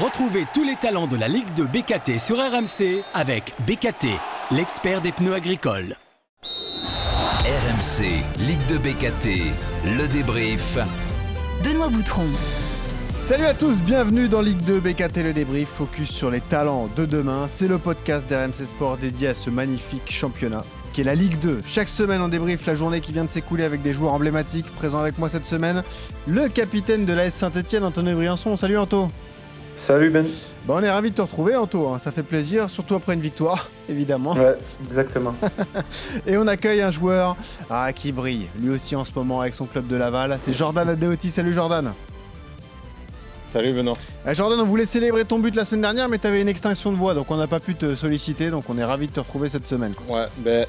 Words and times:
Retrouvez 0.00 0.46
tous 0.54 0.62
les 0.62 0.76
talents 0.76 1.08
de 1.08 1.16
la 1.16 1.26
Ligue 1.26 1.52
de 1.54 1.64
BKT 1.64 2.20
sur 2.20 2.36
RMC 2.36 3.02
avec 3.14 3.52
BKT, 3.66 4.06
l'expert 4.52 5.00
des 5.00 5.10
pneus 5.10 5.34
agricoles. 5.34 5.96
RMC, 7.42 8.04
Ligue 8.46 8.64
de 8.68 8.78
BKT, 8.78 9.52
le 9.96 10.06
débrief. 10.06 10.78
Benoît 11.64 11.88
Boutron. 11.88 12.28
Salut 13.22 13.46
à 13.46 13.54
tous, 13.54 13.80
bienvenue 13.82 14.28
dans 14.28 14.40
Ligue 14.40 14.60
2 14.66 14.78
BKT 14.78 15.16
le 15.24 15.32
débrief, 15.32 15.68
focus 15.68 16.10
sur 16.10 16.30
les 16.30 16.42
talents 16.42 16.88
de 16.94 17.04
demain. 17.04 17.48
C'est 17.48 17.66
le 17.66 17.78
podcast 17.78 18.28
d'RMC 18.30 18.68
Sport 18.68 18.98
dédié 18.98 19.28
à 19.28 19.34
ce 19.34 19.50
magnifique 19.50 20.12
championnat 20.12 20.62
qui 20.92 21.00
est 21.00 21.04
la 21.04 21.16
Ligue 21.16 21.40
2. 21.40 21.58
Chaque 21.66 21.88
semaine 21.88 22.20
on 22.20 22.28
débrief 22.28 22.64
la 22.66 22.76
journée 22.76 23.00
qui 23.00 23.12
vient 23.12 23.24
de 23.24 23.30
s'écouler 23.30 23.64
avec 23.64 23.82
des 23.82 23.94
joueurs 23.94 24.12
emblématiques. 24.12 24.66
Présent 24.76 25.00
avec 25.00 25.18
moi 25.18 25.28
cette 25.28 25.44
semaine, 25.44 25.82
le 26.28 26.48
capitaine 26.48 27.04
de 27.04 27.12
l'AS 27.12 27.34
Saint-Etienne, 27.34 27.82
Anthony 27.82 28.12
Briançon. 28.14 28.54
Salut 28.54 28.78
Anto. 28.78 29.08
Salut 29.78 30.10
Ben. 30.10 30.26
Bon, 30.66 30.78
on 30.78 30.82
est 30.82 30.90
ravi 30.90 31.12
de 31.12 31.14
te 31.14 31.22
retrouver 31.22 31.54
Anto, 31.54 31.86
hein. 31.86 32.00
ça 32.00 32.10
fait 32.10 32.24
plaisir, 32.24 32.68
surtout 32.68 32.96
après 32.96 33.14
une 33.14 33.20
victoire, 33.20 33.70
évidemment. 33.88 34.32
Ouais, 34.32 34.56
exactement. 34.84 35.34
Et 36.26 36.36
on 36.36 36.48
accueille 36.48 36.82
un 36.82 36.90
joueur 36.90 37.36
ah, 37.70 37.92
qui 37.92 38.10
brille, 38.10 38.48
lui 38.60 38.70
aussi 38.70 38.96
en 38.96 39.04
ce 39.04 39.12
moment 39.14 39.40
avec 39.40 39.54
son 39.54 39.66
club 39.66 39.86
de 39.86 39.94
Laval, 39.94 40.36
c'est 40.40 40.52
Jordan 40.52 40.88
Adeoti. 40.88 41.30
Salut 41.30 41.54
Jordan. 41.54 41.92
Salut 43.46 43.72
Benoît. 43.72 43.94
Eh, 44.28 44.34
Jordan, 44.34 44.60
on 44.60 44.64
voulait 44.64 44.84
célébrer 44.84 45.24
ton 45.24 45.38
but 45.38 45.54
la 45.54 45.64
semaine 45.64 45.82
dernière, 45.82 46.08
mais 46.08 46.18
tu 46.18 46.26
avais 46.26 46.42
une 46.42 46.48
extinction 46.48 46.90
de 46.90 46.96
voix, 46.96 47.14
donc 47.14 47.30
on 47.30 47.36
n'a 47.36 47.46
pas 47.46 47.60
pu 47.60 47.76
te 47.76 47.94
solliciter, 47.94 48.50
donc 48.50 48.68
on 48.68 48.76
est 48.76 48.84
ravi 48.84 49.06
de 49.06 49.12
te 49.12 49.20
retrouver 49.20 49.48
cette 49.48 49.66
semaine. 49.68 49.94
Ouais, 50.08 50.26
ben 50.38 50.66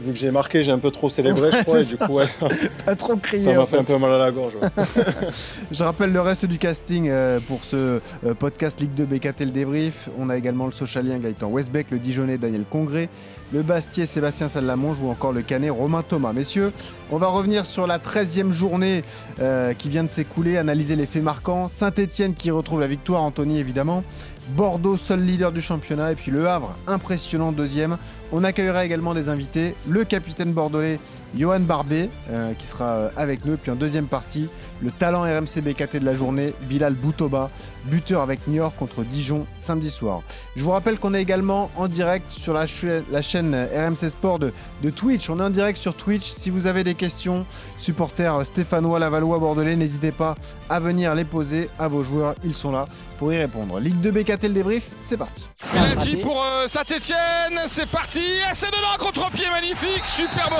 vu 0.00 0.12
que 0.12 0.18
j'ai 0.18 0.30
marqué, 0.30 0.62
j'ai 0.62 0.70
un 0.70 0.78
peu 0.78 0.90
trop 0.90 1.08
célébré, 1.08 1.50
je 1.52 1.62
crois, 1.62 1.80
et 1.80 1.84
du 1.84 1.96
coup, 1.96 2.12
ouais, 2.14 2.26
ça 2.26 2.96
trop 2.96 3.16
crié. 3.16 3.42
ça 3.44 3.52
m'a 3.52 3.66
fait 3.66 3.78
un 3.78 3.84
peu 3.84 3.98
mal 3.98 4.12
à 4.12 4.18
la 4.18 4.30
gorge. 4.30 4.54
ouais. 4.60 4.68
Je 5.72 5.84
rappelle 5.84 6.12
le 6.12 6.20
reste 6.20 6.46
du 6.46 6.58
casting 6.58 7.08
euh, 7.10 7.40
pour 7.46 7.64
ce 7.64 8.00
euh, 8.24 8.34
podcast 8.38 8.80
Ligue 8.80 8.94
2 8.94 9.04
BKT 9.04 9.40
le 9.40 9.50
débrief. 9.50 10.08
On 10.18 10.30
a 10.30 10.36
également 10.36 10.66
le 10.66 10.72
socialien 10.72 11.18
Gaëtan 11.18 11.48
Westbeck, 11.48 11.90
le 11.90 11.98
Dijonais 11.98 12.38
Daniel 12.38 12.64
Congré, 12.68 13.08
le 13.52 13.62
Bastier 13.62 14.06
Sébastien 14.06 14.48
Salamonge 14.48 14.96
ou 15.02 15.08
encore 15.08 15.32
le 15.32 15.42
Canet 15.42 15.70
Romain 15.70 16.02
Thomas. 16.02 16.32
Messieurs, 16.32 16.72
on 17.10 17.18
va 17.18 17.28
revenir 17.28 17.66
sur 17.66 17.86
la 17.86 17.98
13e 17.98 18.50
journée 18.50 19.02
euh, 19.40 19.72
qui 19.72 19.88
vient 19.88 20.04
de 20.04 20.08
s'écouler, 20.08 20.56
analyser 20.56 20.96
les 20.96 21.06
faits 21.06 21.22
marquants. 21.22 21.68
Saint-Etienne 21.68 22.34
qui 22.34 22.50
retrouve 22.50 22.80
la 22.80 22.86
victoire, 22.86 23.22
Anthony 23.22 23.58
évidemment. 23.58 24.02
Bordeaux, 24.50 24.96
seul 24.96 25.24
leader 25.24 25.50
du 25.50 25.60
championnat, 25.60 26.12
et 26.12 26.14
puis 26.14 26.30
Le 26.30 26.48
Havre, 26.48 26.76
impressionnant 26.86 27.50
deuxième. 27.50 27.98
On 28.32 28.44
accueillera 28.44 28.84
également 28.84 29.12
des 29.12 29.28
invités, 29.28 29.74
le 29.88 30.04
capitaine 30.04 30.52
bordelais 30.52 31.00
Johan 31.34 31.60
Barbet, 31.60 32.08
euh, 32.30 32.52
qui 32.54 32.66
sera 32.66 32.84
euh, 32.84 33.08
avec 33.16 33.44
nous. 33.44 33.56
Puis 33.56 33.70
en 33.70 33.74
deuxième 33.74 34.06
partie, 34.06 34.48
le 34.82 34.90
talent 34.90 35.22
RMC 35.22 35.60
BKT 35.62 35.96
de 35.98 36.04
la 36.04 36.14
journée, 36.14 36.54
Bilal 36.62 36.94
Boutoba, 36.94 37.50
buteur 37.86 38.20
avec 38.22 38.46
Niort 38.46 38.74
contre 38.76 39.02
Dijon 39.04 39.46
samedi 39.58 39.90
soir. 39.90 40.22
Je 40.56 40.62
vous 40.62 40.70
rappelle 40.70 40.98
qu'on 40.98 41.14
est 41.14 41.22
également 41.22 41.70
en 41.76 41.88
direct 41.88 42.30
sur 42.30 42.52
la, 42.54 42.66
cha- 42.66 43.00
la 43.10 43.22
chaîne 43.22 43.54
RMC 43.54 44.10
Sport 44.10 44.38
de, 44.38 44.52
de 44.82 44.90
Twitch. 44.90 45.28
On 45.30 45.38
est 45.40 45.42
en 45.42 45.50
direct 45.50 45.78
sur 45.78 45.94
Twitch. 45.94 46.24
Si 46.30 46.50
vous 46.50 46.66
avez 46.66 46.84
des 46.84 46.94
questions, 46.94 47.44
supporters 47.78 48.44
stéphanois, 48.46 48.98
lavallois, 48.98 49.38
bordelais, 49.38 49.76
n'hésitez 49.76 50.12
pas 50.12 50.34
à 50.68 50.80
venir 50.80 51.14
les 51.14 51.24
poser 51.24 51.68
à 51.78 51.88
vos 51.88 52.02
joueurs. 52.04 52.34
Ils 52.44 52.54
sont 52.54 52.72
là 52.72 52.86
pour 53.16 53.32
y 53.32 53.38
répondre. 53.38 53.78
Ligue 53.80 54.00
2 54.00 54.10
BKT 54.10 54.42
le 54.44 54.48
débrief, 54.50 54.82
c'est 55.00 55.16
parti. 55.16 55.46
Penalty 55.72 56.16
pour 56.16 56.42
euh, 56.42 56.66
Saint-Etienne, 56.66 57.60
c'est 57.66 57.86
parti, 57.88 58.20
et 58.20 58.52
c'est 58.54 58.68
dedans, 58.70 58.96
contre-pied 58.98 59.48
magnifique, 59.50 60.04
superbe 60.04 60.54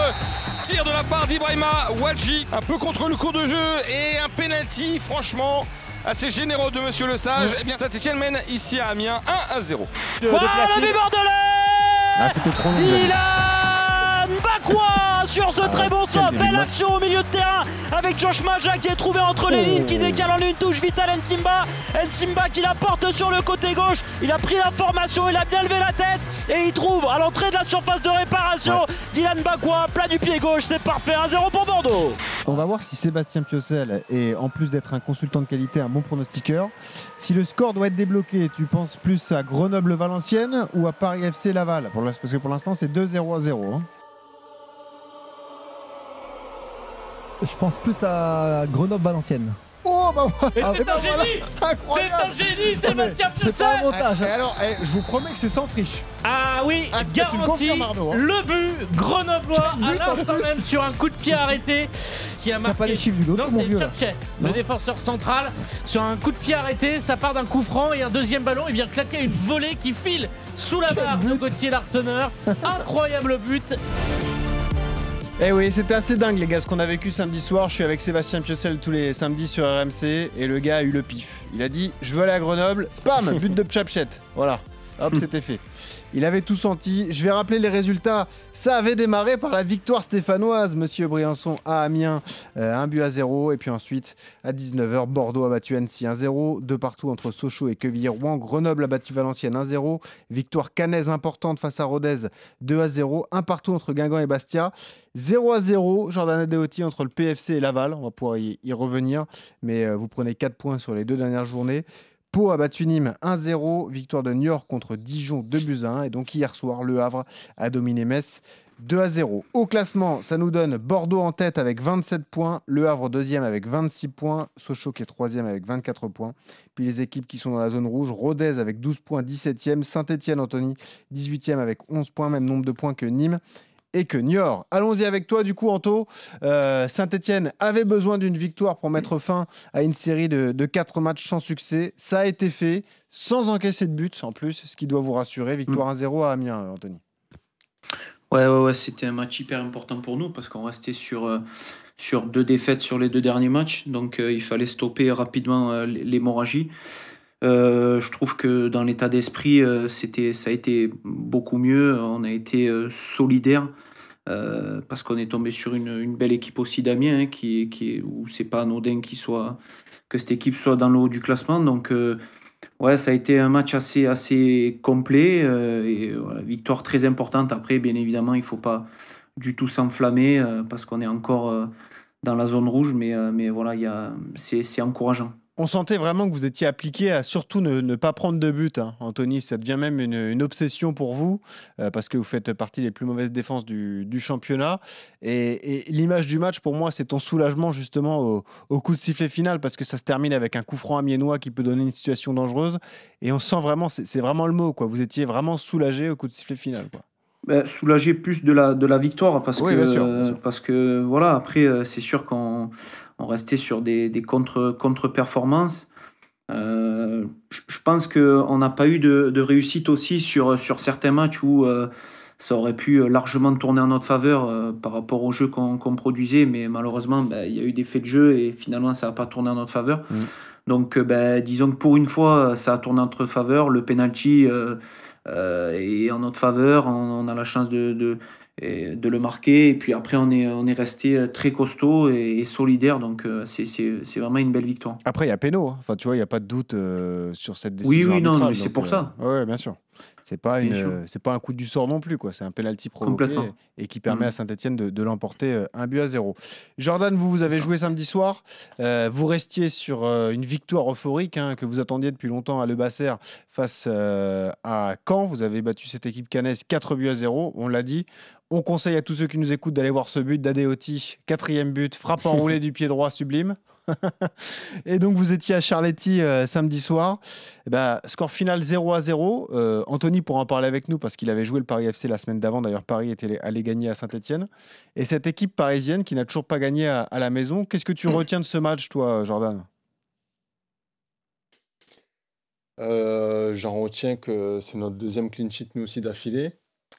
tir 0.63 0.85
de 0.85 0.91
la 0.91 1.05
part 1.05 1.27
d'Ibrahima 1.27 1.91
Wadji, 2.01 2.47
un 2.53 2.61
peu 2.61 2.79
contre 2.79 3.09
le 3.09 3.17
cours 3.17 3.33
de 3.33 3.47
jeu 3.47 3.57
et 3.89 4.19
un 4.19 4.29
penalty 4.29 4.99
franchement 4.99 5.67
assez 6.05 6.31
généreux 6.31 6.71
de 6.71 6.81
Monsieur 6.81 7.07
Le 7.07 7.17
Sage. 7.17 7.51
Eh 7.61 7.65
bien 7.65 7.77
Saint-Etienne 7.77 8.19
mène 8.19 8.39
ici 8.49 8.81
à 8.81 8.89
Amiens 8.89 9.21
1 9.53 9.57
à 9.57 9.61
0. 9.61 9.87
Voilà 10.23 10.67
le 10.77 10.81
but 10.81 10.93
bordelais 10.93 11.31
Ah, 12.19 12.31
c'était 12.35 12.51
trop 12.51 12.71
long. 12.71 12.77
Bakwa 14.61 15.27
sur 15.27 15.53
ce 15.53 15.63
très 15.71 15.89
bon 15.89 16.05
début 16.05 16.37
de 16.37 16.39
Belle 16.43 16.57
action 16.61 16.95
au 16.95 17.01
milieu 17.01 17.19
de 17.19 17.29
terrain 17.33 17.63
avec 17.93 18.19
Josh 18.19 18.43
Maja 18.43 18.79
qui 18.79 18.89
est 18.89 18.97
trouvé 18.97 19.21
entre 19.21 19.51
les 19.51 19.57
Oh. 19.61 19.65
lignes, 19.65 19.85
qui 19.85 19.99
décale 19.99 20.31
en 20.31 20.39
une 20.39 20.55
touche. 20.55 20.81
Vital 20.81 21.11
Nsimba. 21.19 21.65
Nsimba 22.07 22.49
qui 22.49 22.61
la 22.63 22.75
porte 22.75 23.11
sur 23.13 23.31
le 23.31 23.43
côté 23.43 23.75
gauche. 23.75 23.99
Il 24.23 24.31
a 24.33 24.39
pris 24.39 24.57
la 24.57 24.71
formation, 24.71 25.29
il 25.29 25.37
a 25.37 25.45
bien 25.45 25.63
levé 25.63 25.79
la 25.79 25.93
tête 25.93 26.21
et 26.49 26.67
il 26.67 26.73
trouve 26.73 27.07
à 27.07 27.19
l'entrée 27.19 27.51
de 27.51 27.55
la 27.55 27.65
surface 27.65 28.01
de 28.03 28.09
réparation 28.09 28.87
Dylan 29.15 29.41
Bakwa, 29.43 29.87
plat 29.93 30.09
du 30.09 30.19
pied 30.19 30.39
gauche. 30.39 30.63
C'est 30.65 30.83
parfait, 30.83 31.13
1-0 31.13 31.51
pour 31.51 31.67
Bordeaux. 31.67 32.13
On 32.47 32.55
va 32.55 32.65
voir 32.65 32.83
si 32.83 32.97
Sébastien 32.97 33.43
Piocel 33.43 34.05
est, 34.11 34.35
en 34.35 34.49
plus 34.49 34.71
d'être 34.71 34.95
un 34.95 35.01
consultant 35.01 35.41
de 35.41 35.47
qualité, 35.47 35.81
un 35.81 35.89
bon 35.89 36.01
pronostiqueur. 36.03 36.69
Si 37.19 37.35
le 37.35 37.45
score 37.45 37.75
doit 37.75 37.89
être 37.89 37.97
débloqué, 37.97 38.51
tu 38.57 38.65
penses 38.65 38.97
plus 38.97 39.33
à 39.33 39.43
Grenoble-Valenciennes 39.43 40.67
ou 40.75 40.87
à 40.87 40.93
Paris 40.93 41.25
FC 41.25 41.53
Laval? 41.53 41.91
Parce 41.93 42.19
que 42.19 42.37
pour 42.39 42.51
l'instant, 42.51 42.75
c'est 42.75 42.89
2-0 42.93 43.37
à 43.37 43.41
0. 43.41 43.75
hein. 43.75 43.83
Je 47.43 47.55
pense 47.59 47.77
plus 47.79 48.03
à 48.03 48.65
Grenoble-Valenciennes. 48.71 49.53
Oh, 49.89 50.11
bah 50.13 50.27
Et 50.57 50.63
ah, 50.65 50.73
c'est 50.77 50.83
bah 50.85 50.95
un 50.97 51.01
voilà. 51.01 51.25
génie 51.25 51.41
Incroyable 51.63 52.15
C'est 52.37 52.43
un 52.43 52.49
génie, 52.49 52.77
Sébastien 52.77 53.31
C'est 53.37 53.57
pas 53.57 53.77
un 53.77 53.81
montage. 53.83 54.21
Hein. 54.23 54.27
alors, 54.35 54.57
eh, 54.61 54.75
je 54.85 54.91
vous 54.91 55.03
promets 55.03 55.31
que 55.31 55.39
c'est 55.39 55.49
sans 55.49 55.67
triche. 55.69 56.03
Ah 56.25 56.63
oui, 56.65 56.91
Ah, 56.93 57.03
garanti, 57.15 57.71
Arnaud, 57.71 58.11
hein. 58.13 58.17
le 58.17 58.43
but 58.43 58.97
grenoblois 58.97 59.75
à 59.81 59.93
l'instant 59.95 60.33
même 60.43 60.61
sur 60.65 60.83
un 60.83 60.93
coup 60.93 61.09
de 61.09 61.15
pied 61.17 61.35
arrêté 61.35 61.89
qui 62.43 62.51
a 62.51 62.57
T'as 62.57 62.63
pas 62.63 62.69
marqué. 62.71 62.87
les 62.89 62.97
chiffres 62.97 63.19
du 63.21 63.27
lot, 63.27 63.37
Non, 63.37 63.45
mon 63.51 63.61
c'est 63.61 63.67
vieux 63.67 63.79
le 64.43 64.49
défenseur 64.51 64.99
central, 64.99 65.53
sur 65.85 66.03
un 66.03 66.17
coup 66.17 66.33
de 66.33 66.37
pied 66.37 66.55
arrêté, 66.55 66.99
ça 66.99 67.17
part 67.17 67.35
d'un 67.35 67.45
coup 67.45 67.63
franc 67.63 67.93
et 67.93 68.03
un 68.03 68.11
deuxième 68.11 68.43
ballon, 68.43 68.65
il 68.69 68.75
vient 68.75 68.89
claquer 68.89 69.23
une 69.23 69.31
volée 69.31 69.77
qui 69.81 69.93
file 69.95 70.29
sous 70.57 70.81
la 70.81 70.93
barre 70.95 71.19
de. 71.19 71.35
Gauthier 71.35 71.71
Larsonneur. 71.71 72.33
Incroyable 72.65 73.39
but. 73.39 73.79
Eh 75.39 75.53
oui, 75.53 75.71
c'était 75.71 75.93
assez 75.93 76.17
dingue 76.17 76.39
les 76.39 76.47
gars 76.47 76.63
ce 76.63 76.67
qu'on 76.67 76.79
a 76.79 76.87
vécu 76.87 77.11
samedi 77.11 77.43
soir. 77.43 77.69
Je 77.69 77.75
suis 77.75 77.85
avec 77.85 78.01
Sébastien 78.01 78.41
Piocel 78.41 78.79
tous 78.79 78.91
les 78.91 79.13
samedis 79.13 79.47
sur 79.47 79.65
RMC 79.67 80.31
et 80.39 80.47
le 80.47 80.59
gars 80.61 80.79
a 80.79 80.83
eu 80.83 80.91
le 80.91 81.03
pif. 81.03 81.29
Il 81.55 81.61
a 81.63 81.69
dit 81.69 81.93
je 82.01 82.15
veux 82.15 82.23
aller 82.23 82.33
à 82.33 82.41
Grenoble, 82.41 82.89
pam, 83.05 83.39
but 83.39 83.53
de 83.53 83.63
Pchapchet. 83.63 84.07
Voilà, 84.35 84.61
hop, 85.01 85.15
c'était 85.19 85.41
fait. 85.41 85.59
Il 86.15 86.25
avait 86.25 86.41
tout 86.41 86.57
senti. 86.57 87.13
Je 87.13 87.25
vais 87.25 87.31
rappeler 87.31 87.59
les 87.59 87.69
résultats. 87.69 88.29
Ça 88.53 88.77
avait 88.77 88.95
démarré 88.95 89.37
par 89.37 89.51
la 89.51 89.63
victoire 89.63 90.03
stéphanoise, 90.03 90.77
monsieur 90.77 91.09
Briançon 91.09 91.57
à 91.65 91.83
Amiens, 91.83 92.23
euh, 92.57 92.75
un 92.75 92.87
but 92.87 93.03
à 93.03 93.11
zéro. 93.11 93.53
Et 93.53 93.57
puis 93.57 93.71
ensuite, 93.71 94.17
à 94.45 94.53
19h, 94.53 95.07
Bordeaux 95.09 95.45
a 95.45 95.51
battu 95.51 95.77
Annecy 95.77 96.07
1-0. 96.07 96.63
Deux 96.63 96.79
partout 96.79 97.11
entre 97.11 97.33
Sochaux 97.33 97.69
et 97.69 97.77
Quevilly-Rouen. 97.77 98.37
Grenoble 98.37 98.85
a 98.85 98.87
battu 98.87 99.13
Valenciennes 99.13 99.57
1-0. 99.57 100.01
Victoire 100.31 100.73
cannaise 100.73 101.09
importante 101.09 101.59
face 101.59 101.81
à 101.81 101.85
Rodez 101.85 102.29
2 102.61 102.81
à 102.81 102.89
0. 102.89 103.27
Un 103.33 103.43
partout 103.43 103.75
entre 103.75 103.93
Guingamp 103.93 104.21
et 104.21 104.27
Bastia. 104.27 104.73
0 105.17 105.53
à 105.53 105.61
0, 105.61 106.11
Jordan 106.11 106.41
Adeoti 106.41 106.85
entre 106.85 107.03
le 107.03 107.11
PFC 107.11 107.55
et 107.55 107.61
Laval. 107.61 107.95
On 107.95 108.03
va 108.03 108.11
pouvoir 108.11 108.39
y, 108.39 108.59
y 108.63 108.73
revenir. 108.73 109.27
Mais 109.63 109.85
euh, 109.85 109.97
vous 109.97 110.09
prenez 110.09 110.35
4 110.35 110.55
points 110.55 110.79
sur 110.79 110.95
les 110.95 111.05
deux 111.05 111.17
dernières 111.17 111.47
journées. 111.47 111.85
Pau 112.37 112.51
a 112.51 112.59
battu 112.59 112.87
Nîmes 112.87 113.15
1-0. 113.23 113.91
Victoire 113.91 114.23
de 114.23 114.35
Niort 114.35 114.67
contre 114.67 114.97
Dijon 114.97 115.41
2 115.41 115.59
buts 115.61 115.85
à 115.85 115.89
1. 115.89 116.03
Et 116.03 116.11
donc 116.11 116.35
hier 116.35 116.55
soir, 116.55 116.85
Le 116.85 117.01
Havre 117.01 117.25
a 117.57 117.71
dominé 117.71 118.05
Metz 118.05 118.43
2 118.81 119.01
à 119.01 119.09
0. 119.09 119.43
Au 119.55 119.65
classement, 119.65 120.21
ça 120.21 120.37
nous 120.37 120.51
donne 120.51 120.77
Bordeaux 120.77 121.23
en 121.23 121.33
tête 121.33 121.57
avec 121.57 121.81
27 121.81 122.27
points, 122.27 122.61
Le 122.67 122.91
Havre 122.91 123.09
deuxième 123.09 123.43
avec 123.43 123.67
26 123.67 124.09
points, 124.09 124.49
Sochaux 124.59 124.93
qui 124.93 125.03
est 125.03 125.07
troisième 125.07 125.47
avec 125.47 125.67
24 125.67 126.09
points. 126.09 126.35
Puis 126.75 126.85
les 126.85 127.01
équipes 127.01 127.27
qui 127.27 127.39
sont 127.39 127.53
dans 127.53 127.59
la 127.59 127.71
zone 127.71 127.87
rouge, 127.87 128.11
Rodez 128.11 128.59
avec 128.59 128.81
12 128.81 128.99
points, 128.99 129.23
17e, 129.23 129.83
Saint-Etienne, 129.83 130.39
Anthony, 130.39 130.75
18e 131.15 131.57
avec 131.57 131.91
11 131.91 132.11
points, 132.11 132.29
même 132.29 132.45
nombre 132.45 132.67
de 132.67 132.73
points 132.73 132.93
que 132.93 133.07
Nîmes 133.07 133.39
et 133.97 134.05
que 134.05 134.19
Niort. 134.19 134.67
Allons-y 134.71 135.05
avec 135.05 135.27
toi, 135.27 135.43
du 135.43 135.55
coup, 135.55 135.71
Anto. 135.71 136.07
Euh, 136.43 136.87
Saint-Etienne 136.87 137.53
avait 137.59 137.87
besoin 137.87 138.19
d'une 138.19 138.37
victoire 138.37 138.79
pour 138.79 138.91
mettre 138.91 139.19
fin 139.19 139.47
à 139.73 139.83
une 139.83 139.95
série 139.95 140.29
de, 140.29 140.53
de 140.53 140.67
4 140.67 141.01
matchs 141.01 141.27
sans 141.27 141.41
succès. 141.41 141.95
Ça 141.97 142.21
a 142.21 142.27
été 142.27 142.51
fait, 142.51 142.85
sans 143.09 143.49
encaisser 143.49 143.87
de 143.87 143.95
but 143.95 144.23
en 144.23 144.33
plus, 144.33 144.63
ce 144.67 144.77
qui 144.77 144.87
doit 144.87 145.01
vous 145.01 145.13
rassurer. 145.13 145.57
Victoire 145.57 145.95
1-0 145.97 146.25
à 146.25 146.33
Amiens, 146.33 146.71
Anthony. 146.71 147.01
Ouais, 148.31 148.47
ouais, 148.47 148.59
ouais, 148.59 148.75
c'était 148.75 149.07
un 149.07 149.13
match 149.13 149.41
hyper 149.41 149.61
important 149.61 150.01
pour 150.03 150.19
nous 150.19 150.29
parce 150.29 150.51
qu'on 150.51 150.65
restait 150.65 150.93
sur, 150.93 151.27
euh, 151.27 151.39
sur 151.97 152.27
deux 152.27 152.45
défaites 152.45 152.83
sur 152.83 152.99
les 152.99 153.09
deux 153.09 153.23
derniers 153.23 153.49
matchs. 153.49 153.89
Donc 153.89 154.21
euh, 154.21 154.31
il 154.31 154.43
fallait 154.43 154.67
stopper 154.67 155.11
rapidement 155.11 155.73
euh, 155.73 155.87
l'hémorragie. 155.87 156.69
Euh, 157.45 158.01
je 158.01 158.11
trouve 158.11 158.37
que 158.37 158.69
dans 158.69 158.83
l'état 158.83 159.09
d'esprit, 159.09 159.61
euh, 159.61 159.89
c'était, 159.89 160.33
ça 160.33 160.51
a 160.51 160.53
été 160.53 160.91
beaucoup 161.05 161.59
mieux. 161.59 162.01
On 162.01 162.25
a 162.25 162.31
été 162.31 162.69
euh, 162.69 162.89
solidaire 162.91 163.69
euh, 164.29 164.81
parce 164.89 165.03
qu'on 165.03 165.17
est 165.17 165.31
tombé 165.31 165.51
sur 165.53 165.75
une, 165.75 166.17
belle 166.17 166.33
équipe 166.33 166.59
aussi 166.59 166.83
d'Amiens 166.83 167.21
hein, 167.21 167.27
qui, 167.27 167.69
qui 167.69 168.03
c'est 168.29 168.45
pas 168.45 168.63
anodin 168.63 169.01
soit, 169.15 169.59
que 170.09 170.19
cette 170.19 170.33
équipe 170.33 170.55
soit 170.57 170.77
dans 170.77 170.89
le 170.89 170.99
haut 170.99 171.09
du 171.09 171.21
classement. 171.21 171.61
Donc 171.61 171.93
euh, 171.93 172.19
Ouais, 172.81 172.97
ça 172.99 173.11
a 173.11 173.15
été 173.15 173.39
un 173.39 173.49
match 173.49 173.75
assez, 173.75 174.07
assez 174.07 174.81
complet 174.83 175.43
euh, 175.45 175.85
et 175.85 176.13
voilà, 176.13 176.43
victoire 176.43 176.83
très 176.83 177.05
importante. 177.05 177.53
Après, 177.53 177.79
bien 177.79 177.95
évidemment, 177.95 178.35
il 178.35 178.41
ne 178.41 178.45
faut 178.45 178.57
pas 178.59 178.87
du 179.37 179.55
tout 179.57 179.69
s'enflammer 179.69 180.43
parce 180.69 180.85
qu'on 180.85 181.01
est 181.01 181.07
encore 181.07 181.69
dans 182.23 182.35
la 182.35 182.47
zone 182.47 182.69
rouge, 182.69 182.93
mais, 182.95 183.15
mais 183.33 183.51
voilà, 183.51 184.13
c'est 184.35 184.83
encourageant. 184.83 185.33
On 185.59 185.67
sentait 185.67 185.97
vraiment 185.97 186.29
que 186.29 186.35
vous 186.35 186.45
étiez 186.45 186.67
appliqué 186.67 187.11
à 187.11 187.23
surtout 187.23 187.63
ne, 187.63 187.81
ne 187.81 187.95
pas 187.97 188.13
prendre 188.13 188.39
de 188.39 188.51
but, 188.51 188.77
hein, 188.77 188.95
Anthony. 189.01 189.41
Ça 189.41 189.57
devient 189.57 189.77
même 189.79 190.01
une, 190.01 190.13
une 190.13 190.43
obsession 190.43 190.93
pour 190.93 191.15
vous, 191.15 191.41
euh, 191.81 191.91
parce 191.91 192.11
que 192.11 192.19
vous 192.19 192.25
faites 192.25 192.53
partie 192.53 192.83
des 192.83 192.91
plus 192.91 193.07
mauvaises 193.07 193.33
défenses 193.33 193.65
du, 193.65 194.05
du 194.05 194.21
championnat. 194.21 194.81
Et, 195.23 195.79
et 195.89 195.91
l'image 195.91 196.27
du 196.27 196.39
match, 196.39 196.61
pour 196.61 196.75
moi, 196.75 196.91
c'est 196.91 197.07
ton 197.07 197.19
soulagement 197.19 197.73
justement 197.73 198.21
au, 198.21 198.45
au 198.69 198.81
coup 198.83 198.95
de 198.95 199.01
sifflet 199.01 199.31
final, 199.31 199.59
parce 199.59 199.77
que 199.77 199.85
ça 199.85 199.97
se 199.97 200.03
termine 200.05 200.35
avec 200.35 200.57
un 200.57 200.63
coup 200.63 200.77
franc 200.77 200.99
amiénois 200.99 201.39
qui 201.39 201.51
peut 201.51 201.63
donner 201.63 201.85
une 201.85 201.93
situation 201.93 202.35
dangereuse. 202.35 202.79
Et 203.23 203.33
on 203.33 203.39
sent 203.39 203.61
vraiment, 203.63 203.89
c'est 203.89 204.21
vraiment 204.21 204.47
le 204.47 204.53
mot, 204.53 204.75
quoi. 204.75 204.87
Vous 204.87 205.01
étiez 205.01 205.25
vraiment 205.25 205.57
soulagé 205.57 206.11
au 206.11 206.17
coup 206.17 206.27
de 206.27 206.33
sifflet 206.33 206.57
final, 206.57 206.89
quoi. 206.91 207.01
Ben, 207.47 207.65
soulager 207.65 208.13
plus 208.13 208.43
de 208.43 208.51
la, 208.51 208.75
de 208.75 208.87
la 208.87 208.99
victoire 208.99 209.41
parce 209.43 209.61
Oui, 209.61 209.73
que, 209.73 209.77
bien 209.83 209.87
sûr, 209.91 210.05
bien 210.05 210.25
sûr. 210.27 210.41
parce 210.41 210.59
que 210.59 211.01
voilà, 211.01 211.33
après, 211.33 211.65
euh, 211.65 211.85
c'est 211.85 212.01
sûr 212.01 212.27
qu'on 212.27 212.71
on 213.19 213.27
restait 213.27 213.57
sur 213.57 213.83
des, 213.83 214.09
des 214.09 214.23
contre, 214.23 214.77
contre-performances. 214.79 215.89
Euh, 216.51 217.25
je 217.51 217.79
pense 217.85 218.07
qu'on 218.07 218.59
n'a 218.59 218.71
pas 218.71 218.87
eu 218.87 218.99
de, 218.99 219.31
de 219.31 219.41
réussite 219.41 219.89
aussi 219.89 220.21
sur, 220.21 220.59
sur 220.59 220.81
certains 220.81 221.11
matchs 221.11 221.43
où 221.43 221.65
euh, 221.65 221.89
ça 222.39 222.55
aurait 222.55 222.77
pu 222.77 223.09
largement 223.09 223.55
tourner 223.55 223.81
en 223.81 223.89
notre 223.89 224.05
faveur 224.05 224.45
euh, 224.45 224.73
par 224.73 224.93
rapport 224.93 225.25
au 225.25 225.33
jeu 225.33 225.49
qu'on 225.49 225.97
produisait, 225.97 226.47
mais 226.47 226.69
malheureusement, 226.69 227.23
ben, 227.23 227.45
il 227.47 227.55
y 227.55 227.61
a 227.61 227.63
eu 227.63 227.73
des 227.73 227.85
faits 227.85 228.03
de 228.03 228.07
jeu 228.07 228.39
et 228.39 228.53
finalement, 228.53 228.95
ça 228.95 229.07
n'a 229.07 229.13
pas 229.13 229.27
tourné 229.27 229.51
en 229.51 229.55
notre 229.55 229.73
faveur. 229.73 230.05
Mm. 230.11 230.15
Donc, 230.67 230.99
euh, 230.99 231.05
ben, 231.05 231.43
disons 231.43 231.71
que 231.71 231.77
pour 231.77 231.97
une 231.97 232.07
fois, 232.07 232.57
ça 232.57 232.75
a 232.75 232.79
tourné 232.79 233.01
en 233.01 233.05
notre 233.05 233.25
faveur. 233.25 233.71
Le 233.71 233.85
penalty 233.85 234.47
euh, 234.47 234.77
euh, 235.29 235.73
est 235.73 236.11
en 236.11 236.19
notre 236.19 236.39
faveur. 236.39 236.87
On, 236.87 237.25
on 237.25 237.29
a 237.29 237.35
la 237.35 237.45
chance 237.45 237.69
de, 237.69 237.93
de, 237.93 238.19
et 238.61 238.97
de 238.97 239.09
le 239.09 239.19
marquer. 239.19 239.69
Et 239.71 239.75
puis 239.75 239.93
après, 239.93 240.17
on 240.17 240.31
est, 240.31 240.47
on 240.47 240.67
est 240.67 240.73
resté 240.73 241.17
euh, 241.17 241.27
très 241.27 241.53
costaud 241.53 242.09
et, 242.11 242.39
et 242.39 242.45
solidaire. 242.45 242.99
Donc, 242.99 243.27
euh, 243.27 243.45
c'est 243.45 244.21
vraiment 244.21 244.39
une 244.39 244.53
belle 244.53 244.67
victoire. 244.67 244.99
Après, 245.05 245.27
il 245.27 245.29
y 245.29 245.33
a 245.33 245.37
Péno. 245.37 245.69
hein. 245.69 245.77
Enfin, 245.79 245.97
tu 245.97 246.09
vois, 246.09 246.15
il 246.17 246.19
n'y 246.19 246.23
a 246.23 246.27
pas 246.27 246.41
de 246.41 246.47
doute 246.47 246.75
euh, 246.75 247.33
sur 247.35 247.57
cette 247.57 247.75
Oui, 247.85 247.99
décision. 247.99 248.15
oui, 248.15 248.23
non, 248.23 248.31
arbitrale, 248.33 248.49
mais 248.51 248.55
c'est 248.59 248.69
pour 248.71 248.85
euh, 248.85 248.89
ça. 248.89 249.15
ouais, 249.19 249.45
bien 249.47 249.57
sûr. 249.57 249.77
C'est 250.25 250.37
pas 250.41 250.61
une, 250.61 251.07
c'est 251.07 251.21
pas 251.23 251.33
un 251.35 251.39
coup 251.39 251.53
du 251.53 251.67
sort 251.67 251.87
non 251.89 252.01
plus, 252.01 252.19
quoi. 252.19 252.33
C'est 252.33 252.45
un 252.45 252.51
penalty 252.51 252.89
provoqué 252.89 253.25
et 253.79 253.87
qui 253.87 254.01
permet 254.01 254.23
Mhm. 254.23 254.29
à 254.29 254.33
Saint-Etienne 254.33 254.77
de, 254.77 254.91
de 254.91 255.03
l'emporter 255.03 255.53
euh, 255.53 255.67
un 255.75 255.87
but 255.87 256.01
à 256.01 256.07
zéro. 256.09 256.35
Jordan, 256.79 257.15
vous, 257.15 257.31
vous 257.31 257.43
avez 257.43 257.61
joué 257.61 257.79
samedi 257.79 258.05
soir. 258.05 258.43
Euh, 258.81 259.09
vous 259.13 259.27
restiez 259.27 259.69
sur 259.71 260.05
euh, 260.05 260.31
une 260.31 260.45
victoire 260.45 260.91
euphorique 260.91 261.37
hein, 261.37 261.55
que 261.55 261.65
vous 261.67 261.79
attendiez 261.81 262.11
depuis 262.11 262.29
longtemps 262.29 262.61
à 262.61 262.67
Le 262.67 262.75
Basser 262.75 263.15
face 263.51 263.85
euh, 263.87 264.51
à 264.65 264.97
Caen. 265.09 265.27
Vous 265.27 265.43
avez 265.43 265.63
battu 265.63 265.87
cette 265.89 266.07
équipe 266.07 266.29
canaise 266.29 266.63
4 266.67 266.97
buts 266.97 267.09
à 267.09 267.15
0. 267.15 267.53
On 267.55 267.69
l'a 267.69 267.83
dit. 267.83 268.07
On 268.51 268.63
conseille 268.63 268.97
à 268.97 269.03
tous 269.03 269.15
ceux 269.15 269.27
qui 269.27 269.39
nous 269.39 269.53
écoutent 269.53 269.75
d'aller 269.75 269.91
voir 269.91 270.09
ce 270.09 270.21
but 270.21 270.41
d'Adeoti, 270.41 271.19
quatrième 271.27 271.73
but, 271.73 271.95
frappe 271.95 272.25
enroulée 272.27 272.61
du 272.61 272.73
pied 272.73 272.87
droit 272.89 273.11
sublime. 273.11 273.57
Et 274.87 274.99
donc 274.99 275.17
vous 275.17 275.33
étiez 275.33 275.55
à 275.55 275.61
Charletti 275.61 276.21
euh, 276.21 276.47
samedi 276.47 276.81
soir. 276.81 277.21
Eh 277.67 277.71
ben, 277.71 278.01
score 278.07 278.31
final 278.31 278.63
0 278.63 278.93
à 278.93 279.01
0. 279.01 279.49
Euh, 279.53 279.83
Anthony 279.87 280.23
pourra 280.23 280.41
en 280.41 280.47
parler 280.47 280.67
avec 280.67 280.89
nous 280.89 280.99
parce 280.99 281.17
qu'il 281.17 281.31
avait 281.31 281.45
joué 281.45 281.61
le 281.61 281.67
Paris 281.67 281.87
FC 281.87 282.09
la 282.09 282.19
semaine 282.19 282.41
d'avant. 282.41 282.63
D'ailleurs, 282.63 282.83
Paris 282.85 283.11
était 283.11 283.39
allé 283.41 283.63
gagner 283.63 283.89
à 283.89 283.95
Saint-Etienne. 283.95 284.49
Et 284.97 285.05
cette 285.05 285.27
équipe 285.27 285.55
parisienne 285.55 286.05
qui 286.05 286.15
n'a 286.15 286.25
toujours 286.25 286.45
pas 286.45 286.59
gagné 286.59 286.89
à, 286.89 287.03
à 287.03 287.19
la 287.19 287.31
maison, 287.31 287.65
qu'est-ce 287.65 287.85
que 287.85 287.93
tu 287.93 288.07
retiens 288.09 288.41
de 288.41 288.45
ce 288.45 288.59
match, 288.59 288.89
toi, 288.89 289.25
Jordan? 289.25 289.65
Euh, 292.79 293.55
J'en 293.55 293.81
retiens 293.81 294.17
que 294.17 294.61
c'est 294.61 294.77
notre 294.79 294.97
deuxième 294.97 295.31
clean 295.31 295.49
sheet, 295.51 295.71
nous 295.75 295.85
aussi, 295.85 296.01
d'affilée. 296.01 296.53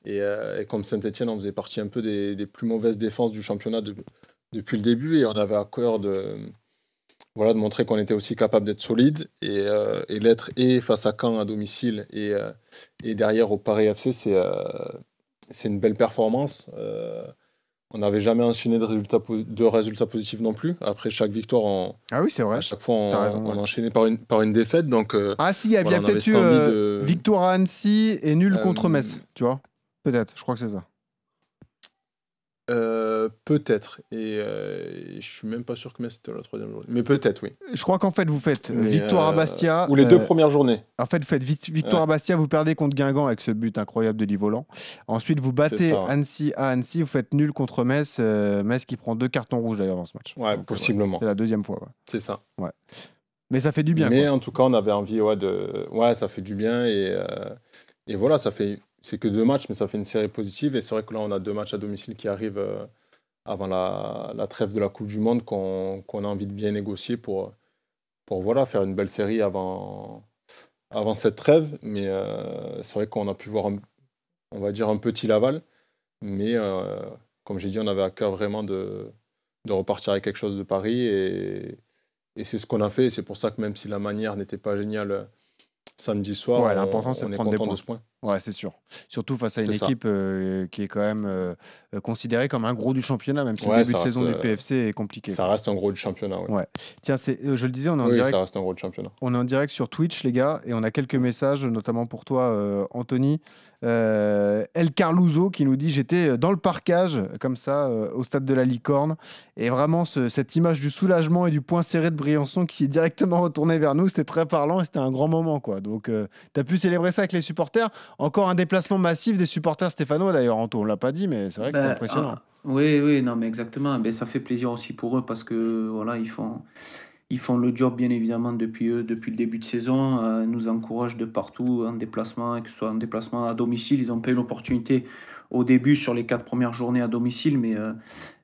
Et, 0.06 0.22
euh, 0.22 0.62
et 0.62 0.66
comme 0.66 0.84
Saint-Etienne, 0.84 1.30
on 1.30 1.36
faisait 1.36 1.52
partie 1.52 1.80
un 1.82 1.88
peu 1.88 2.02
des, 2.02 2.36
des 2.36 2.48
plus 2.48 2.68
mauvaises 2.68 2.98
défenses 2.98 3.32
du 3.32 3.42
championnat 3.44 3.82
de- 3.82 3.96
depuis 4.54 4.78
le 4.78 4.84
début. 4.84 5.20
Et 5.20 5.26
on 5.26 5.32
avait 5.32 5.56
à 5.56 5.66
cœur 5.66 6.00
de, 6.00 6.38
voilà, 7.38 7.54
de 7.54 7.58
montrer 7.60 7.86
qu'on 7.86 7.98
était 7.98 8.14
aussi 8.14 8.36
capable 8.36 8.66
d'être 8.66 8.82
solide. 8.82 9.30
Et, 9.42 9.60
euh, 9.60 10.02
et 10.10 10.20
l'être 10.20 10.50
et 10.58 10.82
face 10.82 11.06
à 11.06 11.14
Caen 11.20 11.40
à 11.40 11.46
domicile 11.46 12.06
et, 12.12 12.32
euh, 12.34 12.52
et 13.04 13.16
derrière 13.16 13.52
au 13.52 13.58
Paris 13.58 13.86
FC, 13.86 14.12
c'est 14.12 14.36
euh, 14.36 14.52
c'est 15.52 15.70
une 15.70 15.80
belle 15.80 15.96
performance. 15.96 16.66
Euh, 16.78 17.22
on 17.94 18.00
n'avait 18.00 18.20
jamais 18.20 18.44
enchaîné 18.44 18.80
de 18.80 18.84
résultats, 18.84 19.20
de 19.30 19.64
résultats 19.64 20.06
positifs 20.08 20.42
non 20.42 20.52
plus. 20.54 20.76
Après 20.82 21.10
chaque 21.10 21.32
victoire, 21.32 21.64
on, 21.64 21.96
Ah 22.12 22.22
oui, 22.22 22.30
c'est 22.30 22.44
vrai. 22.44 22.58
à 22.58 22.62
chaque 22.62 22.82
fois, 22.82 22.96
on, 22.96 23.10
T'as 23.12 23.24
raison, 23.26 23.44
on 23.46 23.52
ouais. 23.54 23.58
enchaîné 23.60 23.90
par 23.92 24.08
une, 24.08 24.18
par 24.18 24.42
une 24.42 24.52
défaite. 24.52 24.88
Donc, 24.88 25.16
Ah 25.38 25.54
si, 25.54 25.70
il 25.70 25.72
y 25.72 25.78
a, 25.78 25.84
Voilà, 25.84 25.98
avait 26.00 26.12
peut-être 26.12 26.28
eu 26.28 26.34
de- 26.34 27.02
victoire 27.06 27.44
à 27.44 27.54
Annecy 27.54 28.20
et 28.22 28.36
nul 28.36 28.60
contre 28.62 28.90
Metz, 28.90 29.18
tu 29.36 29.46
vois 29.46 29.62
Peut-être, 30.04 30.34
je 30.36 30.42
crois 30.42 30.56
que 30.56 30.60
c'est 30.60 30.70
ça. 30.72 30.84
Euh, 32.70 33.30
peut-être. 33.46 34.02
Et 34.12 34.38
euh, 34.40 35.20
je 35.22 35.26
suis 35.26 35.48
même 35.48 35.64
pas 35.64 35.76
sûr 35.78 35.94
que 35.94 36.04
Metz 36.04 36.18
était 36.18 36.34
la 36.34 36.42
troisième 36.42 36.70
journée. 36.72 36.86
Mais 36.90 37.02
peut-être, 37.04 37.42
oui. 37.44 37.52
Je 37.74 37.82
crois 37.82 37.98
qu'en 37.98 38.12
fait, 38.12 38.30
vous 38.30 38.40
faites 38.40 38.70
euh, 38.70 38.74
Mais, 38.76 38.90
victoire 38.90 39.28
à 39.28 39.32
euh, 39.32 39.36
Bastia. 39.36 39.88
Ou 39.90 39.96
les 39.96 40.06
deux 40.06 40.20
premières 40.20 40.50
journées. 40.50 40.82
En 40.98 41.06
fait, 41.06 41.20
vous 41.20 41.26
faites 41.28 41.44
victoire 41.44 41.96
Ouais. 42.02 42.04
à 42.04 42.06
Bastia, 42.08 42.36
vous 42.36 42.48
perdez 42.48 42.76
contre 42.76 42.96
Guingamp 42.96 43.28
avec 43.28 43.40
ce 43.42 43.52
but 43.52 43.78
incroyable 43.78 44.18
de 44.20 44.26
Livolan. 44.26 44.66
Ensuite, 45.08 45.40
vous 45.40 45.54
battez 45.54 45.92
ça, 45.92 46.04
ouais. 46.04 46.10
Annecy 46.12 46.54
à 46.58 46.70
Annecy, 46.70 47.02
vous 47.02 47.08
faites 47.08 47.34
nul 47.34 47.54
contre 47.54 47.84
Metz. 47.86 48.18
euh, 48.20 48.64
Metz 48.64 48.84
qui 48.86 48.98
prend 48.98 49.16
deux 49.16 49.30
cartons 49.30 49.60
rouges 49.60 49.78
d'ailleurs 49.78 49.96
dans 49.96 50.06
ce 50.06 50.18
match. 50.18 50.34
Ouais, 50.36 50.58
Donc, 50.58 50.66
possiblement. 50.66 51.20
C'est 51.20 51.26
la 51.26 51.36
deuxième 51.36 51.64
fois. 51.64 51.78
ouais. 51.82 51.88
C'est 52.06 52.20
ça. 52.20 52.42
Mais 53.50 53.62
ça 53.62 53.72
fait 53.72 53.84
du 53.84 53.94
bien. 53.94 54.10
Mais 54.10 54.24
quoi. 54.24 54.32
en 54.34 54.40
tout 54.40 54.52
cas, 54.52 54.64
on 54.64 54.74
avait 54.74 54.92
envie 54.92 55.22
ouais, 55.22 55.38
de. 55.38 55.88
Ouais, 55.92 56.16
ça 56.16 56.28
fait 56.28 56.42
du 56.42 56.54
bien. 56.54 56.86
Et, 56.86 57.12
euh, 57.12 57.26
et 58.08 58.16
voilà, 58.16 58.38
ça 58.38 58.52
fait. 58.52 58.80
C'est 59.02 59.18
que 59.18 59.28
deux 59.28 59.46
matchs, 59.46 59.70
mais 59.70 59.76
ça 59.76 59.88
fait 59.88 59.98
une 59.98 60.04
série 60.06 60.28
positive. 60.28 60.76
Et 60.76 60.82
c'est 60.82 60.94
vrai 60.96 61.04
que 61.04 61.14
là, 61.14 61.20
on 61.22 61.32
a 61.32 61.40
deux 61.40 61.54
matchs 61.54 61.74
à 61.74 61.78
domicile 61.78 62.16
qui 62.16 62.28
arrivent 62.28 62.58
euh, 62.58 62.86
avant 63.46 63.68
la, 63.68 64.34
la 64.36 64.48
trêve 64.48 64.74
de 64.74 64.80
la 64.80 64.90
Coupe 64.90 65.08
du 65.08 65.20
Monde 65.20 65.44
qu'on 65.46 66.04
a 66.04 66.28
envie 66.28 66.48
de 66.48 66.54
bien 66.54 66.72
négocier 66.72 67.18
pour, 67.18 67.54
pour 68.26 68.42
voilà, 68.44 68.66
faire 68.66 68.84
une 68.84 68.96
belle 68.96 69.10
série 69.10 69.42
avant, 69.42 70.24
avant 70.92 71.16
cette 71.16 71.36
trêve. 71.38 71.78
Mais 71.84 72.08
euh, 72.08 72.82
c'est 72.84 72.96
vrai 72.96 73.08
qu'on 73.08 73.28
a 73.30 73.36
pu 73.36 73.50
voir, 73.50 73.68
un- 73.68 73.80
on 74.52 74.60
va 74.60 74.72
dire, 74.72 74.90
un 74.90 74.98
petit 74.98 75.28
Laval. 75.28 75.62
Mais 76.22 76.56
euh, 76.56 77.00
comme 77.46 77.60
j'ai 77.60 77.70
dit, 77.70 77.80
on 77.80 77.88
avait 77.88 78.04
à 78.04 78.12
cœur 78.12 78.32
vraiment 78.32 78.64
de, 78.64 79.12
de 79.66 79.74
repartir 79.74 80.12
avec 80.14 80.24
quelque 80.26 80.38
chose 80.38 80.58
de 80.58 80.64
Paris. 80.64 81.02
Et, 81.08 81.78
et 82.38 82.44
c'est 82.44 82.58
ce 82.60 82.66
qu'on 82.68 82.82
a 82.82 82.90
fait. 82.90 83.10
C'est 83.10 83.24
pour 83.24 83.38
ça 83.38 83.52
que 83.52 83.62
même 83.62 83.76
si 83.76 83.88
la 83.88 84.00
manière 84.00 84.36
n'était 84.38 84.58
pas 84.58 84.78
géniale 84.78 85.30
samedi 85.98 86.36
soir, 86.36 86.62
Ouais, 86.62 86.72
on, 86.74 86.76
l'important, 86.76 87.14
c'est 87.14 87.26
de 87.26 87.30
on 87.32 87.34
est 87.34 87.38
content 87.38 87.68
de 87.68 87.76
ce 87.76 87.84
point. 87.84 88.02
Ouais, 88.24 88.40
c'est 88.40 88.52
sûr. 88.52 88.74
Surtout 89.10 89.38
face 89.38 89.60
à 89.60 89.62
une 89.62 89.72
C'est 89.72 89.78
ça. 89.78 89.86
équipe 89.86 90.04
euh, 90.06 90.66
qui 90.72 90.82
est 90.82 90.88
quand 90.88 91.02
même 91.02 91.26
euh, 91.28 91.54
euh, 91.94 92.00
considérée 92.02 92.48
comme 92.48 92.66
un 92.66 92.74
gros 92.74 92.94
du 92.94 93.02
championnat, 93.04 93.44
même 93.44 93.58
si 93.58 93.66
Ouais, 93.68 93.78
le 93.78 93.84
début 93.84 93.94
de 93.94 93.98
ça 93.98 94.04
reste, 94.04 94.16
saison 94.16 94.26
du 94.28 94.34
euh, 94.36 94.40
PFC 94.42 94.76
est 94.88 94.94
compliqué. 94.94 95.32
Ça 95.32 95.46
reste 95.48 95.68
un 95.68 95.76
gros 95.76 95.92
du 95.92 96.00
championnat. 96.00 96.40
ouais. 96.42 96.50
Ouais. 96.50 96.68
Tiens, 97.04 97.18
c'est, 97.18 97.40
euh, 97.46 97.56
je 97.58 97.66
le 97.68 97.72
disais, 97.72 97.90
on 97.90 98.00
est 98.00 98.02
en 98.02 98.08
Oui, 98.08 98.14
direct. 98.14 98.32
ça 98.32 98.40
reste 98.40 98.58
un 98.58 98.62
gros 98.62 98.74
du 98.74 98.82
championnat. 98.82 99.12
On 99.22 99.36
est 99.36 99.38
en 99.38 99.44
direct 99.44 99.72
sur 99.72 99.88
Twitch, 99.88 100.24
les 100.24 100.32
gars, 100.32 100.62
et 100.66 100.74
on 100.74 100.82
a 100.82 100.90
quelques 100.90 101.14
messages, 101.16 101.64
notamment 101.64 102.08
pour 102.08 102.26
toi, 102.26 102.44
euh, 102.46 102.86
Anthony. 102.90 103.40
Euh, 103.84 104.66
El 104.74 104.92
Carluso 104.92 105.52
qui 105.52 105.64
nous 105.64 105.76
dit 105.76 105.92
J'étais 105.92 106.36
dans 106.40 106.50
le 106.50 106.58
parcage, 106.58 107.22
comme 107.40 107.56
ça, 107.56 107.86
euh, 107.86 108.10
au 108.16 108.24
stade 108.24 108.44
de 108.44 108.54
la 108.56 108.66
Licorne. 108.66 109.16
Et 109.56 109.70
vraiment, 109.70 110.04
ce- 110.04 110.30
cette 110.30 110.56
image 110.56 110.80
du 110.80 110.90
soulagement 110.90 111.46
et 111.46 111.52
du 111.52 111.62
point 111.62 111.84
serré 111.84 112.10
de 112.10 112.16
Briançon 112.16 112.66
qui 112.66 112.78
s'est 112.78 112.88
directement 112.88 113.40
retourné 113.42 113.78
vers 113.78 113.94
nous, 113.94 114.08
c'était 114.08 114.24
très 114.24 114.48
parlant 114.48 114.82
et 114.82 114.86
c'était 114.86 114.98
un 114.98 115.12
grand 115.12 115.28
moment. 115.28 115.60
quoi. 115.60 115.80
Donc, 115.80 116.10
tu 116.54 116.60
as 116.60 116.64
pu 116.64 116.78
célébrer 116.78 117.12
ça 117.12 117.22
avec 117.22 117.34
les 117.34 117.44
supporters? 117.44 117.90
Encore 118.20 118.50
un 118.50 118.56
déplacement 118.56 118.98
massif 118.98 119.38
des 119.38 119.46
supporters 119.46 119.92
stéphanois, 119.92 120.34
d'ailleurs, 120.34 120.58
Anto. 120.58 120.80
On 120.80 120.86
l'a 120.86 120.98
pas 120.98 121.12
dit, 121.12 121.28
mais 121.28 121.50
c'est 121.50 121.62
vrai 121.62 121.72
que 121.72 121.78
c'était 121.78 121.88
Ben, 121.90 121.94
impressionnant. 121.96 122.34
ah, 122.38 122.42
oui, 122.66 123.00
oui, 123.00 123.22
non, 123.22 123.36
mais 123.36 123.48
exactement. 123.48 123.98
Ben, 124.00 124.12
ça 124.12 124.26
fait 124.26 124.40
plaisir 124.40 124.72
aussi 124.72 124.94
pour 124.94 125.18
eux 125.18 125.26
parce 125.26 125.44
que 125.44 125.88
voilà, 125.92 126.18
ils 126.18 126.30
font, 126.30 126.62
ils 127.30 127.40
font 127.40 127.58
le 127.58 127.76
job 127.76 127.96
bien 127.96 128.10
évidemment 128.10 128.54
depuis 128.54 128.88
eux, 128.88 129.04
depuis 129.04 129.32
le 129.32 129.38
début 129.38 129.60
de 129.60 129.66
saison. 129.66 130.24
euh, 130.24 130.44
ils 130.44 130.50
nous 130.50 130.68
encouragent 130.68 131.18
de 131.18 131.26
partout 131.26 131.86
en 131.88 131.94
déplacement, 131.94 132.62
que 132.62 132.70
ce 132.70 132.76
soit 132.76 132.90
en 132.90 132.96
déplacement 132.96 133.46
à 133.46 133.54
domicile. 133.54 134.00
Ils 134.02 134.12
ont 134.12 134.20
pas 134.20 134.32
eu 134.32 134.36
l'opportunité 134.36 135.04
au 135.52 135.64
début 135.64 135.96
sur 135.96 136.14
les 136.14 136.26
quatre 136.26 136.46
premières 136.46 136.74
journées 136.74 137.02
à 137.02 137.08
domicile, 137.08 137.58
mais, 137.58 137.76
euh, 137.76 137.94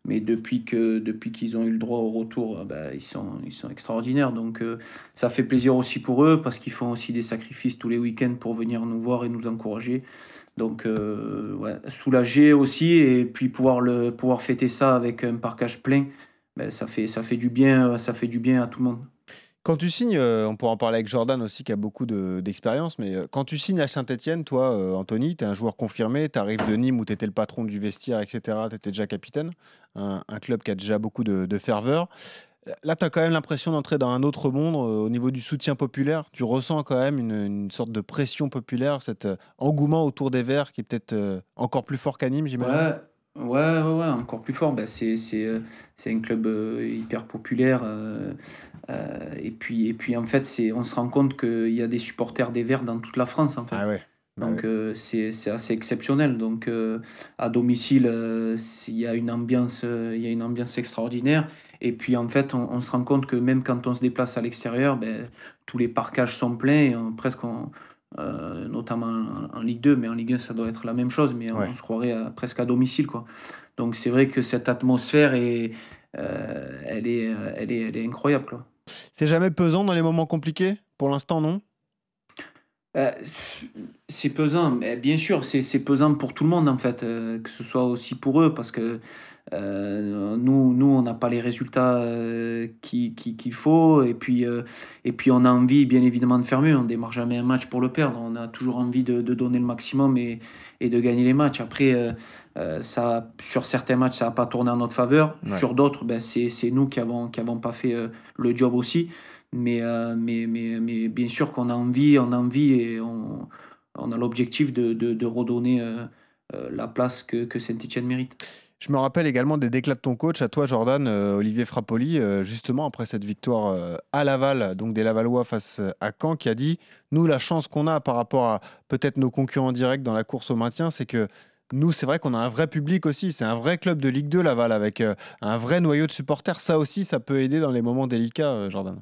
mais 0.05 0.19
depuis 0.19 0.63
que 0.63 0.99
depuis 0.99 1.31
qu'ils 1.31 1.57
ont 1.57 1.63
eu 1.63 1.71
le 1.71 1.77
droit 1.77 1.99
au 1.99 2.09
retour, 2.09 2.59
euh, 2.59 2.65
ben, 2.65 2.91
ils 2.93 3.01
sont 3.01 3.37
ils 3.45 3.51
sont 3.51 3.69
extraordinaires. 3.69 4.31
Donc 4.31 4.61
euh, 4.61 4.77
ça 5.15 5.29
fait 5.29 5.43
plaisir 5.43 5.75
aussi 5.75 5.99
pour 5.99 6.23
eux 6.23 6.41
parce 6.41 6.59
qu'ils 6.59 6.73
font 6.73 6.91
aussi 6.91 7.13
des 7.13 7.21
sacrifices 7.21 7.77
tous 7.77 7.89
les 7.89 7.97
week-ends 7.97 8.35
pour 8.39 8.53
venir 8.53 8.85
nous 8.85 8.99
voir 8.99 9.25
et 9.25 9.29
nous 9.29 9.47
encourager. 9.47 10.03
Donc, 10.55 10.85
ouais, 10.85 11.77
soulager 11.87 12.53
aussi 12.53 12.93
et 12.93 13.25
puis 13.25 13.49
pouvoir, 13.49 13.81
le, 13.81 14.11
pouvoir 14.11 14.43
fêter 14.43 14.69
ça 14.69 14.95
avec 14.95 15.23
un 15.23 15.37
parcage 15.37 15.81
plein, 15.81 16.05
ben, 16.55 16.69
ça, 16.69 16.85
fait, 16.85 17.07
ça, 17.07 17.23
fait 17.23 17.37
du 17.37 17.49
bien, 17.49 17.97
ça 17.97 18.13
fait 18.13 18.27
du 18.27 18.37
bien 18.37 18.61
à 18.61 18.67
tout 18.67 18.77
le 18.77 18.85
monde. 18.85 18.99
Quand 19.63 19.77
tu 19.77 19.89
signes, 19.89 20.17
euh, 20.17 20.45
on 20.45 20.57
pourra 20.57 20.73
en 20.73 20.77
parler 20.77 20.97
avec 20.97 21.07
Jordan 21.07 21.41
aussi, 21.41 21.63
qui 21.63 21.71
a 21.71 21.77
beaucoup 21.77 22.05
de- 22.05 22.41
d'expérience, 22.41 22.99
mais 22.99 23.15
euh, 23.15 23.27
quand 23.31 23.45
tu 23.45 23.57
signes 23.57 23.79
à 23.79 23.87
Saint-Etienne, 23.87 24.43
toi, 24.43 24.71
euh, 24.71 24.93
Anthony, 24.93 25.37
tu 25.37 25.45
es 25.45 25.47
un 25.47 25.53
joueur 25.53 25.77
confirmé, 25.77 26.27
tu 26.27 26.37
arrives 26.37 26.67
de 26.67 26.75
Nîmes 26.75 26.99
où 26.99 27.05
tu 27.05 27.13
étais 27.13 27.25
le 27.25 27.31
patron 27.31 27.63
du 27.63 27.79
vestiaire, 27.79 28.19
etc., 28.19 28.57
tu 28.69 28.75
étais 28.75 28.89
déjà 28.91 29.07
capitaine, 29.07 29.51
un, 29.95 30.21
club 30.41 30.63
qui 30.63 30.71
a 30.71 30.75
déjà 30.75 30.99
beaucoup 30.99 31.23
de, 31.23 31.57
ferveur. 31.59 32.09
Là, 32.83 32.97
tu 32.97 33.05
as 33.05 33.09
quand 33.09 33.21
même 33.21 33.31
l'impression 33.31 33.71
d'entrer 33.71 33.97
dans 33.97 34.09
un 34.09 34.23
autre 34.23 34.51
monde 34.51 34.75
au 34.75 35.09
niveau 35.09 35.31
du 35.31 35.39
soutien 35.39 35.75
populaire. 35.75 36.25
Tu 36.31 36.43
ressens 36.43 36.83
quand 36.83 36.99
même 36.99 37.19
une, 37.19 37.71
sorte 37.71 37.91
de 37.91 38.01
pression 38.01 38.49
populaire, 38.49 39.01
cet 39.01 39.27
engouement 39.57 40.05
autour 40.05 40.29
des 40.29 40.43
Verts 40.43 40.73
qui 40.73 40.81
est 40.81 40.83
peut-être 40.83 41.41
encore 41.55 41.85
plus 41.85 41.97
fort 41.97 42.17
qu'à 42.17 42.29
Nîmes, 42.29 42.47
j'imagine. 42.47 42.75
Ouais, 42.75 42.95
Ouais, 43.35 43.81
ouais, 43.81 43.81
ouais, 43.99 44.05
encore 44.07 44.41
plus 44.43 44.53
fort. 44.53 44.73
Ben, 44.73 44.85
c'est, 44.85 45.17
c'est, 45.17 45.43
euh, 45.45 45.59
c'est 45.95 46.11
un 46.13 46.19
club 46.19 46.45
euh, 46.45 46.85
hyper 46.87 47.25
populaire. 47.25 47.81
euh, 47.83 48.33
euh, 48.89 49.33
et, 49.41 49.49
puis, 49.49 49.87
et 49.87 49.93
puis, 49.95 50.15
en 50.15 50.25
fait, 50.25 50.45
c'est, 50.45 50.71
on 50.71 50.83
se 50.83 50.93
rend 50.93 51.09
compte 51.09 51.35
qu'il 51.39 51.69
y 51.73 51.81
a 51.81 51.87
des 51.87 51.97
supporters 51.99 52.51
des 52.51 52.63
Verts 52.63 52.83
dans 52.83 52.99
toute 52.99 53.17
la 53.17 53.25
France, 53.25 53.57
en 53.57 53.65
fait. 53.65 53.75
Ah 53.79 53.87
ouais. 53.87 54.01
Bah 54.37 54.47
Donc, 54.47 54.63
euh, 54.65 54.93
c'est, 54.93 55.31
c'est 55.31 55.49
assez 55.49 55.73
exceptionnel. 55.73 56.37
Donc, 56.37 56.67
euh, 56.67 56.99
à 57.39 57.49
domicile, 57.49 58.05
euh, 58.07 58.55
c'est- 58.55 58.91
il 58.91 58.99
y 58.99 59.07
a 59.07 59.13
une 59.15 59.31
ambiance, 59.31 59.81
euh, 59.83 60.13
il 60.15 60.21
y 60.23 60.27
a 60.27 60.29
une 60.31 60.43
ambiance 60.43 60.77
extraordinaire. 60.77 61.47
Et 61.81 61.91
puis, 61.91 62.15
en 62.15 62.27
fait, 62.29 62.53
on, 62.53 62.69
on 62.71 62.81
se 62.81 62.91
rend 62.91 63.03
compte 63.03 63.25
que 63.25 63.35
même 63.35 63.63
quand 63.63 63.87
on 63.87 63.93
se 63.95 64.01
déplace 64.01 64.37
à 64.37 64.41
l'extérieur, 64.41 64.97
ben, 64.97 65.27
tous 65.65 65.77
les 65.79 65.87
parcages 65.87 66.37
sont 66.37 66.55
pleins. 66.55 66.73
Et 66.91 66.95
on- 66.95 67.11
presque, 67.13 67.43
on- 67.43 67.71
euh, 68.19 68.67
notamment 68.67 69.07
en, 69.53 69.57
en 69.57 69.61
Ligue 69.61 69.81
2, 69.81 69.95
mais 69.95 70.07
en 70.07 70.13
Ligue 70.13 70.33
1, 70.33 70.39
ça 70.39 70.53
doit 70.53 70.67
être 70.67 70.85
la 70.85 70.93
même 70.93 71.09
chose. 71.09 71.33
Mais 71.33 71.51
on, 71.51 71.57
Ouais. 71.59 71.67
on 71.69 71.73
se 71.73 71.81
croirait 71.81 72.11
à- 72.11 72.29
presque 72.29 72.59
à 72.59 72.65
domicile, 72.65 73.07
quoi. 73.07 73.25
Donc, 73.77 73.95
c'est 73.95 74.09
vrai 74.09 74.27
que 74.27 74.41
cette 74.41 74.69
atmosphère, 74.69 75.33
est, 75.33 75.71
euh, 76.17 76.81
elle, 76.85 77.07
est, 77.07 77.27
euh, 77.33 77.53
elle, 77.57 77.71
est, 77.71 77.81
elle 77.89 77.97
est 77.97 78.05
incroyable. 78.05 78.59
C'est 79.15 79.27
jamais 79.27 79.49
pesant 79.51 79.83
dans 79.83 79.93
les 79.93 80.01
moments 80.01 80.25
compliqués? 80.25 80.77
Pour 80.97 81.09
l'instant, 81.09 81.41
non? 81.41 81.61
Euh, 82.95 83.11
c'est 84.07 84.29
pesant, 84.29 84.69
mais 84.69 84.95
bien 84.95 85.17
sûr, 85.17 85.43
c'est 85.43 85.79
pesant 85.79 86.13
pour 86.13 86.33
tout 86.33 86.43
le 86.43 86.49
monde 86.51 86.69
en 86.69 86.77
fait, 86.77 87.01
euh, 87.01 87.39
que 87.39 87.49
ce 87.49 87.63
soit 87.63 87.83
aussi 87.85 88.13
pour 88.13 88.39
eux, 88.39 88.53
parce 88.53 88.69
que 88.71 88.99
euh, 89.51 90.37
nous, 90.37 90.73
nous, 90.73 90.85
on 90.85 91.01
n'a 91.01 91.15
pas 91.15 91.27
les 91.27 91.41
résultats 91.41 91.95
euh, 91.97 92.67
qui- 92.81 93.15
qui- 93.15 93.35
qu'il 93.35 93.53
faut, 93.53 94.03
et 94.03 94.13
puis, 94.13 94.45
et 95.05 95.11
puis 95.11 95.31
on 95.31 95.43
a 95.43 95.49
envie 95.49 95.85
bien 95.87 96.03
évidemment 96.03 96.37
de 96.37 96.43
faire 96.45 96.61
mieux, 96.61 96.77
on 96.77 96.83
démarre 96.83 97.11
jamais 97.11 97.37
un 97.37 97.43
match 97.43 97.65
pour 97.65 97.81
le 97.81 97.89
perdre, 97.91 98.19
on 98.21 98.35
a 98.35 98.47
toujours 98.47 98.77
envie 98.77 99.03
de, 99.03 99.21
de 99.21 99.33
donner 99.33 99.57
le 99.57 99.65
maximum 99.65 100.15
et, 100.17 100.37
et 100.79 100.89
de 100.89 100.99
gagner 100.99 101.23
les 101.23 101.33
matchs. 101.33 101.61
Après, 101.61 101.95
ça, 102.81 103.31
sur 103.41 103.65
certains 103.65 103.95
matchs, 103.95 104.17
ça 104.19 104.25
n'a 104.25 104.31
pas 104.31 104.45
tourné 104.45 104.69
en 104.69 104.77
notre 104.77 104.93
faveur, 104.95 105.35
Ouais. 105.47 105.57
sur 105.57 105.73
d'autres, 105.73 106.05
ben, 106.05 106.19
c'est 106.19 106.71
nous 106.71 106.87
qui 106.87 106.99
avons, 106.99 107.27
qui 107.27 107.39
avons 107.39 107.57
pas 107.57 107.73
fait 107.73 107.95
le 108.37 108.55
job 108.55 108.73
aussi. 108.75 109.09
Mais, 109.53 109.81
euh, 109.83 110.15
mais, 110.17 110.47
mais, 110.47 110.79
mais 110.79 111.07
bien 111.07 111.29
sûr 111.29 111.53
qu'on 111.53 111.69
a 111.69 111.75
envie, 111.75 112.17
on 112.17 112.31
a 112.31 112.37
envie 112.37 112.73
et 112.73 112.99
on, 112.99 113.47
a 114.11 114.17
l'objectif 114.17 114.73
de, 114.73 114.93
de, 114.93 115.25
redonner 115.25 115.79
euh, 115.79 116.05
euh, 116.55 116.69
la 116.71 116.87
place 116.87 117.21
que, 117.21 117.45
que 117.45 117.59
Saint-Etienne 117.59 118.07
mérite. 118.07 118.35
Je 118.79 118.91
me 118.91 118.97
rappelle 118.97 119.27
également 119.27 119.59
des 119.59 119.69
déclats 119.69 119.93
de 119.93 119.99
ton 119.99 120.15
coach, 120.15 120.41
à 120.41 120.49
toi 120.49 120.65
Jordan, 120.65 121.07
Olivier 121.07 121.63
Frappoli, 121.63 122.19
justement 122.43 122.85
après 122.85 123.05
cette 123.05 123.23
victoire 123.23 123.97
à 124.11 124.23
Laval, 124.25 124.75
donc 124.75 124.93
des 124.93 125.03
Lavallois 125.03 125.45
face 125.45 125.79
à 126.01 126.11
Caen, 126.21 126.35
qui 126.35 126.49
a 126.49 126.55
dit 126.55 126.79
Nous, 127.13 127.25
la 127.25 127.39
chance 127.39 127.69
qu'on 127.69 127.87
a 127.87 128.01
par 128.01 128.15
rapport 128.15 128.43
à 128.43 128.59
peut-être 128.89 129.15
nos 129.15 129.31
concurrents 129.31 129.71
directs 129.71 130.03
dans 130.03 130.11
la 130.11 130.25
course 130.25 130.51
au 130.51 130.57
maintien, 130.57 130.91
c'est 130.91 131.05
que 131.05 131.29
nous, 131.71 131.93
c'est 131.93 132.05
vrai 132.05 132.19
qu'on 132.19 132.33
a 132.33 132.39
un 132.39 132.49
vrai 132.49 132.67
public 132.67 133.05
aussi. 133.05 133.31
C'est 133.31 133.45
un 133.45 133.55
vrai 133.55 133.77
club 133.77 134.01
de 134.01 134.09
Ligue 134.09 134.27
2, 134.27 134.41
Laval, 134.41 134.73
avec 134.73 135.01
un 135.41 135.57
vrai 135.57 135.79
noyau 135.79 136.05
de 136.05 136.11
supporters. 136.11 136.59
Ça 136.59 136.77
aussi, 136.77 137.05
ça 137.05 137.21
peut 137.21 137.39
aider 137.39 137.61
dans 137.61 137.71
les 137.71 137.81
moments 137.81 138.07
délicats, 138.07 138.67
Jordan. 138.67 138.99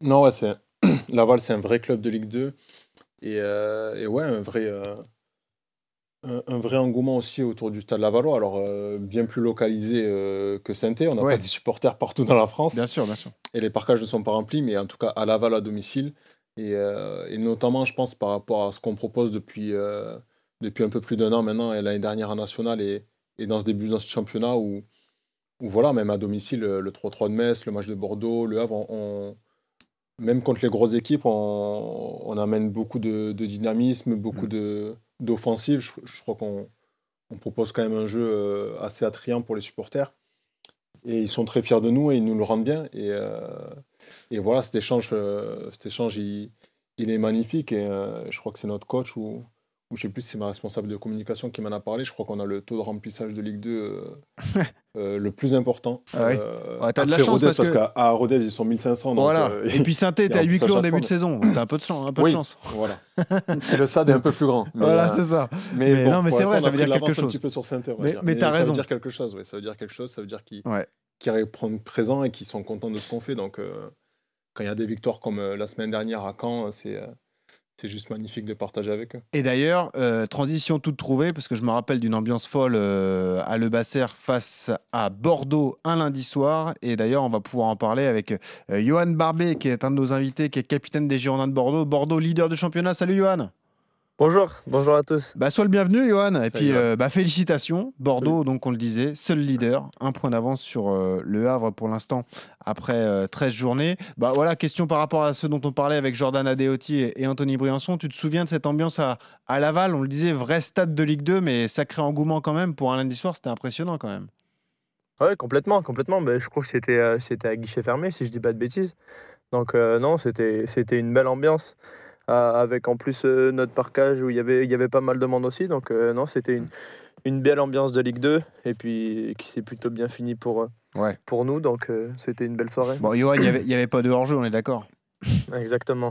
Non, 0.00 0.22
ouais, 0.22 0.32
c'est 0.32 0.54
Laval, 1.08 1.40
c'est 1.40 1.52
un 1.52 1.60
vrai 1.60 1.80
club 1.80 2.00
de 2.00 2.10
Ligue 2.10 2.26
2. 2.26 2.54
Et, 3.22 3.38
euh, 3.40 3.96
et 3.96 4.06
ouais, 4.06 4.22
un 4.24 4.40
vrai, 4.40 4.64
euh, 4.64 4.82
un, 6.22 6.42
un 6.46 6.58
vrai 6.58 6.76
engouement 6.76 7.16
aussi 7.16 7.42
autour 7.42 7.70
du 7.70 7.80
stade 7.80 8.00
Lavallois. 8.00 8.36
Alors, 8.36 8.64
euh, 8.68 8.98
bien 8.98 9.26
plus 9.26 9.42
localisé 9.42 10.02
que 10.64 10.74
saint 10.74 10.94
On 11.00 11.14
n'a 11.14 11.22
Ouais. 11.22 11.34
pas 11.34 11.38
des 11.38 11.48
supporters 11.48 11.98
partout 11.98 12.24
dans 12.24 12.34
la 12.34 12.46
France. 12.46 12.74
Bien 12.74 12.86
sûr, 12.86 13.06
bien 13.06 13.16
sûr. 13.16 13.32
Et 13.54 13.60
les 13.60 13.70
parcages 13.70 14.00
ne 14.00 14.06
sont 14.06 14.22
pas 14.22 14.32
remplis, 14.32 14.62
mais 14.62 14.76
en 14.76 14.86
tout 14.86 14.98
cas 14.98 15.08
à 15.08 15.26
Laval 15.26 15.54
à 15.54 15.60
domicile. 15.60 16.14
Et, 16.56 16.72
et 16.72 17.38
notamment, 17.38 17.84
je 17.84 17.94
pense, 17.94 18.14
par 18.14 18.30
rapport 18.30 18.66
à 18.66 18.72
ce 18.72 18.80
qu'on 18.80 18.94
propose 18.94 19.30
depuis, 19.30 19.72
depuis 20.60 20.84
un 20.84 20.88
peu 20.88 21.00
plus 21.00 21.16
d'un 21.16 21.32
an 21.32 21.42
maintenant, 21.42 21.72
et 21.72 21.82
l'année 21.82 21.98
dernière 22.00 22.30
en 22.30 22.36
national, 22.36 22.80
et, 22.80 23.04
et 23.38 23.46
dans 23.46 23.60
ce 23.60 23.64
début 23.64 23.88
dans 23.88 24.00
ce 24.00 24.08
championnat, 24.08 24.56
où, 24.56 24.82
où 25.60 25.68
voilà, 25.68 25.92
même 25.92 26.10
à 26.10 26.18
domicile, 26.18 26.60
le 26.60 26.80
le 26.80 26.92
3-3 26.92 27.28
de 27.28 27.34
Metz, 27.34 27.64
le 27.66 27.72
match 27.72 27.86
de 27.86 27.94
Bordeaux, 27.94 28.46
le 28.46 28.60
Havre, 28.60 28.90
on, 28.90 29.30
on- 29.30 29.36
même 30.18 30.42
contre 30.42 30.60
les 30.62 30.68
grosses 30.68 30.94
équipes, 30.94 31.24
on, 31.24 32.20
on 32.24 32.38
amène 32.38 32.70
beaucoup 32.70 32.98
de, 32.98 33.32
de 33.32 33.46
dynamisme, 33.46 34.14
beaucoup 34.16 34.46
de 34.46 34.94
d'offensive. 35.20 35.80
Je, 35.80 35.90
je 36.04 36.20
crois 36.22 36.34
qu'on 36.34 36.68
on 37.30 37.36
propose 37.36 37.72
quand 37.72 37.82
même 37.82 37.96
un 37.96 38.06
jeu 38.06 38.26
euh, 38.26 38.78
assez 38.80 39.04
attrayant 39.04 39.42
pour 39.42 39.54
les 39.54 39.60
supporters. 39.60 40.12
Et 41.04 41.18
ils 41.20 41.28
sont 41.28 41.44
très 41.44 41.62
fiers 41.62 41.80
de 41.80 41.90
nous 41.90 42.10
et 42.10 42.16
ils 42.16 42.24
nous 42.24 42.36
le 42.36 42.42
rendent 42.42 42.64
bien. 42.64 42.84
Et, 42.92 43.10
euh, 43.10 43.40
et 44.30 44.38
voilà, 44.38 44.62
cet 44.62 44.74
échange, 44.74 45.10
euh, 45.12 45.70
cet 45.70 45.86
échange 45.86 46.16
il, 46.16 46.50
il 46.96 47.10
est 47.10 47.18
magnifique. 47.18 47.72
Et 47.72 47.86
euh, 47.86 48.28
je 48.30 48.38
crois 48.40 48.52
que 48.52 48.58
c'est 48.58 48.66
notre 48.66 48.86
coach 48.86 49.16
ou, 49.16 49.44
ou 49.90 49.96
je 49.96 50.02
sais 50.02 50.08
plus 50.10 50.20
si 50.22 50.28
c'est 50.32 50.38
ma 50.38 50.46
responsable 50.48 50.86
de 50.88 50.96
communication 50.96 51.48
qui 51.50 51.62
m'en 51.62 51.72
a 51.72 51.80
parlé. 51.80 52.04
Je 52.04 52.12
crois 52.12 52.26
qu'on 52.26 52.40
a 52.40 52.44
le 52.44 52.60
taux 52.60 52.76
de 52.76 52.82
remplissage 52.82 53.32
de 53.32 53.40
Ligue 53.40 53.58
2 53.60 53.70
euh, 54.56 54.62
euh, 54.98 55.18
le 55.18 55.30
plus 55.32 55.54
important. 55.54 56.02
Ah 56.12 56.26
ouais. 56.26 56.38
Euh, 56.38 56.78
Ouais, 56.80 56.92
t'as 56.92 57.06
de 57.06 57.10
la 57.10 57.18
chance 57.18 57.28
Rodez, 57.40 57.52
parce 57.56 57.70
qu'à 57.70 58.10
Rodez, 58.10 58.36
ils 58.44 58.52
sont 58.52 58.64
1500. 58.66 59.14
donc, 59.14 59.22
voilà. 59.24 59.50
euh, 59.50 59.64
Et 59.64 59.82
puis 59.82 59.94
saint 59.94 60.08
à 60.08 60.10
en 60.10 60.42
8 60.42 60.46
plus 60.46 60.62
à 60.62 60.66
clos 60.66 60.76
en 60.76 60.80
début 60.82 61.00
de 61.00 61.06
saison. 61.06 61.40
T'as 61.40 61.62
un 61.62 61.66
peu 61.66 61.78
de 61.78 61.82
chance. 61.82 62.06
Un 62.08 62.12
peu 62.12 62.22
Oui. 62.22 62.30
de 62.30 62.36
chance. 62.36 62.58
Voilà. 62.74 62.98
le 63.78 63.86
stade 63.86 64.10
est 64.10 64.12
un 64.12 64.20
peu 64.20 64.32
plus 64.32 64.46
grand. 64.46 64.64
Mais, 64.74 64.84
Voilà, 64.84 65.14
c'est 65.16 65.24
ça. 65.24 65.48
mais, 65.74 65.92
Mais 65.94 66.04
bon, 66.04 66.10
non, 66.10 66.22
mais 66.22 66.30
pour 66.30 66.38
c'est 66.38 66.44
vrai, 66.44 66.60
ça 66.60 66.70
veut 66.70 66.76
dire 66.76 66.86
quelque 66.92 67.10
un 67.10 67.14
chose. 67.14 67.32
petit 67.32 67.38
peu 67.38 67.48
sur 67.48 67.64
Saint-Étienne, 67.64 67.96
va 67.98 68.04
Mais- 68.04 68.14
mais 68.22 68.36
t'as 68.36 68.52
Ça 68.52 68.58
raison. 68.58 68.66
veut 68.72 68.74
dire 68.74 68.86
quelque 68.86 69.08
chose, 69.10 69.34
ouais. 69.34 69.44
Ça 69.44 69.56
veut 69.56 69.62
dire 69.62 69.76
quelque 69.76 69.92
chose. 69.94 70.10
Ça 70.12 70.20
veut 70.20 70.26
dire 70.28 70.44
qu'ils 70.44 70.62
répondent 71.32 71.82
présents 71.82 72.24
et 72.24 72.30
qui 72.30 72.44
sont 72.44 72.62
contents 72.62 72.90
de 72.90 72.98
ce 72.98 73.08
qu'on 73.08 73.20
fait. 73.20 73.34
Donc, 73.34 73.58
quand 74.54 74.64
il 74.64 74.66
y 74.66 74.70
a 74.70 74.74
des 74.74 74.86
victoires 74.86 75.20
comme 75.20 75.40
la 75.54 75.66
semaine 75.66 75.90
dernière 75.90 76.24
à 76.26 76.36
Caen, 76.38 76.70
c'est 76.72 77.00
c'est 77.80 77.88
juste 77.88 78.10
magnifique 78.10 78.44
de 78.44 78.54
partager 78.54 78.90
avec 78.90 79.14
eux. 79.14 79.20
Et 79.32 79.42
d'ailleurs, 79.42 79.90
euh, 79.96 80.26
transition 80.26 80.78
toute 80.78 80.96
trouvée, 80.96 81.28
parce 81.28 81.46
que 81.46 81.54
je 81.54 81.62
me 81.62 81.70
rappelle 81.70 82.00
d'une 82.00 82.14
ambiance 82.14 82.46
folle 82.46 82.74
euh, 82.74 83.40
à 83.46 83.56
Le 83.56 83.68
Basser 83.68 84.06
face 84.18 84.70
à 84.92 85.10
Bordeaux 85.10 85.78
un 85.84 85.96
lundi 85.96 86.24
soir. 86.24 86.74
Et 86.82 86.96
d'ailleurs, 86.96 87.22
on 87.22 87.30
va 87.30 87.40
pouvoir 87.40 87.68
en 87.68 87.76
parler 87.76 88.04
avec 88.04 88.32
euh, 88.32 88.38
Johan 88.70 89.06
Barbet, 89.06 89.56
qui 89.56 89.68
est 89.68 89.84
un 89.84 89.90
de 89.90 89.96
nos 89.96 90.12
invités, 90.12 90.50
qui 90.50 90.58
est 90.58 90.64
capitaine 90.64 91.06
des 91.06 91.18
Girondins 91.18 91.48
de 91.48 91.52
Bordeaux. 91.52 91.84
Bordeaux, 91.84 92.18
leader 92.18 92.48
du 92.48 92.56
championnat. 92.56 92.94
Salut 92.94 93.16
Johan 93.16 93.50
Bonjour, 94.18 94.50
bonjour 94.66 94.96
à 94.96 95.04
tous. 95.04 95.34
bah, 95.36 95.48
Sois 95.48 95.62
le 95.62 95.70
bienvenu, 95.70 96.08
Johan. 96.08 96.42
Et 96.42 96.50
puis, 96.50 96.72
euh, 96.72 96.96
bah, 96.96 97.08
félicitations. 97.08 97.94
Bordeaux, 98.00 98.42
donc 98.42 98.66
on 98.66 98.72
le 98.72 98.76
disait, 98.76 99.14
seul 99.14 99.38
leader. 99.38 99.88
Un 100.00 100.10
point 100.10 100.30
d'avance 100.30 100.60
sur 100.60 100.90
euh, 100.90 101.22
le 101.24 101.48
Havre 101.48 101.70
pour 101.70 101.86
l'instant, 101.86 102.24
après 102.64 102.96
euh, 102.96 103.28
13 103.28 103.52
journées. 103.52 103.96
Bah, 104.16 104.32
voilà, 104.34 104.56
question 104.56 104.88
par 104.88 104.98
rapport 104.98 105.22
à 105.22 105.34
ce 105.34 105.46
dont 105.46 105.60
on 105.62 105.70
parlait 105.70 105.94
avec 105.94 106.16
Jordan 106.16 106.48
Adeoti 106.48 106.96
et, 106.98 107.22
et 107.22 107.28
Anthony 107.28 107.56
Briançon. 107.56 107.96
Tu 107.96 108.08
te 108.08 108.14
souviens 108.16 108.42
de 108.42 108.48
cette 108.48 108.66
ambiance 108.66 108.98
à, 108.98 109.18
à 109.46 109.60
Laval? 109.60 109.94
On 109.94 110.02
le 110.02 110.08
disait, 110.08 110.32
vrai 110.32 110.60
stade 110.60 110.96
de 110.96 111.02
Ligue 111.04 111.22
2, 111.22 111.40
mais 111.40 111.68
sacré 111.68 112.02
engouement 112.02 112.40
quand 112.40 112.54
même. 112.54 112.74
Pour 112.74 112.92
un 112.92 112.96
lundi 112.96 113.14
soir, 113.14 113.36
c'était 113.36 113.50
impressionnant 113.50 113.98
quand 113.98 114.08
même. 114.08 114.26
Ouais, 115.20 115.36
complètement, 115.36 115.80
complètement. 115.82 116.20
Ben, 116.22 116.40
je 116.40 116.48
crois 116.48 116.64
que 116.64 116.68
c'était 116.68 116.98
euh, 116.98 117.20
c'était 117.20 117.48
à 117.48 117.56
guichet 117.56 117.84
fermé, 117.84 118.10
si 118.10 118.24
je 118.24 118.30
dis 118.32 118.40
pas 118.40 118.52
de 118.52 118.58
bêtises. 118.58 118.96
Donc 119.52 119.76
euh, 119.76 120.00
non, 120.00 120.16
c'était 120.16 120.64
c'était 120.66 120.98
une 120.98 121.12
belle 121.14 121.28
ambiance. 121.28 121.76
Avec 122.28 122.88
en 122.88 122.96
plus 122.96 123.22
euh, 123.24 123.50
notre 123.52 123.72
parcage 123.72 124.22
où 124.22 124.30
il 124.30 124.36
y 124.36 124.40
avait 124.40 124.64
il 124.64 124.70
y 124.70 124.74
avait 124.74 124.88
pas 124.88 125.00
mal 125.00 125.18
de 125.18 125.26
monde 125.26 125.44
aussi. 125.46 125.66
Donc 125.68 125.90
euh, 125.90 126.12
non, 126.12 126.26
c'était 126.26 126.54
une, 126.56 126.66
une 127.24 127.40
belle 127.40 127.60
ambiance 127.60 127.92
de 127.92 128.00
Ligue 128.00 128.18
2 128.18 128.40
et 128.64 128.74
puis 128.74 129.34
qui 129.38 129.50
s'est 129.50 129.62
plutôt 129.62 129.90
bien 129.90 130.08
fini 130.08 130.34
pour 130.34 130.62
euh, 130.62 130.66
Ouais. 130.96 131.18
pour 131.26 131.44
nous. 131.44 131.60
Donc 131.60 131.90
c'était 132.16 132.46
une 132.46 132.56
belle 132.56 132.70
soirée. 132.70 132.96
Bon, 132.98 133.14
Johan, 133.14 133.34
il 133.34 133.64
n'y 133.66 133.74
avait 133.74 133.86
pas 133.86 134.00
de 134.02 134.08
hors-jeu, 134.10 134.36
on 134.36 134.44
est 134.44 134.50
d'accord 134.50 134.86
Exactement. 135.56 136.10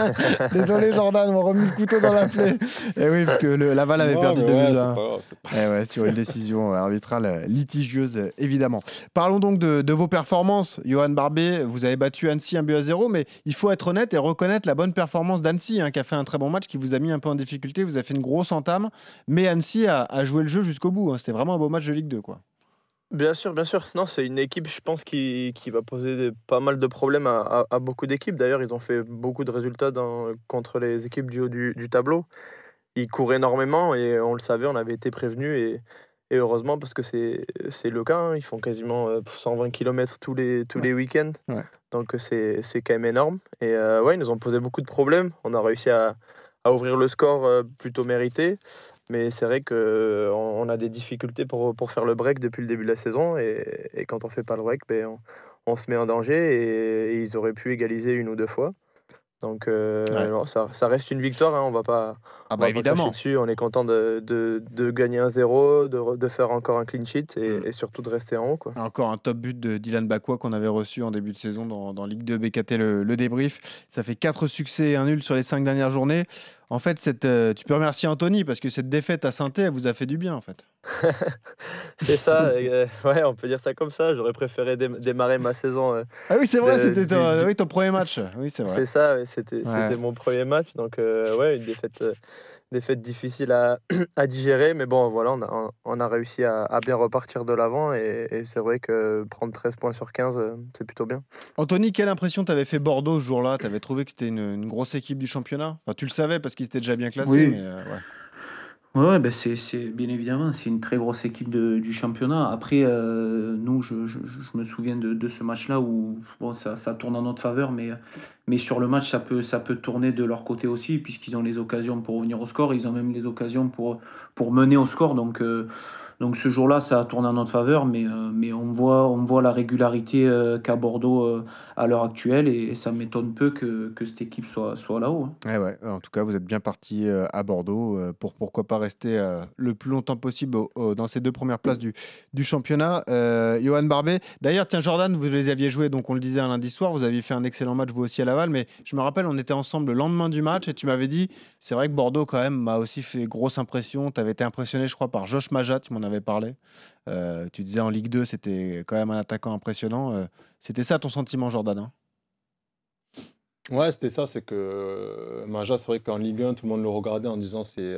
Désolé, 0.52 0.92
Jordan, 0.92 1.30
on 1.30 1.40
remet 1.42 1.66
le 1.66 1.72
couteau 1.76 2.00
dans 2.00 2.12
la 2.12 2.26
plaie. 2.26 2.56
Et 2.96 3.08
oui, 3.08 3.24
parce 3.24 3.38
que 3.38 3.46
le 3.46 3.72
Laval 3.74 4.00
avait 4.00 4.14
Non, 4.14 4.20
perdu 4.20 4.40
mais 4.42 4.46
2 4.46 4.52
ouais, 4.52 4.78
un. 4.78 4.94
pas 4.94 5.06
grave, 5.06 5.18
c'est 5.22 5.38
pas- 5.38 5.50
Eh 5.56 5.68
ouais, 5.68 5.84
sur 5.84 6.04
une 6.06 6.14
décision 6.14 6.72
arbitrale 6.72 7.24
euh, 7.26 7.46
litigieuse, 7.46 8.16
euh, 8.16 8.28
évidemment. 8.38 8.80
Parlons 9.14 9.38
donc 9.38 9.58
de, 9.58 9.82
de 9.82 9.92
vos 9.92 10.08
performances. 10.08 10.80
Johan 10.84 11.10
Barbet, 11.10 11.62
vous 11.62 11.84
avez 11.84 11.96
battu 11.96 12.28
Annecy 12.30 12.56
1 12.56 12.62
but 12.64 12.74
à 12.74 12.82
0, 12.82 13.08
mais 13.08 13.26
il 13.44 13.54
faut 13.54 13.70
être 13.70 13.88
honnête 13.88 14.12
et 14.14 14.18
reconnaître 14.18 14.66
la 14.66 14.74
bonne 14.74 14.92
performance 14.92 15.40
d'Annecy, 15.42 15.80
hein, 15.80 15.90
qui 15.90 15.98
a 16.00 16.04
fait 16.04 16.16
un 16.16 16.24
très 16.24 16.38
bon 16.38 16.50
match, 16.50 16.66
qui 16.66 16.76
vous 16.78 16.94
a 16.94 16.98
mis 16.98 17.12
un 17.12 17.18
peu 17.20 17.28
en 17.28 17.34
difficulté. 17.36 17.84
Vous 17.84 17.96
avez 17.96 18.04
fait 18.04 18.14
une 18.14 18.22
grosse 18.22 18.50
entame, 18.52 18.88
mais 19.28 19.46
Annecy 19.46 19.86
a, 19.86 20.02
a 20.04 20.24
joué 20.24 20.42
le 20.42 20.48
jeu 20.48 20.62
jusqu'au 20.62 20.90
bout. 20.90 21.12
hein. 21.12 21.18
C'était 21.18 21.32
vraiment 21.32 21.54
un 21.54 21.58
beau 21.58 21.68
match 21.68 21.86
de 21.86 21.92
Ligue 21.92 22.08
2. 22.08 22.20
Quoi. 22.22 22.40
Bien 23.10 23.32
sûr, 23.32 23.54
bien 23.54 23.64
sûr. 23.64 23.86
Non, 23.94 24.04
c'est 24.04 24.26
une 24.26 24.38
équipe, 24.38 24.68
je 24.68 24.80
pense, 24.80 25.02
qui, 25.02 25.52
qui 25.54 25.70
va 25.70 25.80
poser 25.80 26.14
des- 26.16 26.36
pas 26.46 26.60
mal 26.60 26.76
de 26.76 26.86
problèmes 26.86 27.26
à, 27.26 27.40
à- 27.40 27.66
à 27.70 27.78
beaucoup 27.78 28.06
d'équipes. 28.06 28.36
D'ailleurs, 28.36 28.62
ils 28.62 28.74
ont 28.74 28.78
fait 28.78 29.02
beaucoup 29.02 29.44
de 29.44 29.50
résultats 29.50 29.90
dans- 29.90 30.32
contre 30.46 30.78
les 30.78 31.06
équipes 31.06 31.30
du 31.30 31.40
haut 31.40 31.48
du, 31.48 31.72
du 31.74 31.88
tableau. 31.88 32.26
Ils 32.96 33.08
courent 33.08 33.34
énormément 33.34 33.94
et 33.94 34.20
on 34.20 34.34
le 34.34 34.40
savait, 34.40 34.66
on 34.66 34.76
avait 34.76 34.94
été 34.94 35.10
prévenus. 35.10 35.58
Et, 35.58 35.82
et 36.34 36.38
heureusement, 36.38 36.78
parce 36.78 36.94
que 36.94 37.02
c'est 37.02 37.46
c'est 37.70 37.90
le 37.90 38.04
cas, 38.04 38.16
hein, 38.16 38.36
ils 38.36 38.44
font 38.44 38.58
quasiment 38.58 39.08
euh, 39.08 39.20
120 39.36 39.70
km 39.70 40.18
tous 40.18 40.34
les, 40.34 40.64
tous 40.66 40.80
les 40.80 40.92
week-ends. 40.94 41.32
Ouais. 41.48 41.64
Donc 41.92 42.14
euh, 42.14 42.18
c'est 42.18 42.62
c'est 42.62 42.82
quand 42.82 42.94
même 42.94 43.06
énorme. 43.06 43.38
Et 43.62 43.72
euh, 43.74 44.02
ouais, 44.02 44.14
ils 44.16 44.18
nous 44.20 44.30
ont 44.30 44.38
posé 44.38 44.60
beaucoup 44.60 44.82
de 44.82 44.86
problèmes. 44.86 45.32
On 45.44 45.54
a 45.54 45.60
réussi 45.62 45.90
à, 45.90 46.16
à 46.64 46.72
ouvrir 46.72 46.96
le 46.96 47.08
score 47.08 47.46
euh, 47.46 47.62
plutôt 47.78 48.04
mérité. 48.04 48.56
Mais 49.10 49.30
c'est 49.30 49.46
vrai 49.46 49.62
qu'on 49.62 49.74
on 49.74 50.68
a 50.68 50.76
des 50.76 50.88
difficultés 50.88 51.46
pour, 51.46 51.74
pour 51.74 51.90
faire 51.92 52.04
le 52.04 52.14
break 52.14 52.40
depuis 52.40 52.62
le 52.62 52.68
début 52.68 52.84
de 52.84 52.88
la 52.88 52.96
saison. 52.96 53.38
Et, 53.38 54.04
quand 54.06 54.24
on 54.24 54.28
fait 54.28 54.44
pas 54.44 54.56
le 54.56 54.62
break, 54.62 54.82
ben, 54.88 55.18
on, 55.66 55.76
se 55.76 55.90
met 55.90 55.96
en 55.96 56.06
danger. 56.06 57.12
Et 57.14 57.22
ils 57.22 57.36
auraient 57.36 57.54
pu 57.54 57.72
égaliser 57.72 58.12
une 58.12 58.28
ou 58.28 58.36
deux 58.36 58.46
fois. 58.46 58.74
Donc 59.40 59.68
euh, 59.68 60.04
Ouais. 60.10 60.28
non, 60.28 60.44
ça, 60.44 60.68
ça 60.72 60.88
reste 60.88 61.10
une 61.12 61.20
victoire, 61.20 61.54
hein, 61.54 61.62
on 61.64 61.70
va 61.70 61.82
pas, 61.84 62.16
Ah 62.50 62.54
on 62.54 62.56
bah 62.56 62.64
va 62.66 62.70
évidemment. 62.70 63.08
dessus. 63.10 63.36
On 63.36 63.46
est 63.46 63.54
content 63.54 63.84
de, 63.84 64.20
de- 64.24 64.62
de 64.72 64.90
gagner 64.90 65.18
un 65.20 65.28
0, 65.28 65.86
de, 65.86 65.96
re- 65.98 66.18
de 66.18 66.28
faire 66.28 66.50
encore 66.50 66.78
un 66.78 66.84
clean 66.84 67.04
sheet 67.04 67.26
et, 67.36 67.60
Mm. 67.60 67.66
et 67.66 67.72
surtout 67.72 68.02
de 68.02 68.08
rester 68.08 68.36
en 68.36 68.50
haut. 68.50 68.56
Quoi. 68.56 68.72
Encore 68.76 69.10
un 69.10 69.16
top 69.16 69.36
but 69.36 69.58
de 69.58 69.78
Dylan 69.78 70.08
Bakwa 70.08 70.38
qu'on 70.38 70.52
avait 70.52 70.66
reçu 70.66 71.02
en 71.04 71.10
début 71.12 71.30
de 71.32 71.36
saison 71.38 71.66
dans, 71.66 71.94
dans 71.94 72.06
Ligue 72.06 72.24
2 72.24 72.36
BKT, 72.38 72.72
le, 72.78 73.04
le 73.04 73.16
débrief. 73.16 73.84
Ça 73.88 74.02
fait 74.02 74.16
4 74.16 74.48
succès 74.48 74.90
et 74.90 74.96
un 74.96 75.04
nul 75.06 75.22
sur 75.22 75.34
les 75.36 75.44
5 75.44 75.62
dernières 75.62 75.90
journées. 75.90 76.24
En 76.70 76.78
fait, 76.78 76.98
cette, 76.98 77.24
euh, 77.24 77.54
tu 77.54 77.64
peux 77.64 77.74
remercier 77.74 78.08
Anthony 78.08 78.44
parce 78.44 78.60
que 78.60 78.68
cette 78.68 78.88
défaite 78.90 79.24
à 79.24 79.30
saint 79.32 79.50
elle 79.56 79.70
vous 79.70 79.86
a 79.86 79.94
fait 79.94 80.04
du 80.04 80.18
bien 80.18 80.34
en 80.34 80.42
fait. 80.42 80.66
C'est 82.00 82.16
ça, 82.16 82.44
euh, 82.46 82.86
ouais, 83.04 83.22
on 83.24 83.34
peut 83.34 83.48
dire 83.48 83.58
ça 83.60 83.74
comme 83.74 83.90
ça. 83.90 84.14
J'aurais 84.14 84.32
préféré 84.32 84.76
dé- 84.76 84.88
démarrer 85.00 85.38
ma 85.38 85.54
saison. 85.54 85.94
euh, 85.94 86.04
Ah 86.30 86.36
oui, 86.38 86.46
c'est 86.46 86.58
vrai, 86.58 86.78
c'était 86.78 87.06
ton, 87.06 87.38
du- 87.40 87.46
oui, 87.46 87.54
ton 87.54 87.66
premier 87.66 87.90
match. 87.90 88.20
Oui, 88.36 88.50
c'est 88.50 88.62
vrai. 88.64 88.74
C'est 88.76 88.86
ça, 88.86 89.24
c'était 89.26 89.66
Ouais. 89.66 89.96
mon 89.96 90.12
premier 90.12 90.44
match. 90.44 90.74
Donc, 90.74 90.96
ouais, 90.98 91.56
une 91.56 91.64
défaite, 91.64 92.04
défaite 92.72 93.00
difficile 93.00 93.52
à, 93.52 93.78
à 94.16 94.26
digérer. 94.26 94.74
Mais 94.74 94.86
bon, 94.86 95.08
voilà, 95.10 95.32
on 95.32 95.42
a, 95.42 95.70
on 95.84 96.00
a 96.00 96.08
réussi 96.08 96.44
à, 96.44 96.64
à 96.64 96.80
bien 96.80 96.96
repartir 96.96 97.44
de 97.44 97.52
l'avant. 97.52 97.92
Et, 97.94 98.28
et 98.30 98.44
c'est 98.44 98.60
vrai 98.60 98.78
que 98.80 99.24
prendre 99.30 99.52
13 99.52 99.76
points 99.76 99.92
sur 99.92 100.12
15, 100.12 100.38
euh, 100.38 100.56
c'est 100.76 100.84
plutôt 100.84 101.06
bien. 101.06 101.22
Anthony, 101.56 101.92
quelle 101.92 102.08
impression 102.08 102.44
t'avais 102.44 102.64
fait 102.64 102.78
Bordeaux 102.78 103.20
ce 103.20 103.24
jour-là? 103.24 103.58
T'avais 103.58 103.80
trouvé 103.80 104.04
que 104.04 104.10
c'était 104.10 104.28
une, 104.28 104.38
une 104.38 104.66
grosse 104.68 104.94
équipe 104.94 105.18
du 105.18 105.26
championnat? 105.26 105.78
Enfin, 105.86 105.94
Tu 105.96 106.04
le 106.04 106.10
savais 106.10 106.40
parce 106.40 106.54
qu'ils 106.54 106.66
étaient 106.66 106.80
déjà 106.80 106.96
bien 106.96 107.10
classés. 107.10 107.30
Oui. 107.30 107.48
mais, 107.48 107.60
euh, 107.60 107.76
ouais. 107.84 108.00
Ouais, 108.94 109.20
c'est 109.30 109.90
bien 109.90 110.08
évidemment, 110.08 110.50
c'est 110.52 110.70
une 110.70 110.80
très 110.80 110.96
grosse 110.96 111.24
équipe 111.24 111.50
du 111.50 111.92
championnat. 111.92 112.48
Après, 112.50 112.82
euh, 112.82 113.54
nous, 113.56 113.82
je, 113.82 113.94
me 114.54 114.64
souviens 114.64 114.96
de, 114.96 115.28
ce 115.28 115.44
match-là 115.44 115.80
où 115.80 116.18
ça, 116.54 116.94
tourne 116.94 117.14
en 117.14 117.22
notre 117.22 117.40
faveur, 117.40 117.70
mais, 117.70 118.58
sur 118.58 118.80
le 118.80 118.88
match, 118.88 119.10
ça 119.10 119.20
peut, 119.20 119.76
tourner 119.76 120.10
de 120.10 120.24
leur 120.24 120.42
côté 120.42 120.66
aussi, 120.66 120.98
puisqu'ils 120.98 121.36
ont 121.36 121.42
les 121.42 121.58
occasions 121.58 122.00
pour 122.00 122.16
revenir 122.16 122.40
au 122.40 122.46
score, 122.46 122.72
ils 122.74 122.88
ont 122.88 122.92
même 122.92 123.12
les 123.12 123.26
occasions 123.26 123.68
pour, 123.68 124.00
pour 124.34 124.52
mener 124.52 124.76
au 124.76 124.86
score. 124.86 125.14
Donc, 125.14 125.42
euh, 125.42 125.68
donc 126.20 126.36
ce 126.36 126.48
jour-là, 126.48 126.80
ça 126.80 127.00
a 127.00 127.04
tourné 127.04 127.28
en 127.28 127.34
notre 127.34 127.50
faveur, 127.50 127.86
mais, 127.86 128.04
euh, 128.04 128.30
mais 128.34 128.52
on, 128.52 128.72
voit, 128.72 129.08
on 129.08 129.24
voit 129.24 129.40
la 129.40 129.52
régularité 129.52 130.26
euh, 130.26 130.58
qu'a 130.58 130.74
Bordeaux 130.74 131.24
euh, 131.24 131.44
à 131.76 131.86
l'heure 131.86 132.02
actuelle, 132.02 132.48
et, 132.48 132.74
ça 132.74 132.90
m'étonne 132.90 133.34
peu 133.34 133.50
que, 133.50 133.90
que 133.94 134.04
cette 134.04 134.22
équipe 134.22 134.44
soit, 134.46 134.74
soit 134.74 134.98
là-haut. 134.98 135.28
hein. 135.46 135.60
Ouais. 135.60 135.78
En 135.84 136.00
tout 136.00 136.10
cas, 136.10 136.24
vous 136.24 136.34
êtes 136.34 136.44
bien 136.44 136.58
parti 136.58 137.06
euh, 137.06 137.26
à 137.32 137.42
Bordeaux 137.44 138.00
pour 138.18 138.34
pourquoi 138.34 138.64
pas 138.64 138.78
rester 138.78 139.20
le 139.56 139.74
plus 139.74 139.90
longtemps 139.90 140.16
possible 140.16 140.56
dans 140.96 141.06
ces 141.06 141.20
deux 141.20 141.32
premières 141.32 141.58
places 141.58 141.78
du, 141.78 141.94
du 142.34 142.44
championnat. 142.44 143.04
Johan 143.60 143.84
Barbet. 143.84 144.20
D'ailleurs, 144.40 144.66
tiens, 144.66 144.80
Jordan, 144.80 145.16
vous 145.16 145.24
les 145.24 145.48
aviez 145.48 145.70
joués, 145.70 145.88
donc 145.88 146.10
on 146.10 146.14
le 146.14 146.20
disait 146.20 146.40
un 146.40 146.48
lundi 146.48 146.70
soir. 146.70 146.92
Vous 146.92 147.04
aviez 147.04 147.22
fait 147.22 147.34
un 147.34 147.44
excellent 147.44 147.74
match 147.74 147.90
vous 147.90 148.02
aussi 148.02 148.22
à 148.22 148.24
Laval, 148.24 148.50
mais 148.50 148.66
je 148.84 148.96
me 148.96 149.02
rappelle, 149.02 149.26
on 149.26 149.36
était 149.38 149.52
ensemble 149.52 149.88
le 149.92 149.98
lendemain 149.98 150.28
du 150.28 150.42
match 150.42 150.68
et 150.68 150.74
tu 150.74 150.86
m'avais 150.86 151.08
dit, 151.08 151.28
c'est 151.60 151.74
vrai 151.74 151.88
que 151.88 151.92
Bordeaux 151.94 152.26
quand 152.26 152.40
même 152.40 152.56
m'a 152.56 152.76
aussi 152.78 153.02
fait 153.02 153.24
grosse 153.24 153.58
impression. 153.58 154.10
Tu 154.10 154.20
avais 154.20 154.32
été 154.32 154.44
impressionné, 154.44 154.86
je 154.86 154.94
crois, 154.94 155.08
par 155.08 155.26
Josh 155.26 155.50
Majat, 155.50 155.80
tu 155.80 155.92
m'en 155.92 156.02
avais 156.08 156.20
parlé. 156.20 156.54
Euh, 157.08 157.48
tu 157.52 157.62
disais 157.62 157.80
en 157.80 157.90
Ligue 157.90 158.08
2, 158.08 158.24
c'était 158.24 158.84
quand 158.86 158.96
même 158.96 159.10
un 159.10 159.18
attaquant 159.18 159.52
impressionnant. 159.52 160.12
Euh, 160.12 160.26
c'était 160.60 160.82
ça 160.82 160.98
ton 160.98 161.08
sentiment, 161.08 161.48
Jordan 161.50 161.78
hein? 161.78 161.92
Ouais, 163.70 163.92
c'était 163.92 164.08
ça, 164.08 164.26
c'est 164.26 164.42
que 164.42 164.54
euh, 164.54 165.46
Maja, 165.46 165.76
c'est 165.78 165.86
vrai 165.86 166.00
qu'en 166.00 166.16
Ligue 166.16 166.42
1, 166.42 166.54
tout 166.54 166.66
le 166.66 166.70
monde 166.70 166.82
le 166.82 166.88
regardait 166.88 167.28
en 167.28 167.36
disant 167.36 167.64
c'est 167.64 167.96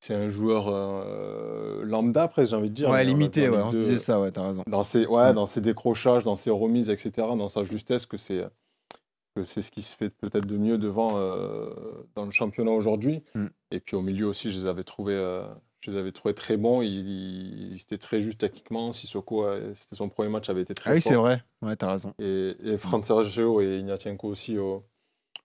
c'est 0.00 0.14
un 0.14 0.28
joueur 0.28 0.66
euh, 0.68 1.82
lambda, 1.82 2.24
après, 2.24 2.44
j'ai 2.44 2.54
envie 2.54 2.68
de 2.68 2.74
dire. 2.74 2.90
Ouais, 2.90 3.04
limité, 3.04 3.48
ouais, 3.48 3.62
on 3.62 3.70
2, 3.70 3.78
disait 3.78 3.98
ça, 3.98 4.20
ouais, 4.20 4.30
t'as 4.30 4.42
raison. 4.46 4.62
Dans 4.66 4.82
ses, 4.82 5.06
ouais, 5.06 5.32
Mm. 5.32 5.34
dans 5.34 5.46
ses 5.46 5.62
décrochages, 5.62 6.24
dans 6.24 6.36
ses 6.36 6.50
remises, 6.50 6.90
etc., 6.90 7.10
dans 7.16 7.48
sa 7.48 7.64
justesse, 7.64 8.04
que 8.04 8.18
c'est 8.18 8.44
que 9.34 9.44
c'est 9.44 9.62
ce 9.62 9.70
qui 9.70 9.80
se 9.82 9.96
fait 9.96 10.10
peut-être 10.10 10.46
de 10.46 10.58
mieux 10.58 10.76
devant 10.76 11.12
euh, 11.14 11.70
dans 12.14 12.26
le 12.26 12.32
championnat 12.32 12.70
aujourd'hui. 12.70 13.22
Mm. 13.34 13.46
Et 13.70 13.80
puis 13.80 13.96
au 13.96 14.02
milieu 14.02 14.26
aussi, 14.26 14.52
je 14.52 14.60
les 14.60 14.66
avais 14.66 14.84
trouvés, 14.84 15.14
euh, 15.14 15.42
je 15.84 15.90
les 15.90 15.96
avais 15.98 16.12
trouvés 16.12 16.34
très 16.34 16.56
bons. 16.56 16.80
Il, 16.82 16.88
il- 17.72 17.78
c'était 17.78 17.98
très 17.98 18.20
juste 18.20 18.38
techniquement. 18.38 18.92
Sissoko, 18.92 19.44
euh, 19.44 19.72
c'était 19.78 19.96
son 19.96 20.08
premier 20.08 20.28
match, 20.30 20.48
avait 20.48 20.62
été 20.62 20.74
très 20.74 20.90
Ah 20.90 20.94
oui, 20.94 21.02
c'est 21.02 21.14
vrai. 21.14 21.42
Ouais, 21.62 21.76
t'as 21.76 21.92
raison. 21.92 22.14
Et, 22.18 22.56
et 22.64 22.76
Franz 22.78 23.04
Sergio 23.06 23.60
et 23.60 23.78
Ignatienko 23.80 24.28
aussi 24.28 24.58
au, 24.58 24.84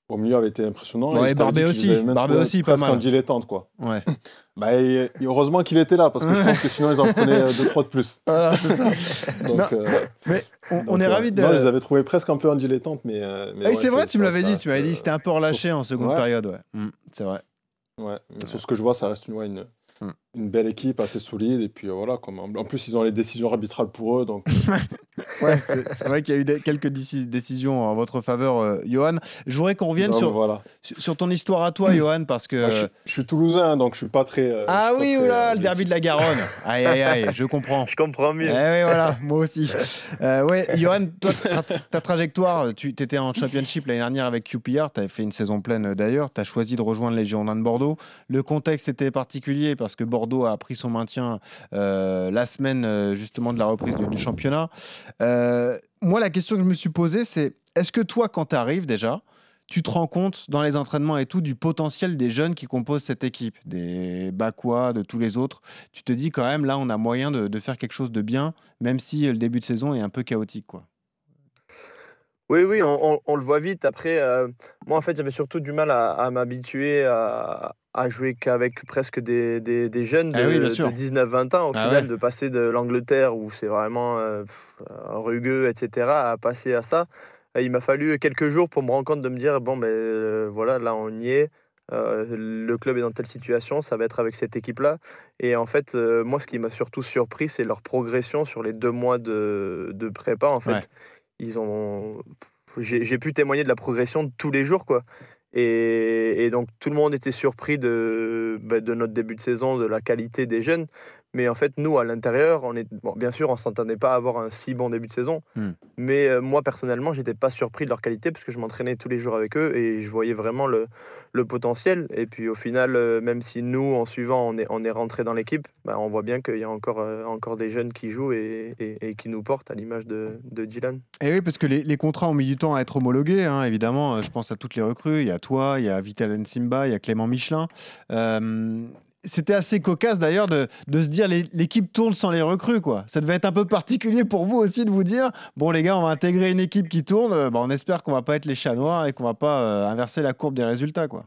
au 0.07 0.17
milieu 0.17 0.35
avaient 0.37 0.47
été 0.47 0.63
impressionnants. 0.65 1.13
Ouais, 1.13 1.31
et 1.31 1.35
je 1.35 1.43
aussi. 1.65 1.87
trouvés 2.15 2.37
aussi, 2.37 2.63
pas 2.63 2.77
mal. 2.77 2.91
en 2.91 2.95
dilettante, 2.95 3.45
quoi. 3.47 3.69
Ouais. 3.79 4.01
Bah, 4.57 4.73
et- 4.75 5.09
et 5.21 5.25
heureusement 5.25 5.63
qu'il 5.63 5.77
était 5.77 5.95
là, 5.95 6.09
parce 6.09 6.25
que 6.25 6.35
je 6.35 6.41
pense 6.43 6.59
que 6.59 6.67
sinon 6.67 6.91
ils 6.91 6.99
en 6.99 7.13
prenaient 7.13 7.45
2-3 7.45 7.83
de 7.83 7.87
plus. 7.87 8.21
Voilà, 8.27 8.51
c'est 8.57 8.75
ça. 8.75 8.91
Donc, 9.47 9.71
euh, 9.71 10.05
mais 10.25 10.43
on, 10.69 10.99
est 10.99 11.05
euh, 11.05 11.09
ravis 11.09 11.31
de. 11.31 11.41
Non, 11.41 11.53
je 11.53 11.59
les 11.61 11.65
avais 11.65 11.79
trouvés 11.79 12.03
presque 12.03 12.29
un 12.29 12.35
peu 12.35 12.49
en 12.49 12.55
dilettante, 12.55 12.99
mais. 13.05 13.21
euh, 13.23 13.53
mais 13.55 13.65
Ah 13.65 13.69
ouais, 13.69 13.75
c'est 13.75 13.87
vrai, 13.89 14.05
tu 14.05 14.17
me 14.17 14.23
l'avais 14.25 14.43
dit. 14.43 14.57
Tu 14.57 14.67
m'avais 14.67 14.81
dit 14.83 14.91
euh, 14.91 14.95
c'était 14.95 15.11
un 15.11 15.19
peu 15.19 15.29
relâché 15.29 15.71
en 15.71 15.83
seconde 15.85 16.13
période, 16.13 16.45
ouais. 16.47 16.59
Mm, 16.73 16.89
c'est 17.13 17.23
vrai. 17.23 17.41
Ouais, 17.97 18.17
mais 18.29 18.45
sur 18.47 18.59
ce 18.59 18.67
que 18.67 18.75
je 18.75 18.81
vois, 18.81 18.93
ça 18.93 19.07
reste 19.07 19.27
une, 19.29 19.35
ouais, 19.35 19.49
une, 20.35 20.49
belle 20.49 20.67
équipe, 20.67 20.99
assez 20.99 21.19
solide. 21.19 21.61
Et 21.61 21.69
puis 21.69 21.87
euh, 21.87 21.93
voilà, 21.93 22.17
comme, 22.17 22.39
en 22.39 22.63
plus, 22.63 22.87
ils 22.87 22.97
ont 22.97 23.03
les 23.03 23.11
décisions 23.11 23.49
arbitrales 23.49 23.89
pour 23.89 24.19
eux. 24.19 24.25
Donc, 24.25 24.45
Ouais, 25.41 25.57
c'est 25.67 26.07
vrai 26.07 26.21
qu'il 26.21 26.33
y 26.33 26.37
a 26.37 26.41
eu 26.41 26.45
des- 26.45 26.61
quelques 26.61 26.87
déci- 26.87 27.25
décisions 27.27 27.83
en 27.83 27.93
votre 27.93 28.21
faveur, 28.21 28.57
euh, 28.59 28.79
Johan. 28.85 29.15
Je 29.47 29.57
voudrais 29.57 29.75
qu'on 29.75 29.87
revienne 29.87 30.11
non, 30.11 30.17
sur, 30.17 30.31
voilà. 30.31 30.61
sur 30.81 30.97
sur 30.97 31.17
ton 31.17 31.29
histoire 31.29 31.63
à 31.63 31.71
toi, 31.73 31.93
Johan, 31.93 32.23
parce 32.25 32.47
que. 32.47 32.55
Moi, 32.55 32.69
je, 32.69 32.85
je 33.05 33.11
suis 33.11 33.25
toulousain, 33.25 33.75
donc 33.75 33.93
je 33.95 33.99
suis 33.99 34.07
pas 34.07 34.23
très. 34.23 34.49
euh, 34.49 34.63
Ah 34.69 34.91
oui, 34.97 35.15
très, 35.15 35.25
oula, 35.25 35.51
euh, 35.51 35.53
le 35.55 35.59
derby 35.59 35.83
de 35.85 35.89
la 35.89 35.99
Garonne. 35.99 36.37
Aïe, 36.65 36.85
aïe, 36.85 37.03
aïe, 37.03 37.25
je 37.33 37.43
comprends. 37.43 37.85
Je 37.85 37.95
comprends 37.97 38.33
mieux. 38.33 38.47
Eh 38.49 38.51
oui, 38.51 38.83
voilà, 38.83 39.17
moi 39.21 39.39
aussi. 39.39 39.69
Euh, 40.21 40.45
ouais, 40.47 40.67
Johan, 40.77 41.07
toi, 41.19 41.31
ta, 41.33 41.63
ta 41.63 42.01
trajectoire, 42.01 42.73
tu 42.73 42.89
étais 42.89 43.17
en 43.17 43.33
championship 43.33 43.87
l'année 43.87 43.99
dernière 43.99 44.25
avec 44.25 44.45
QPR, 44.45 44.87
tu 44.93 44.99
avais 45.01 45.09
fait 45.09 45.23
une 45.23 45.31
saison 45.33 45.59
pleine 45.59 45.85
euh, 45.87 45.95
d'ailleurs, 45.95 46.31
tu 46.31 46.39
as 46.39 46.45
choisi 46.45 46.75
de 46.77 46.81
rejoindre 46.81 47.17
les 47.17 47.25
Girondins 47.25 47.55
de 47.57 47.61
Bordeaux. 47.63 47.97
Le 48.29 48.41
contexte 48.41 48.87
était 48.87 49.11
particulier 49.11 49.75
parce 49.75 49.95
que 49.97 50.03
Bordeaux 50.05 50.18
a 50.45 50.57
pris 50.57 50.75
son 50.75 50.89
maintien 50.89 51.39
euh, 51.73 52.31
la 52.31 52.45
semaine 52.45 52.85
euh, 52.85 53.15
justement 53.15 53.53
de 53.53 53.59
la 53.59 53.65
reprise 53.65 53.95
du, 53.95 54.17
championnat. 54.17 54.69
Euh, 55.21 55.77
moi, 56.01 56.19
la 56.19 56.29
question 56.29 56.55
que 56.55 56.63
je 56.63 56.67
me 56.67 56.73
suis 56.73 56.89
posée, 56.89 57.25
c'est 57.25 57.55
est-ce 57.75 57.91
que 57.91 58.01
toi, 58.01 58.29
quand 58.29 58.45
tu 58.45 58.55
arrives 58.55 58.85
déjà, 58.85 59.21
tu 59.67 59.83
te 59.83 59.89
rends 59.89 60.07
compte 60.07 60.49
dans 60.49 60.63
les 60.63 60.75
entraînements 60.75 61.17
et 61.17 61.25
tout 61.25 61.41
du 61.41 61.55
potentiel 61.55 62.17
des 62.17 62.31
jeunes 62.31 62.55
qui 62.55 62.65
composent 62.65 63.03
cette 63.03 63.23
équipe, 63.23 63.55
des 63.65 64.31
Bakwa, 64.31 64.93
de 64.93 65.03
tous 65.03 65.19
les 65.19 65.37
autres. 65.37 65.61
Tu 65.91 66.03
te 66.03 66.11
dis 66.11 66.31
quand 66.31 66.45
même, 66.45 66.65
là, 66.65 66.77
on 66.77 66.89
a 66.89 66.97
moyen 66.97 67.29
de, 67.31 67.59
faire 67.59 67.77
quelque 67.77 67.93
chose 67.93 68.11
de 68.11 68.21
bien, 68.21 68.53
même 68.81 68.99
si 68.99 69.27
le 69.27 69.37
début 69.37 69.59
de 69.59 69.65
saison 69.65 69.93
est 69.93 70.01
un 70.01 70.09
peu 70.09 70.23
chaotique. 70.23 70.65
Quoi. 70.65 70.87
Oui, 72.49 72.63
oui, 72.63 72.81
on, 72.81 73.35
le 73.35 73.43
voit 73.43 73.59
vite. 73.59 73.85
Après, 73.85 74.19
moi, 74.87 74.97
en 74.97 75.01
fait, 75.01 75.15
j'avais 75.15 75.29
surtout 75.29 75.59
du 75.59 75.71
mal 75.71 75.91
à 75.91 76.31
m'habituer 76.31 77.05
à, 77.05 77.75
à 77.99 78.09
jouer 78.09 78.33
qu'avec 78.35 78.85
presque 78.85 79.19
des, 79.19 79.59
des- 79.61 79.89
des 79.89 80.03
jeunes 80.03 80.31
de, 80.31 80.37
Ah 80.41 80.47
oui, 80.47 80.59
de 80.59 80.67
19-20 80.69 81.55
ans. 81.55 81.69
Au 81.69 81.71
Ah 81.75 81.83
final, 81.87 82.03
ouais. 82.03 82.09
de 82.09 82.15
passer 82.15 82.49
de 82.49 82.59
l'Angleterre, 82.59 83.35
où 83.35 83.49
c'est 83.49 83.67
vraiment 83.67 84.17
euh, 84.19 84.43
pff, 84.43 84.75
rugueux, 85.07 85.67
etc., 85.67 86.07
à 86.09 86.37
passer 86.41 86.73
à 86.73 86.81
ça. 86.81 87.07
Il 87.59 87.71
m'a 87.71 87.81
fallu 87.81 88.19
quelques 88.19 88.49
jours 88.49 88.69
pour 88.69 88.83
me 88.83 88.91
rendre 88.91 89.05
compte 89.05 89.21
de 89.21 89.29
me 89.29 89.37
dire, 89.37 89.59
bon, 89.61 89.75
ben 89.77 89.87
euh, 89.87 90.49
voilà, 90.51 90.79
là, 90.79 90.93
on 90.95 91.09
y 91.19 91.29
est. 91.29 91.49
Euh, 91.91 92.25
le 92.37 92.77
club 92.77 92.97
est 92.97 93.01
dans 93.01 93.11
telle 93.11 93.25
situation, 93.25 93.81
ça 93.81 93.97
va 93.97 94.05
être 94.05 94.19
avec 94.19 94.35
cette 94.35 94.55
équipe-là. 94.55 94.97
Et 95.39 95.55
en 95.55 95.65
fait, 95.65 95.95
moi, 95.95 96.39
ce 96.39 96.45
qui 96.45 96.59
m'a 96.59 96.69
surtout 96.69 97.01
surpris, 97.01 97.49
c'est 97.49 97.63
leur 97.63 97.81
progression 97.81 98.45
sur 98.45 98.61
les 98.61 98.71
deux 98.73 98.91
mois 98.91 99.17
de, 99.17 99.89
de 99.93 100.09
prépa. 100.09 100.47
En 100.47 100.59
fait, 100.59 100.71
Ouais. 100.71 100.81
ils 101.39 101.57
ont. 101.59 102.21
J'ai 102.77 103.03
j'ai 103.03 103.17
pu 103.17 103.33
témoigner 103.33 103.63
de 103.63 103.67
la 103.67 103.75
progression 103.75 104.23
de 104.23 104.31
tous 104.37 104.51
les 104.51 104.63
jours, 104.63 104.85
quoi. 104.85 105.01
Et, 105.53 106.49
donc, 106.51 106.67
tout 106.79 106.89
le 106.89 106.95
monde 106.95 107.13
était 107.13 107.31
surpris 107.31 107.77
bah, 107.77 108.79
de 108.79 108.93
notre 108.93 109.13
début 109.13 109.35
de 109.35 109.41
saison, 109.41 109.77
de 109.77 109.85
la 109.85 110.01
qualité 110.01 110.45
des 110.45 110.61
jeunes. 110.61 110.85
Mais 111.35 111.47
en 111.47 111.53
fait, 111.53 111.73
nous, 111.77 111.99
à 111.99 112.03
l'intérieur, 112.03 112.63
on 112.63 112.75
est, 112.75 112.87
bon, 113.03 113.13
bien 113.15 113.29
sûr, 113.29 113.51
on 113.51 113.55
s'entendait 113.55 113.97
pas 113.97 114.13
à 114.13 114.15
avoir 114.15 114.37
un 114.39 114.49
si 114.49 114.73
bon 114.73 114.89
début 114.89 115.05
de 115.05 115.11
saison. 115.11 115.41
Hmm. 115.55 115.71
Mais 115.97 116.27
euh, 116.27 116.41
moi, 116.41 116.63
personnellement, 116.63 117.13
j'étais 117.13 117.35
pas 117.35 117.51
surpris 117.51 117.85
de 117.85 117.89
leur 117.89 118.01
qualité 118.01 118.31
parce 118.31 118.43
que 118.43 118.51
je 118.51 118.57
m'entraînais 118.57 118.95
tous 118.95 119.09
les 119.09 119.19
jours 119.19 119.35
avec 119.35 119.55
eux 119.55 119.75
et 119.77 120.01
je 120.01 120.09
voyais 120.09 120.33
vraiment 120.33 120.65
le, 120.65 120.87
le 121.33 121.45
potentiel. 121.45 122.07
Et 122.15 122.25
puis, 122.25 122.49
au 122.49 122.55
final, 122.55 122.95
euh, 122.95 123.21
même 123.21 123.41
si 123.41 123.61
nous, 123.61 123.93
en 123.93 124.05
suivant, 124.05 124.47
on 124.49 124.57
est, 124.57 124.65
on 124.71 124.83
est 124.83 124.89
rentré 124.91 125.23
dans 125.23 125.33
l'équipe, 125.33 125.67
bah, 125.85 125.97
on 125.99 126.07
voit 126.07 126.23
bien 126.23 126.41
qu'il 126.41 126.57
y 126.57 126.63
a 126.63 126.69
encore, 126.69 126.99
euh, 126.99 127.23
encore 127.25 127.57
des 127.57 127.69
jeunes 127.69 127.93
qui 127.93 128.09
jouent 128.09 128.31
et, 128.33 128.73
et- 128.79 129.09
et 129.09 129.15
qui 129.15 129.29
nous 129.29 129.43
portent 129.43 129.69
à 129.69 129.75
l'image 129.75 130.07
de, 130.07 130.29
de 130.51 130.65
Dylan. 130.65 130.99
Et 131.21 131.31
oui, 131.31 131.41
parce 131.41 131.59
que 131.59 131.67
les, 131.67 131.83
les 131.83 131.97
contrats 131.97 132.27
ont 132.29 132.33
mis 132.33 132.47
du 132.47 132.57
temps 132.57 132.73
à 132.73 132.81
être 132.81 132.95
homologués, 132.97 133.45
hein, 133.45 133.63
évidemment. 133.63 134.19
Je 134.23 134.31
pense 134.31 134.51
à 134.51 134.55
toutes 134.55 134.73
les 134.75 134.81
recrues. 134.81 135.21
Il 135.21 135.27
y 135.27 135.31
a 135.31 135.37
toi, 135.39 135.75
il 135.77 135.85
y 135.85 135.89
a 135.89 136.01
Vital 136.01 136.45
Simba, 136.47 136.87
il 136.87 136.91
y 136.91 136.95
a 136.95 136.99
Clément 136.99 137.27
Michelin. 137.27 137.67
C'était 139.25 139.53
assez 139.53 139.81
cocasse 139.81 140.17
d'ailleurs 140.17 140.47
de, 140.47 140.67
se 140.89 141.07
dire 141.07 141.27
l'équipe 141.27 141.91
tourne 141.91 142.13
sans 142.13 142.31
les 142.31 142.41
recrues. 142.41 142.79
quoi. 142.79 143.03
Ça 143.07 143.19
devait 143.19 143.35
être 143.35 143.45
un 143.45 143.51
peu 143.51 143.65
particulier 143.65 144.23
pour 144.23 144.45
vous 144.45 144.57
aussi 144.57 144.85
de 144.85 144.89
vous 144.91 145.03
dire 145.03 145.31
bon, 145.57 145.71
les 145.71 145.83
gars, 145.83 145.97
on 145.97 146.03
va 146.03 146.09
intégrer 146.09 146.51
une 146.51 146.59
équipe 146.59 146.87
qui 146.87 147.03
tourne. 147.03 147.33
euh, 147.33 147.49
bah, 147.49 147.59
on 147.61 147.69
espère 147.69 148.03
qu'on 148.03 148.13
va 148.13 148.21
pas 148.21 148.35
être 148.35 148.45
les 148.45 148.55
chats 148.55 148.75
noirs 148.75 149.07
et 149.07 149.13
qu'on 149.13 149.25
va 149.25 149.33
pas 149.33 149.61
euh, 149.61 149.87
inverser 149.89 150.21
la 150.21 150.33
courbe 150.33 150.55
des 150.55 150.63
résultats. 150.63 151.07
quoi. 151.07 151.25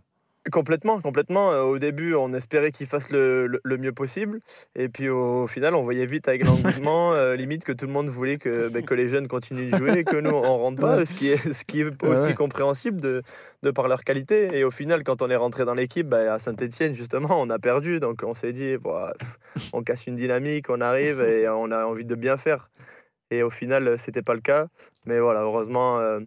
Complètement, 0.50 1.00
complètement. 1.00 1.52
Euh, 1.52 1.62
Au 1.62 1.78
début, 1.78 2.14
on 2.16 2.32
espérait 2.32 2.72
qu'il 2.72 2.88
fasse 2.88 3.10
le, 3.10 3.46
le- 3.46 3.60
le 3.62 3.76
mieux 3.78 3.92
possible. 3.92 4.40
Et 4.74 4.88
puis 4.88 5.08
au, 5.08 5.46
final, 5.46 5.74
on 5.76 5.82
voyait 5.82 6.04
vite 6.04 6.26
avec 6.26 6.44
l'engouement, 6.44 7.12
euh, 7.14 7.36
limite 7.36 7.64
que 7.64 7.70
tout 7.70 7.86
le 7.86 7.92
monde 7.92 8.08
voulait 8.08 8.38
que, 8.38 8.68
ben, 8.68 8.84
que 8.84 8.94
les 8.94 9.06
jeunes 9.06 9.28
continuent 9.28 9.70
de 9.70 9.76
jouer, 9.76 10.02
que 10.02 10.16
nous, 10.16 10.30
on 10.34 10.56
rentre 10.58 10.80
pas, 10.80 10.96
Ouais. 10.96 11.04
ce 11.04 11.14
qui 11.14 11.28
est, 11.28 11.52
ce 11.52 11.64
qui 11.64 11.82
est 11.82 12.04
aussi 12.04 12.24
ouais. 12.26 12.34
compréhensible 12.34 13.00
de, 13.00 13.22
de 13.62 13.70
par 13.70 13.86
leur 13.86 14.02
qualité. 14.02 14.48
Et 14.58 14.64
au 14.64 14.72
final, 14.72 15.04
quand 15.04 15.22
on 15.22 15.30
est 15.30 15.36
rentré 15.36 15.64
dans 15.64 15.74
l'équipe, 15.74 16.08
ben, 16.08 16.26
à 16.28 16.40
Saint-Etienne, 16.40 16.94
justement, 16.94 17.40
on 17.40 17.48
a 17.48 17.60
perdu. 17.60 18.00
Donc 18.00 18.22
on 18.24 18.34
s'est 18.34 18.52
dit, 18.52 18.76
pff, 18.78 19.68
on 19.72 19.82
casse 19.84 20.08
une 20.08 20.16
dynamique, 20.16 20.70
on 20.70 20.80
arrive 20.80 21.20
et 21.20 21.48
on 21.48 21.70
a 21.70 21.84
envie 21.84 22.04
de 22.04 22.16
bien 22.16 22.36
faire. 22.36 22.68
Et 23.30 23.44
au 23.44 23.50
final, 23.50 23.96
c'était 23.98 24.22
pas 24.22 24.34
le 24.34 24.40
cas. 24.40 24.66
Mais 25.06 25.20
voilà, 25.20 25.42
heureusement, 25.42 25.98
euh, 26.00 26.18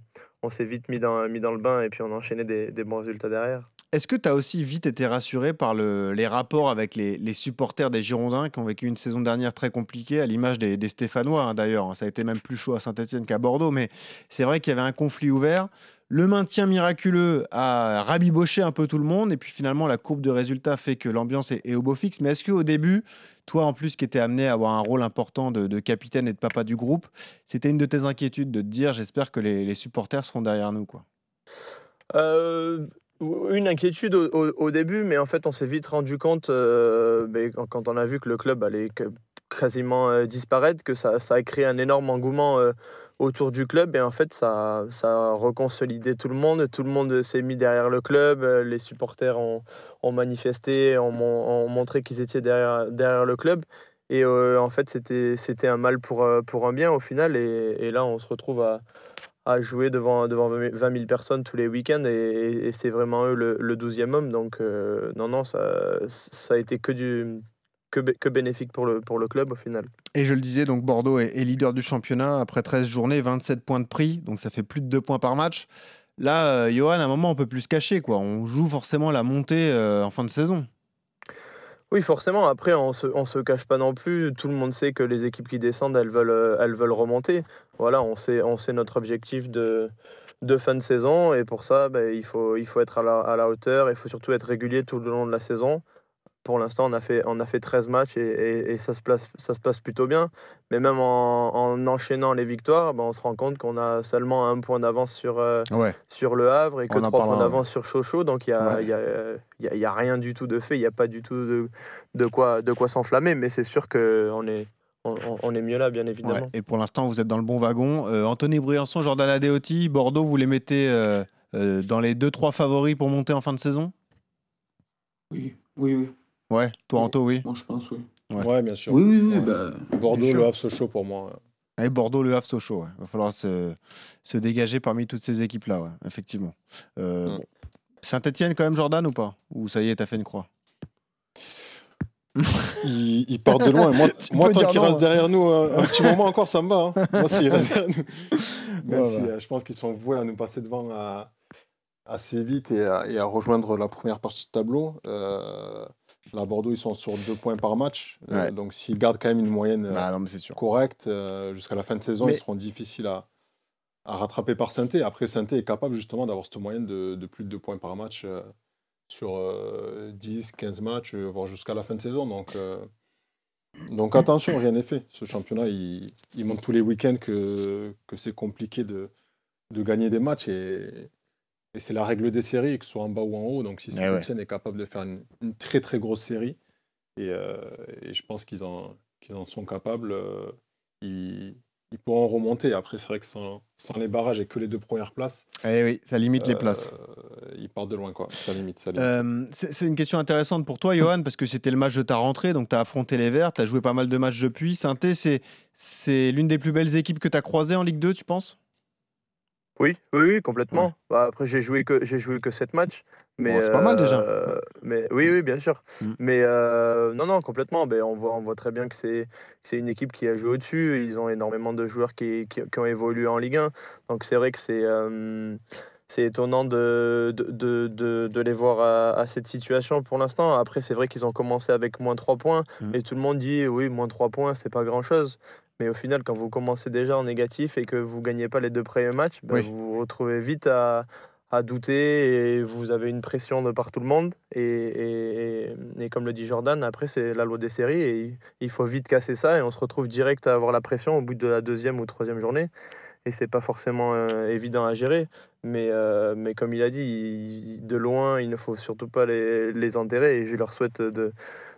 on 0.46 0.50
s'est 0.50 0.66
vite 0.66 0.90
mis 0.90 1.00
dans, 1.00 1.24
le 1.24 1.58
bain 1.58 1.82
et 1.82 1.90
puis 1.90 2.02
on 2.02 2.12
a 2.12 2.16
enchaîné 2.16 2.44
des, 2.44 2.84
bons 2.84 3.00
résultats 3.00 3.30
derrière. 3.30 3.70
Est-ce 3.92 4.08
que 4.08 4.16
tu 4.16 4.28
as 4.28 4.36
aussi 4.36 4.64
vite 4.64 4.86
été 4.86 5.06
rassuré 5.06 5.54
par 5.54 5.74
le- 5.74 6.12
les 6.14 6.28
rapports 6.28 6.70
avec 6.70 6.96
les, 6.96 7.34
supporters 7.34 7.90
des 7.90 8.04
Girondins 8.04 8.50
qui 8.50 8.60
ont 8.60 8.66
vécu 8.66 8.88
une 8.88 8.98
saison 8.98 9.22
dernière 9.22 9.54
très 9.54 9.70
compliquée, 9.70 10.20
à 10.20 10.26
l'image 10.26 10.60
des, 10.60 10.78
des 10.78 10.90
Stéphanois 10.90 11.44
hein, 11.44 11.54
d'ailleurs 11.54 11.86
hein. 11.86 11.96
Ça 11.96 12.06
a 12.06 12.08
été 12.08 12.24
même 12.24 12.40
plus 12.40 12.58
chaud 12.58 12.76
à 12.76 12.80
Saint-Etienne 12.80 13.26
qu'à 13.26 13.38
Bordeaux, 13.38 13.72
mais 13.72 13.90
c'est 14.30 14.44
vrai 14.44 14.60
qu'il 14.60 14.72
y 14.72 14.74
avait 14.78 14.88
un 14.88 14.92
conflit 14.92 15.32
ouvert. 15.32 15.70
Le 16.08 16.28
maintien 16.28 16.68
miraculeux 16.68 17.48
a 17.50 18.04
rabiboché 18.04 18.62
un 18.62 18.72
peu 18.72 18.86
tout 18.86 19.00
le 19.00 19.04
monde, 19.04 19.32
et 19.34 19.38
puis 19.38 19.52
finalement 19.52 19.88
la 19.88 19.98
courbe 19.98 20.22
de 20.22 20.30
résultats 20.30 20.78
fait 20.78 20.96
que 20.96 21.10
l'ambiance 21.10 21.52
est, 21.52 21.66
est 21.66 21.76
au 21.76 21.82
beau 21.82 21.96
fixe. 21.96 22.22
Mais 22.22 22.32
est-ce 22.32 22.44
qu'au 22.44 22.64
début, 22.64 23.04
toi 23.46 23.66
en 23.66 23.74
plus 23.74 23.96
qui 23.96 24.06
étais 24.06 24.20
amené 24.20 24.48
à 24.48 24.54
avoir 24.54 24.74
un 24.74 24.82
rôle 24.82 25.04
important 25.04 25.52
de, 25.52 25.80
capitaine 25.80 26.28
et 26.28 26.34
de 26.34 26.38
papa 26.38 26.64
du 26.64 26.76
groupe, 26.76 27.08
c'était 27.46 27.70
une 27.70 27.78
de 27.78 27.86
tes 27.86 28.06
inquiétudes 28.06 28.52
de 28.52 28.62
te 28.62 28.68
dire 28.68 28.94
j'espère 28.94 29.32
que 29.32 29.40
les, 29.40 29.76
supporters 29.76 30.26
seront 30.26 30.42
derrière 30.42 30.72
nous 30.72 30.86
quoi? 30.86 31.06
Euh, 32.16 32.88
une 33.20 33.68
inquiétude 33.68 34.16
au, 34.16 34.72
début, 34.72 35.04
mais 35.04 35.18
en 35.18 35.26
fait, 35.26 35.48
on 35.48 35.52
s'est 35.52 35.66
vite 35.66 35.88
rendu 35.88 36.18
compte, 36.18 36.50
euh, 36.50 37.28
quand, 37.70 37.88
on 37.88 37.98
a 37.98 38.06
vu 38.06 38.20
que 38.20 38.30
le 38.30 38.38
club 38.38 38.64
allait 38.64 38.90
quasiment 39.50 40.10
euh, 40.10 40.26
disparaître, 40.26 40.84
que 40.84 40.94
ça, 40.94 41.18
a 41.30 41.44
créé 41.44 41.66
un 41.66 41.78
énorme 41.78 42.10
engouement 42.10 42.60
autour 43.20 43.52
du 43.52 43.68
club. 43.68 43.96
Et 43.96 44.02
en 44.02 44.12
fait, 44.12 44.34
ça, 44.34 44.86
ça 44.90 45.08
a 45.10 45.34
reconsolidé 45.34 46.16
tout 46.16 46.28
le 46.28 46.36
monde. 46.36 46.70
Tout 46.72 46.84
le 46.84 46.90
monde 46.90 47.22
s'est 47.24 47.42
mis 47.42 47.56
derrière 47.56 47.90
le 47.90 48.02
club. 48.02 48.44
euh, 48.44 48.64
Les 48.64 48.80
supporters 48.80 49.38
ont, 49.40 49.64
ont 50.04 50.12
manifesté, 50.12 50.98
ont, 50.98 51.10
ont 51.22 51.68
montré 51.70 52.04
qu'ils 52.04 52.22
étaient 52.22 52.42
derrière, 52.42 52.92
derrière 52.92 53.26
le 53.26 53.36
club. 53.36 53.64
Et 54.10 54.24
euh, 54.24 54.60
en 54.62 54.70
fait, 54.70 54.90
c'était 55.38 55.68
un 55.68 55.78
mal 55.78 56.00
pour, 56.00 56.24
euh, 56.24 56.42
pour 56.42 56.68
un 56.68 56.74
bien 56.74 56.92
au 56.92 57.00
final. 57.00 57.36
Et, 57.36 57.76
et 57.80 57.92
là, 57.92 58.06
on 58.06 58.20
se 58.20 58.28
retrouve 58.28 58.62
à, 58.62 58.82
à 59.46 59.62
jouer 59.62 59.90
devant, 59.90 60.28
devant 60.28 60.50
20 60.50 60.92
000 60.94 61.06
personnes 61.08 61.44
tous 61.44 61.58
les 61.58 61.68
week-ends 61.68 62.04
et, 62.06 62.72
c'est 62.74 62.90
vraiment 62.90 63.26
eux 63.28 63.36
le, 63.36 63.58
le 63.60 63.76
12e 63.76 64.14
homme. 64.14 64.32
Donc, 64.32 64.60
non, 65.16 65.28
non, 65.30 65.44
ça, 65.44 66.00
ça 66.08 66.56
a 66.56 66.58
été 66.58 66.80
que, 66.80 66.92
du, 66.92 67.42
que, 67.96 68.02
bé- 68.02 68.16
que 68.20 68.28
bénéfique 68.30 68.72
pour 68.74 68.86
le, 68.86 69.00
pour 69.00 69.20
le 69.20 69.28
club 69.30 69.52
au 69.54 69.56
final. 69.56 69.86
Et 70.14 70.26
je 70.26 70.34
le 70.34 70.42
disais, 70.42 70.66
donc 70.66 70.84
Bordeaux 70.84 71.18
est, 71.20 71.32
est 71.36 71.46
leader 71.46 71.74
du 71.74 71.82
championnat 71.82 72.40
après 72.42 72.62
13 72.62 72.86
journées, 72.88 73.22
27 73.22 73.64
points 73.64 73.80
de 73.80 73.88
prix, 73.88 74.18
donc 74.18 74.40
ça 74.42 74.50
fait 74.50 74.64
plus 74.64 74.82
de 74.82 74.88
2 74.88 75.00
points 75.02 75.20
par 75.20 75.36
match. 75.38 75.68
Là, 76.18 76.48
euh, 76.66 76.72
Johan, 76.72 76.92
à 76.92 77.04
un 77.04 77.08
moment, 77.08 77.32
on 77.32 77.36
peut 77.36 77.46
plus 77.46 77.62
se 77.62 77.68
cacher. 77.68 78.02
Quoi. 78.02 78.18
On 78.18 78.46
joue 78.46 78.68
forcément 78.70 79.12
la 79.12 79.24
montée 79.24 79.70
euh, 79.72 80.04
en 80.04 80.12
fin 80.12 80.24
de 80.24 80.30
saison. 80.30 80.66
Oui, 81.92 82.02
forcément. 82.02 82.48
Après, 82.48 82.74
on 82.74 82.94
se, 82.94 83.08
on 83.08 83.26
se 83.26 83.40
cache 83.40 83.66
pas 83.66 83.78
non 83.78 83.94
plus. 83.94 84.34
Tout 84.38 84.48
le 84.48 84.54
monde 84.56 84.74
sait 84.74 84.92
que 84.92 85.04
les 85.04 85.26
équipes 85.26 85.48
qui 85.48 85.60
descendent, 85.60 85.96
elles 85.98 86.10
veulent, 86.10 86.30
euh, 86.30 86.58
elles 86.60 86.74
veulent 86.74 86.92
remonter. 86.94 87.44
Voilà, 87.80 88.02
on 88.02 88.16
sait, 88.16 88.42
on 88.42 88.58
sait 88.58 88.74
notre 88.74 88.98
objectif 88.98 89.50
de, 89.50 89.90
de 90.42 90.58
fin 90.58 90.74
de 90.76 90.82
saison. 90.82 91.34
Et 91.34 91.44
pour 91.46 91.64
ça, 91.64 91.90
ben, 91.90 92.14
il, 92.14 92.24
faut, 92.26 92.58
il 92.58 92.66
faut 92.66 92.82
être 92.82 92.98
à 92.98 93.04
la, 93.04 93.20
à 93.20 93.36
la 93.36 93.48
hauteur. 93.48 93.90
Il 93.90 93.96
faut 93.96 94.10
surtout 94.10 94.32
être 94.34 94.44
régulier 94.48 94.84
tout 94.84 95.00
le 95.00 95.10
long 95.12 95.26
de 95.26 95.32
la 95.32 95.40
saison. 95.40 95.82
Pour 96.46 96.60
l'instant, 96.60 96.86
on, 96.88 96.94
a 96.94 97.02
fait- 97.02 97.24
on 97.26 97.40
a 97.40 97.46
fait 97.48 97.60
13 97.60 97.90
matchs 97.90 98.18
et, 98.18 98.22
et- 98.22 98.72
et 98.74 98.78
ça, 98.78 98.94
se 98.94 99.02
place, 99.02 99.30
ça 99.36 99.56
se 99.56 99.60
passe 99.60 99.80
plutôt 99.80 100.06
bien. 100.06 100.30
Mais 100.70 100.80
même 100.80 101.00
en, 101.00 101.56
en 101.56 101.88
enchaînant 101.88 102.34
les 102.34 102.46
victoires, 102.46 102.94
ben, 102.94 103.04
on 103.04 103.14
se 103.14 103.22
rend 103.22 103.36
compte 103.36 103.58
qu'on 103.58 103.78
a 103.78 104.04
seulement 104.04 104.48
un 104.48 104.60
point 104.60 104.80
d'avance 104.80 105.12
sur, 105.12 105.40
euh, 105.40 105.64
Ouais. 105.72 105.96
sur 106.08 106.36
le 106.36 106.52
Havre 106.52 106.84
et 106.84 106.88
que 106.88 107.00
On 107.00 107.02
trois 107.02 107.24
points 107.26 107.38
d'avance 107.40 107.68
sur 107.68 107.88
Sochaux. 107.88 108.24
Donc 108.24 108.46
il 108.46 108.52
n'y 108.52 108.56
a, 108.58 108.76
Ouais. 108.76 108.86
y 108.86 108.94
a, 108.94 109.00
il 109.60 109.66
y 109.66 109.68
a- 109.70 109.74
il 109.74 109.80
y 109.80 109.86
a 109.86 109.92
rien 109.92 110.20
du 110.20 110.36
tout 110.36 110.46
de 110.46 110.60
fait, 110.60 110.78
il 110.78 110.82
n'y 110.82 110.86
a 110.86 110.92
pas 110.92 111.08
du 111.08 111.24
tout 111.24 111.34
de, 111.34 111.68
de 112.14 112.26
quoi, 112.28 112.62
de 112.62 112.74
quoi 112.74 112.88
s'enflammer. 112.90 113.34
Mais 113.34 113.50
c'est 113.50 113.64
sûr 113.64 113.90
qu'on 113.90 114.48
est, 114.48 114.68
on, 115.04 115.16
on- 115.28 115.38
on 115.42 115.56
est 115.56 115.64
mieux 115.64 115.80
là, 115.80 115.90
bien 115.90 116.06
évidemment. 116.06 116.36
Ouais, 116.36 116.50
Et 116.54 116.62
pour 116.62 116.78
l'instant, 116.78 117.08
vous 117.08 117.20
êtes 117.20 117.28
dans 117.28 117.38
le 117.38 117.44
bon 117.44 117.58
wagon. 117.58 118.08
Euh, 118.08 118.24
Anthony 118.24 118.60
Briançon, 118.60 119.02
Jordan 119.02 119.30
Adeoti, 119.30 119.90
Bordeaux, 119.90 120.24
vous 120.26 120.38
les 120.38 120.46
mettez 120.46 120.88
euh, 120.92 121.24
euh, 121.56 121.82
dans 121.82 122.00
les 122.00 122.14
2-3 122.14 122.52
favoris 122.52 122.94
pour 122.96 123.10
monter 123.10 123.34
en 123.34 123.42
fin 123.42 123.54
de 123.54 123.60
saison? 123.60 123.92
Oui, 125.32 125.56
oui, 125.78 125.96
oui. 125.96 126.10
Ouais, 126.50 126.72
toi, 126.88 127.02
Anto, 127.02 127.24
oui. 127.26 127.42
Moi, 127.44 127.54
je 127.58 127.64
pense, 127.64 127.90
oui. 127.92 127.98
Ouais, 128.32 128.62
bien 128.62 128.76
sûr. 128.76 128.94
Oui, 128.94 129.04
oui, 129.04 129.20
oui. 129.22 129.34
Ouais. 129.36 129.40
bah, 129.42 129.72
Bordeaux, 129.98 130.32
le 130.32 130.44
Havre, 130.46 130.56
Sochaux 130.56 130.88
pour 130.88 131.06
moi. 131.06 131.40
Et 131.82 131.90
Bordeaux, 131.90 132.24
Le 132.24 132.36
Havre, 132.36 132.46
Sochaux. 132.46 132.82
ouais. 132.84 132.88
Il 132.98 133.02
va 133.02 133.08
falloir 133.08 133.34
se, 133.34 133.74
se 134.24 134.38
dégager 134.38 134.80
parmi 134.80 135.08
toutes 135.08 135.22
ces 135.24 135.42
équipes-là, 135.42 135.82
ouais, 135.82 135.90
effectivement. 136.06 136.54
Euh, 137.00 137.28
Mm. 137.30 137.38
bon. 137.38 137.44
Saint-Etienne, 138.02 138.54
quand 138.56 138.64
même, 138.64 138.76
Jordan, 138.76 139.06
ou 139.08 139.12
pas? 139.12 139.36
Ou 139.54 139.68
ça 139.68 139.82
y 139.82 139.90
est, 139.90 139.96
t'as 139.96 140.06
fait 140.06 140.16
une 140.16 140.24
croix? 140.24 140.48
Ils, 142.84 143.26
ils 143.30 143.40
partent 143.40 143.64
de 143.66 143.72
loin. 143.72 143.92
Moi, 143.94 144.10
moi 144.34 144.50
tant 144.52 144.62
non, 144.74 144.82
restent 144.82 144.96
hein. 144.96 144.98
derrière 145.00 145.30
nous 145.30 145.48
euh, 145.50 145.80
un 145.80 145.84
petit 145.84 146.04
moment 146.04 146.26
encore, 146.26 146.48
ça 146.48 146.62
me 146.62 146.68
va. 146.68 146.94
hein. 146.96 147.06
Moi, 147.14 147.30
s'ils 147.30 147.50
restent 147.50 147.74
derrière 147.74 147.90
nous. 147.90 148.04
Même 148.86 149.06
si 149.06 149.22
euh, 149.22 149.40
je 149.40 149.48
pense 149.48 149.64
qu'ils 149.64 149.78
sont 149.78 149.92
voués 149.92 150.20
à 150.20 150.24
nous 150.24 150.36
passer 150.36 150.62
devant 150.62 150.90
à- 150.92 151.32
assez 152.06 152.44
vite 152.44 152.72
et 152.72 152.86
à, 152.86 153.08
et 153.08 153.18
à 153.18 153.24
rejoindre 153.26 153.78
la 153.78 153.88
première 153.88 154.20
partie 154.20 154.46
de 154.46 154.52
tableau. 154.52 154.96
Euh, 155.08 155.86
là, 156.36 156.46
Bordeaux, 156.46 156.72
ils 156.72 156.78
sont 156.78 156.94
sur 156.94 157.18
deux 157.26 157.36
points 157.36 157.58
par 157.58 157.76
match. 157.76 158.20
Euh, 158.30 158.36
Ouais. 158.46 158.52
donc, 158.52 158.74
s'ils 158.74 158.98
gardent 159.00 159.18
quand 159.20 159.30
même 159.30 159.40
une 159.40 159.48
moyenne 159.50 159.86
euh, 159.86 159.94
Bah 159.94 160.18
non, 160.18 160.26
sûr. 160.28 160.56
correcte 160.56 161.08
euh, 161.08 161.54
jusqu'à 161.56 161.76
la 161.76 161.84
fin 161.84 161.96
de 161.96 162.04
saison, 162.04 162.26
Mais- 162.28 162.34
ils 162.34 162.38
seront 162.40 162.56
difficiles 162.56 163.08
à, 163.08 163.28
à 164.06 164.16
rattraper 164.18 164.56
par 164.56 164.72
Sainté. 164.72 165.02
Après, 165.02 165.28
Sainté 165.28 165.58
est 165.58 165.64
capable 165.64 165.96
justement 165.96 166.26
d'avoir 166.28 166.46
cette 166.46 166.58
moyenne 166.58 166.86
de, 166.86 167.16
de 167.16 167.26
plus 167.26 167.44
de 167.44 167.50
deux 167.50 167.60
points 167.60 167.78
par 167.78 167.96
match 167.96 168.24
euh, 168.26 168.42
sur 169.08 169.36
euh, 169.38 170.12
10, 170.14 170.52
15 170.52 170.82
matchs, 170.82 171.16
euh, 171.16 171.26
voire 171.26 171.48
jusqu'à 171.48 171.74
la 171.74 171.84
fin 171.84 171.96
de 171.96 172.02
saison. 172.02 172.26
Donc, 172.28 172.56
euh, 172.56 172.84
donc 173.92 174.16
attention, 174.16 174.58
rien 174.58 174.72
n'est 174.72 174.82
fait. 174.82 175.06
Ce 175.10 175.26
championnat, 175.26 175.68
il, 175.68 176.06
il 176.36 176.46
montre 176.46 176.62
tous 176.62 176.72
les 176.72 176.82
week-ends 176.82 177.18
que, 177.20 177.94
que 178.08 178.16
c'est 178.16 178.34
compliqué 178.34 178.84
de, 178.84 179.10
de 179.74 179.84
gagner 179.84 180.10
des 180.10 180.20
matchs. 180.20 180.48
Et, 180.48 181.10
et 181.76 181.80
c'est 181.80 181.94
la 181.94 182.06
règle 182.06 182.32
des 182.32 182.42
séries, 182.42 182.80
que 182.80 182.86
ce 182.86 182.92
soit 182.92 183.04
en 183.04 183.10
bas 183.10 183.22
ou 183.22 183.36
en 183.36 183.42
haut. 183.42 183.64
Donc 183.64 183.82
si 183.82 183.92
Eh 183.92 184.00
ouais. 184.00 184.06
Saint-Etienne 184.08 184.40
est 184.40 184.46
capable 184.46 184.78
de 184.78 184.86
faire 184.86 185.04
une, 185.04 185.24
une 185.42 185.54
très 185.56 185.82
très 185.82 186.00
grosse 186.00 186.22
série, 186.22 186.58
et, 187.18 187.30
euh, 187.30 187.58
et 188.02 188.14
je 188.14 188.24
pense 188.26 188.46
qu'ils 188.46 188.64
en, 188.64 188.96
sont 189.46 189.66
capables, 189.66 190.12
euh, 190.12 190.52
ils, 191.02 191.56
ils 191.92 192.00
pourront 192.00 192.28
remonter. 192.28 192.74
Après, 192.74 192.98
c'est 192.98 193.08
vrai 193.08 193.20
que 193.20 193.26
sans, 193.26 193.62
sans 193.78 193.98
les 193.98 194.08
barrages 194.08 194.40
et 194.40 194.46
que 194.48 194.60
les 194.60 194.68
deux 194.68 194.80
premières 194.80 195.12
places, 195.14 195.46
Eh 195.64 195.84
oui, 195.84 196.02
ça 196.06 196.18
limite 196.20 196.46
les 196.48 196.56
places. 196.56 196.90
euh, 196.92 197.54
ils 197.58 197.70
partent 197.70 197.90
de 197.90 197.96
loin. 197.96 198.12
Quoi. 198.12 198.28
Ça 198.32 198.54
limite. 198.54 198.80
Ça 198.80 198.92
limite. 198.92 199.54
C'est 199.54 199.88
une 199.88 199.96
question 199.96 200.20
intéressante 200.20 200.66
pour 200.66 200.78
toi, 200.80 200.96
Johan, 200.96 201.24
parce 201.24 201.36
que 201.38 201.46
c'était 201.46 201.72
le 201.72 201.78
match 201.78 201.96
de 201.96 202.02
ta 202.02 202.18
rentrée, 202.18 202.54
donc 202.54 202.70
tu 202.70 202.76
as 202.76 202.82
affronté 202.82 203.18
les 203.18 203.30
Verts, 203.30 203.54
tu 203.54 203.62
as 203.62 203.66
joué 203.66 203.82
pas 203.82 203.94
mal 203.94 204.08
de 204.10 204.18
matchs 204.18 204.42
depuis. 204.42 204.76
Sainté, 204.76 205.16
c'est 205.16 205.42
c'est 205.74 206.32
l'une 206.32 206.48
des 206.48 206.58
plus 206.58 206.72
belles 206.72 206.96
équipes 206.96 207.20
que 207.20 207.28
tu 207.28 207.38
as 207.38 207.42
croisées 207.42 207.76
en 207.76 207.84
Ligue 207.84 208.00
2, 208.00 208.14
tu 208.14 208.24
penses? 208.26 208.58
Oui, 209.80 209.98
oui, 210.14 210.22
oui, 210.22 210.42
complètement. 210.42 210.94
Bah, 211.10 211.26
après, 211.28 211.46
j'ai 211.46 211.62
joué 211.62 211.84
que 211.84 212.04
j'ai 212.06 212.18
joué 212.18 212.40
que 212.40 212.50
7 212.50 212.74
matchs. 212.74 213.04
Mais, 213.38 213.52
Bon, 213.52 213.60
c'est 213.62 213.72
pas 213.72 213.82
mal, 213.82 213.98
déjà. 213.98 214.20
euh, 214.22 214.60
Mais 214.82 215.06
oui, 215.12 215.30
oui, 215.30 215.42
bien 215.42 215.60
sûr. 215.60 215.84
Mm. 216.02 216.06
Mais 216.20 216.42
euh, 216.44 217.14
non, 217.14 217.26
non, 217.26 217.42
complètement. 217.42 217.86
Ben, 217.86 218.02
on 218.02 218.16
voit, 218.16 218.34
on 218.36 218.42
voit 218.42 218.56
très 218.56 218.72
bien 218.72 218.88
que 218.88 218.96
c'est 218.96 219.28
c'est 219.64 219.78
une 219.78 219.90
équipe 219.90 220.14
qui 220.14 220.28
a 220.30 220.38
joué 220.38 220.52
au-dessus. 220.52 221.04
Ils 221.04 221.20
ont 221.20 221.28
énormément 221.28 221.74
de 221.74 221.86
joueurs 221.88 222.16
qui, 222.16 222.48
qui, 222.48 222.62
qui 222.72 222.80
ont 222.80 222.86
évolué 222.86 223.28
en 223.28 223.38
Ligue 223.38 223.58
1. 223.58 223.72
Donc 224.10 224.24
c'est 224.24 224.38
vrai 224.38 224.52
que 224.54 224.60
c'est 224.60 224.82
euh, 224.84 225.58
c'est 226.08 226.24
étonnant 226.24 226.64
de, 226.64 227.34
de, 227.36 227.88
de, 227.88 228.28
de- 228.32 228.42
les 228.42 228.54
voir 228.54 228.80
à, 228.80 229.20
à 229.20 229.28
cette 229.28 229.48
situation 229.48 230.04
pour 230.04 230.18
l'instant. 230.20 230.58
Après, 230.58 230.80
c'est 230.80 230.94
vrai 230.94 231.08
qu'ils 231.10 231.26
ont 231.26 231.34
commencé 231.34 231.72
avec 231.74 232.00
moins 232.00 232.16
3 232.16 232.38
points. 232.38 232.64
Mm. 232.80 232.96
Et 232.96 233.02
tout 233.02 233.16
le 233.16 233.22
monde 233.22 233.40
dit, 233.40 233.68
oui, 233.68 233.90
moins 233.90 234.08
3 234.08 234.30
points, 234.30 234.54
c'est 234.56 234.70
pas 234.70 234.84
grand-chose. 234.86 235.40
Mais 235.80 235.90
au 235.90 235.94
final, 235.94 236.24
quand 236.24 236.34
vous 236.34 236.50
commencez 236.50 236.90
déjà 236.90 237.18
en 237.18 237.24
négatif 237.26 237.78
et 237.78 237.86
que 237.86 237.98
vous 237.98 238.22
gagnez 238.22 238.48
pas 238.48 238.60
les 238.60 238.70
deux 238.70 238.84
premiers 238.84 239.12
matchs, 239.12 239.40
ben, 239.44 239.56
Oui. 239.56 239.64
vous 239.64 239.94
vous 239.94 240.00
retrouvez 240.00 240.40
vite 240.40 240.68
à, 240.68 241.06
à 241.52 241.64
douter 241.64 242.56
et 242.58 242.64
vous 242.64 242.92
avez 242.92 243.10
une 243.10 243.22
pression 243.22 243.62
de 243.62 243.72
par 243.72 243.92
tout 243.92 244.00
le 244.00 244.06
monde. 244.06 244.34
Et, 244.54 244.62
et- 244.62 245.64
et- 246.00 246.06
et 246.06 246.10
comme 246.10 246.26
le 246.26 246.34
dit 246.34 246.46
Jordan, 246.46 246.84
après, 246.84 247.08
c'est 247.08 247.34
la 247.34 247.44
loi 247.46 247.58
des 247.58 247.70
séries 247.70 248.02
et 248.02 248.20
il- 248.22 248.38
il 248.62 248.70
faut 248.70 248.86
vite 248.86 249.08
casser 249.08 249.36
ça 249.36 249.58
et 249.58 249.62
on 249.62 249.72
se 249.72 249.80
retrouve 249.80 250.08
direct 250.08 250.48
à 250.48 250.54
avoir 250.54 250.72
la 250.72 250.82
pression 250.82 251.18
au 251.18 251.22
bout 251.22 251.36
de 251.36 251.48
la 251.48 251.62
deuxième 251.62 252.00
ou 252.00 252.06
troisième 252.06 252.40
journée. 252.40 252.70
Et 253.28 253.32
c'est 253.32 253.48
pas 253.48 253.60
forcément 253.62 254.14
euh, 254.14 254.50
évident 254.50 254.86
à 254.86 254.94
gérer. 254.94 255.28
Mais, 255.68 255.90
euh, 255.92 256.36
mais 256.38 256.54
comme 256.54 256.74
il 256.76 256.84
a 256.84 256.92
dit, 256.92 257.02
il- 257.02 257.86
de 257.88 257.98
loin, 257.98 258.40
il 258.40 258.50
ne 258.50 258.56
faut 258.56 258.76
surtout 258.76 259.08
pas 259.08 259.26
les, 259.26 259.74
les 259.74 259.98
enterrer. 259.98 260.38
Et 260.42 260.46
je 260.46 260.56
leur 260.58 260.72
souhaite 260.74 261.02
de, 261.02 261.34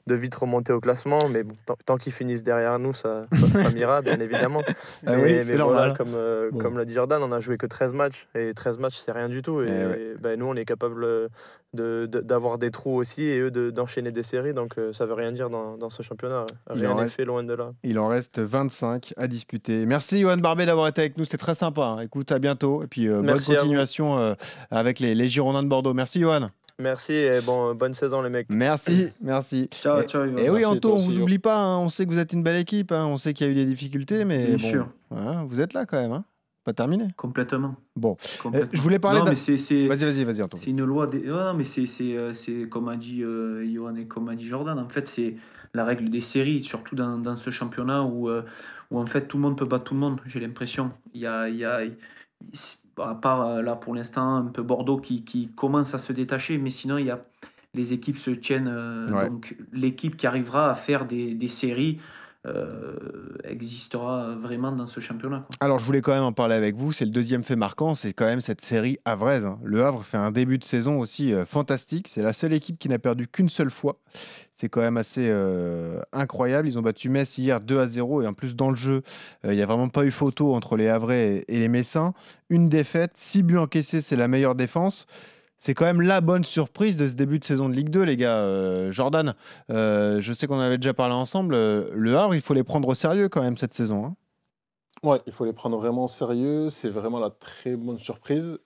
de 0.08 0.14
vite 0.16 0.36
remonter 0.36 0.74
au 0.74 0.82
classement. 0.82 1.30
Mais 1.30 1.44
bon, 1.44 1.56
tant, 1.66 1.78
tant 1.86 1.98
qu'ils 1.98 2.12
finissent 2.12 2.44
derrière 2.44 2.80
nous, 2.80 2.94
ça, 2.94 3.24
ça, 3.32 3.62
ça 3.64 3.70
m'ira, 3.72 4.02
bien 4.02 4.20
évidemment. 4.20 4.62
Ah 5.06 5.16
mais 5.16 5.24
oui, 5.24 5.34
mais 5.48 5.56
voilà, 5.58 5.58
normal. 5.88 5.94
comme, 5.98 6.14
euh, 6.16 6.50
Bon. 6.52 6.60
comme 6.60 6.78
l'a 6.78 6.84
dit 6.86 6.94
Jordan, 6.94 7.22
on 7.24 7.32
a 7.32 7.40
joué 7.40 7.56
que 7.58 7.66
13 7.66 7.94
matchs. 7.94 8.28
Et 8.36 8.54
13 8.54 8.78
matchs, 8.80 8.98
c'est 8.98 9.12
rien 9.14 9.30
du 9.30 9.42
tout. 9.42 9.62
Et, 9.62 9.68
Eh 9.70 10.18
ben, 10.20 10.38
nous, 10.38 10.48
on 10.48 10.56
est 10.56 10.66
capable 10.66 11.30
de- 11.74 12.06
de- 12.08 12.22
d'avoir 12.22 12.58
des 12.58 12.72
trous 12.72 12.96
aussi 12.96 13.24
et 13.24 13.40
eux 13.40 13.52
de- 13.52 13.70
d'enchaîner 13.72 14.12
des 14.12 14.24
séries. 14.24 14.54
Donc 14.54 14.78
euh, 14.78 14.94
ça 14.94 15.06
veut 15.06 15.14
rien 15.14 15.32
dire 15.34 15.50
dans, 15.50 15.78
dans 15.78 15.90
ce 15.90 16.02
championnat. 16.02 16.46
Rien 16.68 16.92
en 16.92 17.02
n'est 17.02 17.10
fait, 17.10 17.26
loin 17.26 17.44
de 17.44 17.54
là. 17.54 17.72
Il 17.84 18.00
en 18.00 18.08
reste 18.08 18.40
25 18.40 19.14
à 19.18 19.28
disputer. 19.28 19.86
Merci 19.86 20.22
Johan 20.22 20.38
Barbet 20.38 20.66
d'avoir 20.66 20.88
été 20.88 21.02
avec 21.02 21.18
nous, 21.18 21.26
c'était 21.26 21.38
très 21.38 21.56
sympa. 21.56 21.94
hein. 21.98 22.02
Écoute, 22.02 22.32
à 22.32 22.40
bientôt. 22.40 22.84
Et 22.84 22.88
puis 22.88 23.08
euh, 23.10 23.16
bonne 23.18 23.26
Merci 23.26 23.52
à 23.56 23.64
vous. 23.64 23.74
Continuation 23.82 24.18
euh, 24.18 24.34
avec 24.72 25.00
les, 25.00 25.16
les 25.16 25.30
Girondins 25.30 25.64
de 25.64 25.68
Bordeaux. 25.70 25.94
Merci 25.94 26.20
Johan. 26.20 26.50
Merci 26.80 27.14
et 27.14 27.42
bon, 27.42 27.74
bonne 27.74 27.94
saison, 27.96 28.22
les 28.22 28.30
mecs. 28.30 28.46
Merci, 28.50 29.08
merci. 29.22 29.68
Ciao, 29.82 30.00
et, 30.02 30.06
ciao, 30.06 30.26
Johan. 30.26 30.38
et 30.38 30.50
oui, 30.50 30.60
Merci, 30.62 30.66
Anto, 30.66 30.94
on 30.94 30.98
vous 30.98 31.20
oublie 31.20 31.40
pas. 31.40 31.58
hein. 31.58 31.78
On 31.80 31.90
sait 31.90 32.06
que 32.06 32.12
vous 32.12 32.20
êtes 32.20 32.34
une 32.34 32.44
belle 32.44 32.58
équipe. 32.62 32.92
hein. 32.92 33.06
On 33.08 33.18
sait 33.18 33.34
qu'il 33.34 33.48
y 33.48 33.50
a 33.50 33.52
eu 33.52 33.56
des 33.56 33.66
difficultés, 33.66 34.26
mais 34.26 34.46
Bien 34.46 34.58
bon, 34.58 34.70
sûr. 34.70 34.88
voilà, 35.10 35.44
vous 35.44 35.60
êtes 35.60 35.74
là 35.74 35.86
quand 35.88 36.00
même. 36.00 36.12
hein. 36.12 36.24
Pas 36.64 36.74
terminé. 36.74 37.08
Complètement. 37.16 37.78
Bon, 37.96 38.18
Complètement. 38.44 38.70
je 38.74 38.82
voulais 38.82 39.00
parler 39.00 39.20
Non, 39.20 39.26
d'un- 39.26 39.32
mais 39.32 39.36
c'est- 39.38 39.56
Vas-y, 39.88 40.04
vas-y, 40.04 40.24
vas-y, 40.26 40.42
Anto. 40.44 40.58
C'est 40.58 40.70
une 40.70 40.84
loi. 40.84 41.08
Des... 41.08 41.22
non, 41.22 41.54
mais 41.56 41.64
c'est, 41.64 41.86
c'est, 41.86 42.16
euh, 42.18 42.34
c'est 42.34 42.68
comme 42.70 42.90
a 42.90 42.98
dit 42.98 43.24
euh, 43.24 43.66
Johan 43.74 43.96
et 43.96 44.06
comme 44.06 44.28
a 44.30 44.36
dit 44.36 44.46
Jordan. 44.46 44.78
En 44.78 44.90
fait, 44.90 45.08
c'est 45.08 45.36
la 45.74 45.86
règle 45.86 46.10
des 46.10 46.20
séries, 46.22 46.62
surtout 46.62 46.96
dans, 46.96 47.18
dans 47.18 47.36
ce 47.36 47.50
championnat 47.52 48.04
où, 48.04 48.30
euh, 48.30 48.44
où 48.92 49.00
en 49.00 49.06
fait 49.06 49.28
tout 49.28 49.38
le 49.38 49.44
monde 49.44 49.58
peut 49.58 49.66
battre 49.66 49.86
tout 49.86 49.94
le 49.94 50.00
monde. 50.02 50.20
J'ai 50.26 50.42
l'impression. 50.42 50.92
Il 51.14 51.22
y 51.22 51.26
a, 51.26 51.48
il 51.48 51.56
y 51.56 51.64
a, 51.66 51.80
à 53.00 53.16
part 53.16 53.46
euh, 53.48 53.62
là 53.62 53.76
pour 53.76 53.96
l'instant 53.96 54.36
un 54.38 54.46
peu 54.46 54.64
Bordeaux 54.64 54.98
qui, 54.98 55.24
qui 55.24 55.50
commence 55.50 55.94
à 55.94 55.98
se 55.98 56.14
détacher, 56.14 56.58
mais 56.58 56.70
sinon 56.70 56.98
il 56.98 57.06
y 57.08 57.12
a 57.12 57.20
les 57.74 57.94
équipes 57.94 58.18
se 58.18 58.32
tiennent. 58.32 58.70
euh, 58.70 59.12
Ouais. 59.12 59.30
Donc 59.30 59.56
l'équipe 59.72 60.16
qui 60.18 60.26
arrivera 60.26 60.72
à 60.72 60.76
faire 60.76 61.06
des, 61.06 61.34
des 61.36 61.48
séries 61.48 62.00
euh, 62.48 62.96
existera 63.44 64.36
vraiment 64.36 64.72
dans 64.72 64.88
ce 64.88 65.00
championnat. 65.00 65.46
Alors, 65.60 65.80
je 65.80 65.86
voulais 65.86 66.02
quand 66.02 66.14
même 66.14 66.24
en 66.24 66.32
parler 66.34 66.56
avec 66.56 66.76
vous. 66.76 66.94
C'est 66.94 67.06
le 67.06 67.12
deuxième 67.12 67.44
fait 67.44 67.56
marquant. 67.56 67.96
C'est 67.96 68.14
quand 68.14 68.26
même 68.26 68.42
cette 68.42 68.62
série 68.62 68.98
havraise. 69.06 69.46
hein. 69.46 69.60
Le 69.64 69.84
Havre 69.84 70.04
fait 70.04 70.18
un 70.18 70.32
début 70.32 70.58
de 70.58 70.64
saison 70.64 71.00
aussi 71.00 71.34
euh, 71.34 71.46
fantastique. 71.46 72.08
C'est 72.08 72.22
la 72.22 72.34
seule 72.34 72.54
équipe 72.54 72.80
qui 72.80 72.90
n'a 72.90 73.00
perdu 73.00 73.28
qu'une 73.28 73.50
seule 73.50 73.72
fois. 73.72 73.98
C'est 74.54 74.70
quand 74.70 74.82
même 74.82 74.98
assez 74.98 75.28
euh, 75.30 76.00
incroyable. 76.14 76.68
Ils 76.68 76.80
ont 76.80 76.82
battu 76.82 77.10
Metz 77.10 77.38
hier 77.38 77.62
2 77.62 77.80
à 77.80 77.88
0. 77.88 78.22
Et 78.24 78.28
en 78.28 78.34
plus, 78.34 78.56
dans 78.56 78.70
le 78.70 78.76
jeu, 78.76 79.04
il 79.44 79.52
n'y 79.52 79.62
a 79.62 79.66
vraiment 79.66 79.90
pas 79.90 80.06
eu 80.06 80.12
photo 80.12 80.56
entre 80.56 80.76
les 80.78 80.88
Havrais 80.88 81.44
et, 81.48 81.56
et 81.56 81.60
les 81.60 81.68
Messins. 81.68 82.14
Une 82.50 82.70
défaite, 82.70 83.12
6 83.16 83.44
buts 83.44 83.58
encaissés, 83.58 84.02
c'est 84.02 84.16
la 84.16 84.28
meilleure 84.28 84.56
défense. 84.56 85.06
C'est 85.60 85.74
quand 85.74 85.86
même 85.86 86.02
la 86.02 86.22
bonne 86.22 86.44
surprise 86.44 86.98
de 86.98 87.08
ce 87.08 87.16
début 87.16 87.40
de 87.40 87.44
saison 87.44 87.68
de 87.68 87.74
Ligue 87.74 87.90
2, 87.90 88.04
les 88.04 88.16
gars. 88.16 88.38
Euh, 88.38 88.92
Jordan, 88.92 89.34
euh, 89.72 90.22
je 90.22 90.34
sais 90.34 90.46
qu'on 90.46 90.60
avait 90.60 90.78
déjà 90.78 90.94
parlé 90.94 91.16
ensemble. 91.16 91.56
euh, 91.56 91.90
le 91.94 92.16
Havre, 92.18 92.36
il 92.36 92.42
faut 92.42 92.54
les 92.54 92.64
prendre 92.64 92.88
au 92.88 92.94
sérieux 92.96 93.28
quand 93.28 93.42
même 93.42 93.58
cette 93.58 93.74
saison. 93.74 94.06
hein. 94.06 94.16
Ouais, 95.04 95.20
il 95.26 95.32
faut 95.34 95.46
les 95.46 95.54
prendre 95.54 95.78
vraiment 95.78 96.06
au 96.06 96.08
sérieux. 96.08 96.70
C'est 96.70 96.90
vraiment 96.90 97.20
la 97.20 97.30
très 97.32 97.76
bonne 97.76 98.00
surprise. 98.00 98.58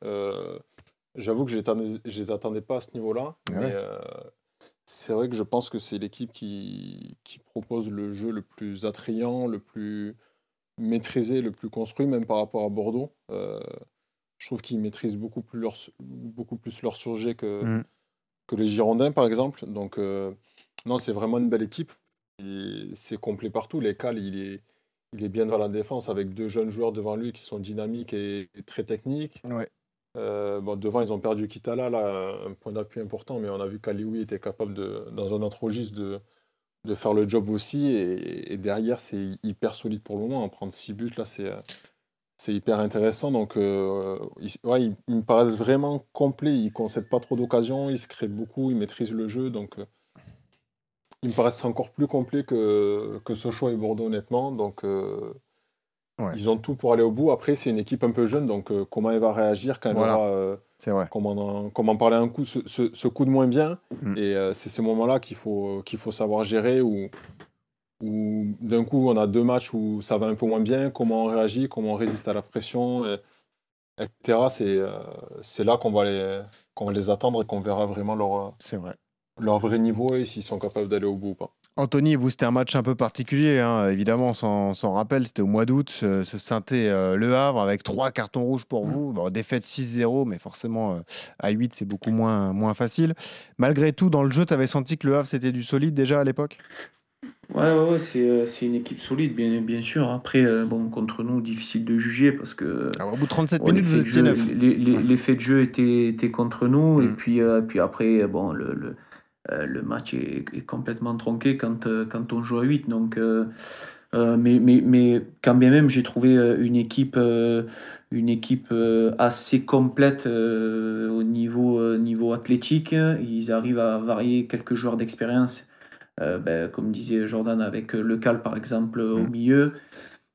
J'avoue 1.15 1.43
que 1.45 1.51
je 1.51 1.58
ne 1.58 1.97
les 2.06 2.32
attendais 2.32 2.62
pas 2.62 2.77
à 2.77 2.82
ce 2.82 2.89
niveau-là. 2.93 3.36
Ouais. 3.49 3.56
Mais 3.58 3.75
c'est 4.86 5.12
vrai 5.13 5.27
que 5.30 5.36
je 5.36 5.43
pense 5.43 5.69
que 5.69 5.77
c'est 5.80 5.97
l'équipe 5.97 6.32
qui, 6.32 7.17
qui 7.25 7.39
propose 7.39 7.89
le 7.89 8.12
jeu 8.12 8.32
le 8.32 8.41
plus 8.41 8.86
attrayant, 8.86 9.45
le 9.45 9.60
plus 9.60 10.15
maîtrisé, 10.77 11.41
le 11.41 11.51
plus 11.51 11.69
construit, 11.69 12.06
même 12.06 12.25
par 12.25 12.38
rapport 12.38 12.63
à 12.63 12.69
Bordeaux. 12.69 13.13
Euh, 14.41 14.43
je 14.43 14.45
trouve 14.47 14.62
qu'ils 14.62 14.80
maîtrisent 14.80 15.17
beaucoup 15.17 15.41
plus 15.41 15.60
leur, 15.60 15.75
beaucoup 15.99 16.58
plus 16.58 16.82
leur 16.82 16.95
sujet 16.95 17.36
que, 17.36 17.63
Mm. 17.63 17.84
que 18.47 18.56
les 18.56 18.67
Girondins, 18.67 19.12
par 19.12 19.25
exemple. 19.25 19.65
Donc, 19.67 19.97
euh, 19.97 20.32
non, 20.86 20.97
c'est 20.97 21.13
vraiment 21.13 21.38
une 21.38 21.49
belle 21.49 21.63
équipe. 21.63 21.91
C'est 22.95 23.19
complet 23.19 23.51
partout. 23.51 23.80
Les 23.80 23.95
Cal, 23.95 24.17
il 24.17 24.39
est, 24.39 24.62
il 25.13 25.23
est 25.23 25.30
bien 25.30 25.45
dans 25.45 25.60
la 25.60 25.69
défense 25.69 26.10
avec 26.10 26.34
deux 26.34 26.47
jeunes 26.47 26.69
joueurs 26.69 26.91
devant 26.91 27.15
lui 27.15 27.34
qui 27.34 27.41
sont 27.41 27.60
dynamiques 27.60 28.13
et, 28.13 28.49
et 28.56 28.63
très 28.63 28.84
techniques. 28.84 29.41
Ouais. 29.45 29.69
Euh, 30.17 30.60
bon, 30.60 30.75
devant, 30.75 31.01
ils 31.01 31.13
ont 31.13 31.19
perdu 31.19 31.47
Kitala, 31.47 31.89
là, 31.91 32.36
un 32.45 32.54
point 32.54 32.71
d'appui 32.71 32.99
important, 32.99 33.39
mais 33.39 33.47
on 33.49 33.62
a 33.62 33.67
vu 33.67 33.80
qu'Alioui 33.80 34.21
était 34.21 34.39
capable, 34.39 34.73
de, 34.73 35.08
dans 35.12 35.34
un 35.36 35.41
autre 35.43 35.63
registre, 35.63 35.95
de, 35.97 36.19
de 36.86 36.95
faire 36.95 37.13
le 37.13 37.30
job 37.30 37.47
aussi. 37.49 37.86
Et, 37.88 38.54
et 38.54 38.58
derrière, 38.58 38.99
c'est 38.99 39.38
hyper 39.43 39.75
solide 39.75 40.01
pour 40.01 40.17
le 40.17 40.23
moment. 40.23 40.43
En 40.43 40.49
prendre 40.49 40.73
6 40.73 40.93
buts, 40.93 41.12
là, 41.17 41.25
c'est. 41.25 41.49
C'est 42.43 42.56
hyper 42.56 42.80
intéressant. 42.80 43.30
Donc, 43.30 43.56
euh, 43.56 44.17
ils, 44.39 44.51
ouais, 44.67 44.82
ils, 44.82 44.95
ils 45.08 45.17
me 45.17 45.21
paraissent 45.21 45.56
vraiment 45.58 46.01
complets. 46.12 46.56
Ils 46.56 46.65
ne 46.65 46.69
concèdent 46.71 47.08
pas 47.08 47.19
trop 47.19 47.36
d'occasions. 47.36 47.91
Ils 47.91 47.99
se 47.99 48.08
créent 48.08 48.27
beaucoup. 48.27 48.71
Ils 48.71 48.77
maîtrisent 48.77 49.12
le 49.12 49.27
jeu. 49.27 49.51
Donc, 49.51 49.77
euh, 49.77 49.86
ils 51.21 51.30
me 51.30 51.36
paraissent 51.36 51.63
encore 51.65 51.91
plus 51.91 52.08
complets 52.08 52.43
que, 52.43 53.19
que 53.23 53.36
Sochaux 53.36 53.69
et 53.69 53.75
Bordeaux, 53.75 54.08
honnêtement. 54.08 54.51
Donc, 54.51 54.84
euh, 54.84 55.34
Ouais. 56.19 56.34
ils 56.36 56.49
ont 56.49 56.58
tout 56.58 56.73
pour 56.73 56.93
aller 56.93 57.04
au 57.04 57.12
bout. 57.12 57.30
Après, 57.30 57.54
c'est 57.54 57.69
une 57.69 57.77
équipe 57.77 58.04
un 58.04 58.10
peu 58.12 58.25
jeune. 58.25 58.47
Donc, 58.47 58.71
comment 58.89 59.12
elle 59.12 59.19
va 59.19 59.34
réagir 59.34 59.80
quand 59.80 59.91
elle 59.91 59.95
Voilà. 59.97 60.17
aura. 60.17 60.27
euh, 60.30 60.56
C'est 60.80 60.89
vrai. 60.91 61.08
comme 61.12 61.27
on 61.27 61.38
en, 61.38 61.69
comme 61.69 61.89
on 61.89 61.97
parlait 61.97 62.15
un 62.15 62.27
coup, 62.27 62.43
ce, 62.43 62.58
ce- 62.65 62.89
ce 62.91 63.08
coup 63.08 63.25
de 63.25 63.30
moins 63.30 63.45
bien. 63.47 63.77
Mm. 64.01 64.17
Et 64.17 64.49
c'est 64.56 64.69
ces 64.69 64.82
moments-là 64.82 65.19
qu'il 65.19 65.38
faut, 65.38 65.84
qu'il 65.86 65.99
faut 65.99 66.12
savoir 66.12 66.43
gérer, 66.43 66.82
où 68.02 68.56
d'un 68.62 68.84
coup, 68.84 69.10
on 69.10 69.18
a 69.18 69.28
deux 69.28 69.44
matchs 69.44 69.74
où 69.74 70.02
ça 70.02 70.18
va 70.18 70.28
un 70.28 70.36
peu 70.36 70.46
moins 70.46 70.60
bien, 70.60 70.90
comment 70.90 71.26
on 71.26 71.28
réagit, 71.28 71.68
comment 71.70 71.94
on 71.94 71.96
résiste 71.96 72.28
à 72.28 72.34
la 72.34 72.42
pression, 72.42 73.06
et- 73.06 73.20
etc. 74.00 74.40
C'est 74.50 74.66
euh, 74.78 75.64
là 75.64 75.78
qu'on 75.78 75.92
va, 75.92 76.06
les, 76.06 76.42
qu'on 76.74 76.86
va 76.86 76.94
les 76.94 77.10
attendre 77.10 77.44
et 77.44 77.46
qu'on 77.46 77.60
verra 77.60 77.86
vraiment 77.86 78.16
leur, 78.16 78.56
vrai. 78.80 78.96
leur 79.40 79.60
vrai 79.60 79.80
niveau 79.80 80.16
et 80.16 80.26
s'ils 80.26 80.44
sont 80.44 80.60
capables 80.60 80.88
d'aller 80.90 81.06
au 81.06 81.16
bout 81.16 81.30
ou 81.30 81.36
pas. 81.36 81.52
Anthony, 81.78 82.16
vous, 82.16 82.30
c'était 82.30 82.46
un 82.46 82.52
match 82.52 82.76
un 82.76 82.84
peu 82.84 82.96
particulier. 82.96 83.60
hein. 83.60 83.88
Évidemment, 83.88 84.26
on 84.26 84.34
s'en- 84.34 84.74
s'en 84.74 84.92
rappelle, 84.94 85.26
c'était 85.26 85.42
au 85.42 85.48
mois 85.48 85.66
d'août, 85.66 85.90
ce, 85.90 86.24
ce 86.26 86.38
synthé 86.38 86.90
euh, 86.90 87.16
Le 87.16 87.34
Havre 87.34 87.62
avec 87.62 87.82
trois 87.82 88.12
cartons 88.12 88.44
rouges 88.44 88.66
pour 88.66 88.86
vous. 88.86 89.14
Bon, 89.14 89.30
défaite 89.30 89.64
6-0, 89.64 90.26
mais 90.26 90.38
forcément, 90.38 90.96
euh, 90.96 91.00
à 91.40 91.50
8, 91.50 91.74
c'est 91.74 91.86
beaucoup 91.86 92.12
moins, 92.12 92.52
moins 92.52 92.74
facile. 92.74 93.16
Malgré 93.58 93.94
tout, 93.94 94.10
dans 94.10 94.22
le 94.24 94.32
jeu, 94.32 94.46
tu 94.46 94.54
avais 94.54 94.68
senti 94.68 94.98
que 94.98 95.08
Le 95.08 95.16
Havre, 95.16 95.28
c'était 95.28 95.54
du 95.54 95.64
solide 95.64 95.94
déjà 95.94 96.20
à 96.20 96.24
l'époque? 96.26 96.58
Ouais, 97.54 97.90
ouais, 97.90 98.00
c'est, 98.00 98.22
euh, 98.30 98.46
c'est 98.46 98.66
une 98.66 98.76
équipe 98.76 99.00
solide, 99.00 99.36
bien, 99.36 99.60
bien 99.62 99.82
sûr. 99.82 100.10
Après, 100.10 100.44
euh, 100.46 100.66
bon, 100.66 100.90
contre 100.90 101.22
nous, 101.24 101.42
difficile 101.42 101.84
de 101.84 101.98
juger 101.98 102.32
parce 102.32 102.54
que. 102.54 102.92
Alors, 102.98 103.14
Au 103.14 103.18
bout 103.18 103.26
de 103.26 103.30
37 103.30 103.62
bon, 103.62 103.68
minutes, 103.72 103.84
vous 103.84 103.96
l'effet 103.96 104.04
de 104.04 104.08
étiez 104.08 104.20
jeu- 104.20 104.24
neuf. 104.24 104.48
les, 104.58 104.76
les- 104.76 105.04
l'effet 105.04 105.36
de 105.36 105.40
jeu 105.42 105.62
était, 105.62 106.08
était 106.08 106.32
contre 106.32 106.68
nous. 106.68 107.02
Et 107.02 107.08
Mm. 107.08 107.16
puis, 107.16 107.42
euh, 107.42 107.62
puis 107.62 107.80
après, 107.82 108.26
bon, 108.28 108.54
le, 108.54 108.74
le, 108.74 108.96
euh, 109.52 109.66
le 109.66 109.82
match 109.82 110.14
est, 110.14 110.46
est 110.54 110.66
complètement 110.66 111.16
tronqué 111.18 111.58
quand, 111.58 111.88
euh, 111.88 112.06
quand 112.06 112.32
on 112.32 112.42
joue 112.42 112.60
à 112.60 112.64
8. 112.64 112.88
Donc, 112.90 113.20
mais, 114.14 114.60
mais, 114.60 114.82
mais 114.86 115.22
quand 115.42 115.56
bien 115.56 115.72
même, 115.72 115.90
j'ai 115.90 116.04
trouvé 116.04 116.36
une 116.60 116.76
équipe, 116.76 117.18
une 117.18 118.30
équipe 118.30 118.74
assez 119.18 119.62
complète 119.66 120.26
au 120.26 121.24
niveau, 121.24 121.98
niveau 121.98 122.34
athlétique. 122.34 122.94
Ils 122.94 123.52
arrivent 123.52 123.80
à 123.80 123.98
varier 124.00 124.48
quelques 124.48 124.74
joueurs 124.76 124.96
d'expérience. 124.98 125.66
Euh, 126.22 126.38
ben, 126.38 126.70
comme 126.70 126.92
disait 126.92 127.28
Jordan 127.28 127.62
avec 127.62 127.96
euh, 127.96 128.02
Le 128.02 128.18
Cal 128.18 128.42
par 128.42 128.56
exemple 128.56 129.00
au 129.02 129.20
Mm. 129.20 129.30
milieu, 129.30 129.74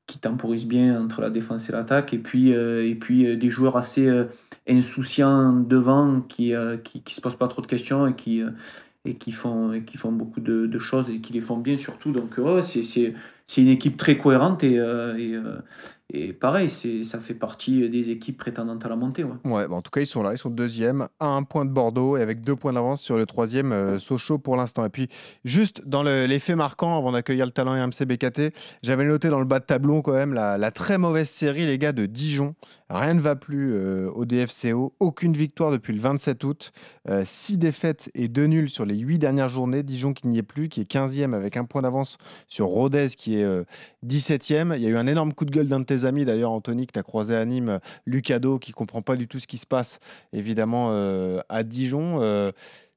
qui 0.05 0.19
temporise 0.19 0.65
bien 0.65 1.01
entre 1.01 1.21
la 1.21 1.29
défense 1.29 1.69
et 1.69 1.71
l'attaque, 1.71 2.13
et 2.13 2.17
puis, 2.17 2.53
euh, 2.53 2.87
et 2.87 2.95
puis 2.95 3.37
des 3.37 3.49
joueurs 3.49 3.77
assez 3.77 4.09
insouciants 4.69 5.53
devant 5.53 6.21
qui, 6.21 6.53
euh, 6.53 6.77
qui, 6.77 7.01
qui 7.01 7.13
se 7.13 7.21
posent 7.21 7.37
pas 7.37 7.47
trop 7.47 7.61
de 7.61 7.67
questions 7.67 8.07
et 8.07 8.15
qui, 8.15 8.41
et 9.05 9.15
qui, 9.15 9.31
font, 9.31 9.73
et 9.73 9.83
qui 9.83 9.97
font 9.97 10.11
beaucoup 10.11 10.41
de, 10.41 10.65
de 10.65 10.79
choses 10.79 11.09
et 11.09 11.19
qui 11.19 11.33
les 11.33 11.41
font 11.41 11.57
bien 11.57 11.77
surtout. 11.77 12.11
Donc 12.11 12.37
ouais, 12.37 12.61
c'est, 12.61 13.13
une 13.57 13.69
équipe 13.69 13.97
très 13.97 14.17
cohérente 14.17 14.63
et, 14.63 14.75
et, 14.75 15.37
et 16.13 16.31
pareil, 16.33 16.69
c'est, 16.69 17.03
ça 17.03 17.19
fait 17.19 17.33
partie 17.33 17.89
des 17.89 18.11
équipes 18.11 18.37
prétendantes 18.37 18.85
à 18.85 18.89
la 18.89 18.95
montée. 18.95 19.23
Ouais. 19.25 19.35
Ouais, 19.43 19.67
bah, 19.67 19.75
en 19.75 19.81
tout 19.81 19.91
cas, 19.91 19.99
ils 20.01 20.07
sont 20.07 20.23
là, 20.23 20.31
ils 20.33 20.37
sont 20.37 20.49
deuxième, 20.49 21.07
à 21.19 21.27
un 21.27 21.43
point 21.43 21.65
de 21.65 21.69
Bordeaux 21.71 22.15
et 22.17 22.21
avec 22.21 22.41
deux 22.41 22.55
points 22.55 22.71
d'avance 22.73 23.01
sur 23.01 23.17
le 23.17 23.25
troisième 23.25 23.71
euh, 23.73 23.99
Sochaux 23.99 24.37
pour 24.37 24.55
l'instant. 24.55 24.85
Et 24.85 24.89
puis, 24.89 25.09
juste 25.43 25.81
dans 25.85 26.03
le- 26.03 26.25
l'effet 26.25 26.55
marquant, 26.55 26.97
avant 26.97 27.11
d'accueillir 27.11 27.45
le 27.45 27.51
talent 27.51 27.71
RMC 27.73 28.05
BKT, 28.05 28.53
j'avais 28.83 29.05
noté 29.05 29.27
dans 29.29 29.39
le 29.39 29.45
bas 29.45 29.59
de 29.59 29.65
tableau 29.65 30.01
quand 30.01 30.13
même 30.13 30.33
la, 30.33 30.57
la 30.57 30.71
très 30.71 30.97
mauvaise 30.97 31.29
série, 31.29 31.65
les 31.65 31.77
gars, 31.77 31.91
de 31.91 32.05
Dijon. 32.05 32.55
Rien 32.89 33.15
ne 33.15 33.21
va 33.21 33.35
plus 33.35 33.73
euh, 33.73 34.09
au 34.11 34.25
DFCO, 34.25 34.93
aucune 34.99 35.33
victoire 35.33 35.71
depuis 35.71 35.93
le 35.93 35.99
27 35.99 36.43
août, 36.45 36.71
euh, 37.09 37.23
six 37.25 37.57
défaites 37.57 38.09
et 38.15 38.27
deux 38.29 38.45
nuls 38.45 38.69
sur 38.69 38.85
les 38.85 38.95
huit 38.95 39.19
dernières 39.19 39.49
journées. 39.49 39.83
Dijon 39.83 40.13
qui 40.13 40.27
n'y 40.27 40.37
est 40.37 40.43
plus, 40.43 40.69
qui 40.69 40.81
est 40.81 40.89
15e 40.89 41.33
avec 41.33 41.57
un 41.57 41.65
point 41.65 41.81
d'avance 41.81 42.17
sur 42.47 42.67
Rodez 42.67 43.07
qui 43.17 43.39
est 43.39 43.43
euh, 43.43 43.63
17e. 44.05 44.75
Il 44.75 44.81
y 44.81 44.85
a 44.85 44.89
eu 44.89 44.97
un 44.97 45.07
énorme 45.07 45.33
coup 45.33 45.45
de 45.45 45.51
gueule 45.51 45.67
d'un 45.67 45.81
de 45.81 45.85
tes 45.85 46.05
amis, 46.05 46.23
d'ailleurs, 46.23 46.51
Anthony, 46.51 46.87
que 46.87 46.93
tu 46.93 46.99
as 46.99 47.03
croisé 47.03 47.35
à 47.35 47.43
Nîmes, 47.45 47.69
euh, 47.69 47.79
Lucado, 48.05 48.57
qui 48.59 48.71
comprend 48.71 49.01
pas 49.01 49.15
du 49.17 49.27
tout 49.27 49.39
ce 49.39 49.47
qui 49.47 49.57
se 49.57 49.65
passe, 49.65 49.99
évidemment, 50.31 50.89
euh, 50.91 51.39
à 51.49 51.63
Dijon. 51.63 52.21
Euh, 52.21 52.51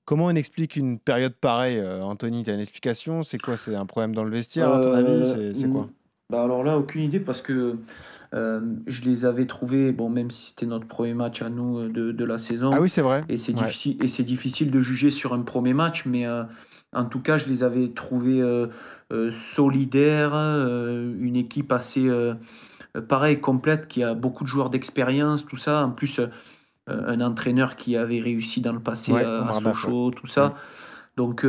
comment 0.05 0.27
on 0.27 0.35
explique 0.35 0.77
une 0.77 0.99
période 0.99 1.35
pareille, 1.35 1.79
euh, 1.79 2.03
Anthony? 2.03 2.43
Tu 2.45 2.51
as 2.51 2.55
une 2.55 2.61
explication? 2.61 3.23
C'est 3.23 3.39
quoi? 3.39 3.57
C'est 3.57 3.75
un 3.75 3.87
problème 3.87 4.15
dans 4.15 4.25
le 4.25 4.31
vestiaire, 4.31 4.73
à 4.73 4.81
ton 4.83 4.93
avis? 4.93 5.09
Euh, 5.11 5.53
C'est 5.55 5.69
quoi? 5.69 5.89
Bah 6.31 6.45
alors 6.45 6.63
là, 6.63 6.79
aucune 6.79 7.03
idée 7.03 7.21
parce 7.21 7.43
que 7.43 7.77
euh, 8.35 8.61
je 8.87 9.03
les 9.03 9.25
avais 9.25 9.47
trouvés, 9.47 9.91
bon, 9.93 10.09
même 10.09 10.31
si 10.31 10.51
c'était 10.51 10.67
notre 10.67 10.87
premier 10.87 11.15
match 11.15 11.43
à 11.43 11.49
nous 11.49 11.79
euh, 11.79 11.89
de, 11.89 12.13
de 12.13 12.25
la 12.25 12.39
saison. 12.39 12.71
Ah 12.73 12.81
oui, 12.81 12.89
c'est 12.89 13.03
vrai. 13.03 13.25
Et 13.29 13.37
c'est 13.37 13.53
Ouais. 13.53 13.59
difficile, 13.59 13.97
et 14.03 14.09
c'est 14.09 14.25
difficile 14.25 14.71
de 14.71 14.81
juger 14.81 15.11
sur 15.11 15.35
un 15.35 15.43
premier 15.43 15.75
match, 15.75 16.07
mais 16.07 16.27
euh, 16.27 16.45
en 16.93 17.05
tout 17.05 17.21
cas, 17.21 17.39
je 17.39 17.47
les 17.47 17.65
avais 17.65 17.89
trouvés 17.89 18.41
euh, 18.41 18.69
solidaires, 19.31 20.35
une 20.35 21.37
équipe 21.37 21.73
assez, 21.73 22.07
euh, 22.09 22.35
euh, 22.97 23.01
pareil, 23.03 23.41
complète, 23.41 23.89
qui 23.89 24.03
a 24.05 24.15
beaucoup 24.15 24.45
de 24.45 24.49
joueurs 24.49 24.71
d'expérience, 24.71 25.45
tout 25.47 25.57
ça. 25.57 25.85
En 25.85 25.91
plus, 25.91 26.21
un 26.87 27.21
entraîneur 27.21 27.77
qui 27.77 27.97
avait 27.97 28.21
réussi 28.21 28.61
dans 28.61 28.73
le 28.73 28.81
passé 28.81 29.13
Ouais, 29.13 29.25
à, 29.25 29.53
Sochaux, 29.53 30.11
tout 30.11 30.27
ça. 30.27 30.55
Donc, 31.17 31.45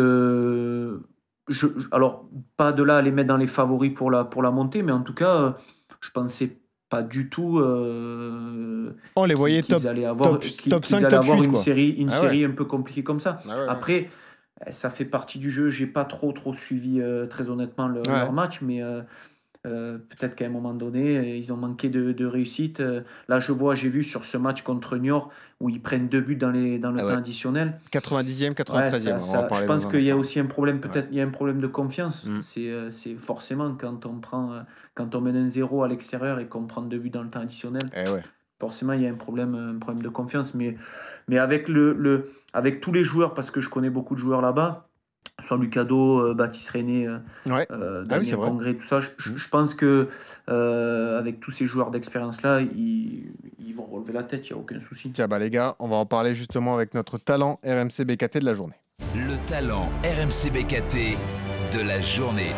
je, 1.47 1.67
alors, 1.91 2.25
pas 2.57 2.71
de 2.71 2.83
là 2.83 2.97
à 2.97 3.01
les 3.01 3.11
mettre 3.11 3.27
dans 3.29 3.37
les 3.37 3.47
favoris 3.47 3.93
pour 3.93 4.11
la, 4.11 4.23
pour 4.25 4.41
la 4.43 4.51
montée, 4.51 4.83
mais 4.83 4.91
en 4.91 5.01
tout 5.01 5.13
cas, 5.13 5.35
euh, 5.41 5.51
je 6.01 6.09
pensais 6.11 6.57
pas 6.89 7.03
du 7.03 7.29
tout. 7.29 7.59
euh, 7.59 8.91
On 9.15 9.23
les 9.23 9.29
qu'ils- 9.29 9.37
voyait 9.37 9.61
qu'ils 9.61 9.75
top, 9.75 9.85
allaient 9.85 10.05
avoir, 10.05 10.31
top, 10.31 10.41
top 10.41 10.49
qu'ils 10.49 10.69
5, 10.95 10.97
allaient 10.97 11.09
top 11.09 11.19
avoir 11.23 11.37
8, 11.39 11.45
une 11.45 11.51
quoi. 11.53 11.61
série, 11.61 11.89
une 11.89 12.09
Ah 12.11 12.19
série 12.19 12.45
ouais. 12.45 12.51
un 12.51 12.55
peu 12.55 12.65
compliquée 12.65 13.03
comme 13.03 13.19
ça. 13.19 13.41
Ah 13.45 13.49
ouais. 13.49 13.65
Après, 13.69 14.09
euh, 14.67 14.71
ça 14.71 14.89
fait 14.89 15.05
partie 15.05 15.39
du 15.39 15.51
jeu. 15.51 15.69
J'ai 15.69 15.87
pas 15.87 16.05
trop 16.05 16.31
trop 16.33 16.53
suivi 16.53 16.99
euh, 17.01 17.27
très 17.27 17.49
honnêtement 17.49 17.87
le- 17.87 18.01
Ouais. 18.01 18.07
leur 18.19 18.33
match, 18.33 18.61
mais 18.61 18.81
euh, 18.83 19.01
euh, 19.67 19.97
peut-être 19.99 20.35
qu'à 20.35 20.45
un 20.45 20.49
moment 20.49 20.73
donné, 20.73 21.17
euh, 21.17 21.23
ils 21.37 21.53
ont 21.53 21.57
manqué 21.57 21.89
de, 21.89 22.11
de 22.13 22.25
réussite. 22.25 22.79
Euh, 22.79 23.01
Là, 23.27 23.39
je 23.39 23.51
vois, 23.51 23.75
j'ai 23.75 23.89
vu 23.89 24.03
sur 24.03 24.25
ce 24.25 24.37
match 24.37 24.63
contre 24.63 24.97
Niort 24.97 25.29
où 25.59 25.69
ils 25.69 25.81
prennent 25.81 26.07
deux 26.09 26.21
buts 26.21 26.35
dans, 26.35 26.49
les, 26.51 26.79
dans 26.79 26.91
le 26.91 26.99
Ah 27.01 27.03
temps 27.03 27.17
additionnel. 27.17 27.79
90e, 27.91 28.53
93e. 28.55 28.75
Ouais, 28.75 28.91
ça- 28.91 29.19
ça- 29.19 29.47
je 29.53 29.65
pense 29.65 29.85
qu'il 29.85 30.01
y 30.03 30.09
a 30.11 30.17
aussi 30.17 30.39
un 30.39 30.45
problème, 30.47 30.79
peut-être 30.79 31.09
il 31.11 31.17
y 31.17 31.21
a 31.21 31.23
un 31.23 31.29
problème 31.29 31.59
de 31.61 31.67
confiance. 31.67 32.25
Mm. 32.25 32.41
C'est 32.41 32.71
c'est 32.89 33.15
forcément 33.15 33.75
quand 33.79 34.05
on 34.07 34.19
prend, 34.19 34.63
quand 34.95 35.13
on 35.15 35.21
mène 35.21 35.37
un 35.37 35.45
zéro 35.45 35.83
à 35.83 35.87
l'extérieur 35.87 36.39
et 36.39 36.47
qu'on 36.47 36.65
prend 36.65 36.81
deux 36.81 36.97
buts 36.99 37.09
dans 37.11 37.21
le 37.23 37.29
temps 37.29 37.41
additionnel, 37.41 37.83
Eh 37.95 38.09
ouais. 38.09 38.21
forcément 38.59 38.93
il 38.93 39.01
y 39.03 39.07
a 39.07 39.09
un 39.11 39.15
problème, 39.15 39.53
un 39.55 39.77
problème 39.77 40.01
de 40.03 40.09
confiance. 40.09 40.55
Mais, 40.55 40.75
mais 41.27 41.37
avec, 41.37 41.67
le, 41.69 41.93
le, 41.93 42.31
avec 42.53 42.81
tous 42.81 42.91
les 42.91 43.03
joueurs, 43.03 43.35
parce 43.35 43.51
que 43.51 43.61
je 43.61 43.69
connais 43.69 43.91
beaucoup 43.91 44.15
de 44.15 44.19
joueurs 44.19 44.41
là-bas, 44.41 44.87
soit 45.39 45.57
Lucado, 45.57 46.19
euh, 46.19 46.33
Baptiste 46.33 46.69
René, 46.71 47.07
euh, 47.07 47.17
Ouais. 47.47 47.65
euh, 47.71 48.05
Ah 48.09 48.19
oui, 48.19 48.31
vrai. 48.31 48.49
Congré, 48.49 48.75
tout 48.77 48.85
ça, 48.85 48.99
je, 48.99 49.09
je- 49.17 49.35
je 49.37 49.49
pense 49.49 49.73
que 49.73 50.07
euh, 50.49 51.17
avec 51.19 51.39
tous 51.39 51.51
ces 51.51 51.65
joueurs 51.65 51.89
d'expérience-là, 51.91 52.61
ils, 52.61 53.33
ils 53.59 53.73
vont 53.75 53.85
relever 53.85 54.13
la 54.13 54.23
tête, 54.23 54.47
il 54.49 54.53
n'y 54.53 54.59
a 54.59 54.61
aucun 54.61 54.79
souci. 54.79 55.11
Tiens, 55.11 55.27
bah 55.27 55.39
les 55.39 55.49
gars, 55.49 55.75
on 55.79 55.87
va 55.87 55.95
en 55.95 56.05
parler 56.05 56.35
justement 56.35 56.75
avec 56.75 56.93
notre 56.93 57.17
talent 57.17 57.59
RMC 57.65 58.05
BKT 58.05 58.39
de 58.39 58.45
la 58.45 58.53
journée. 58.53 58.75
Le 59.15 59.37
talent 59.47 59.89
RMC 60.03 60.51
BKT 60.51 61.17
de 61.73 61.81
la 61.81 62.01
journée. 62.01 62.53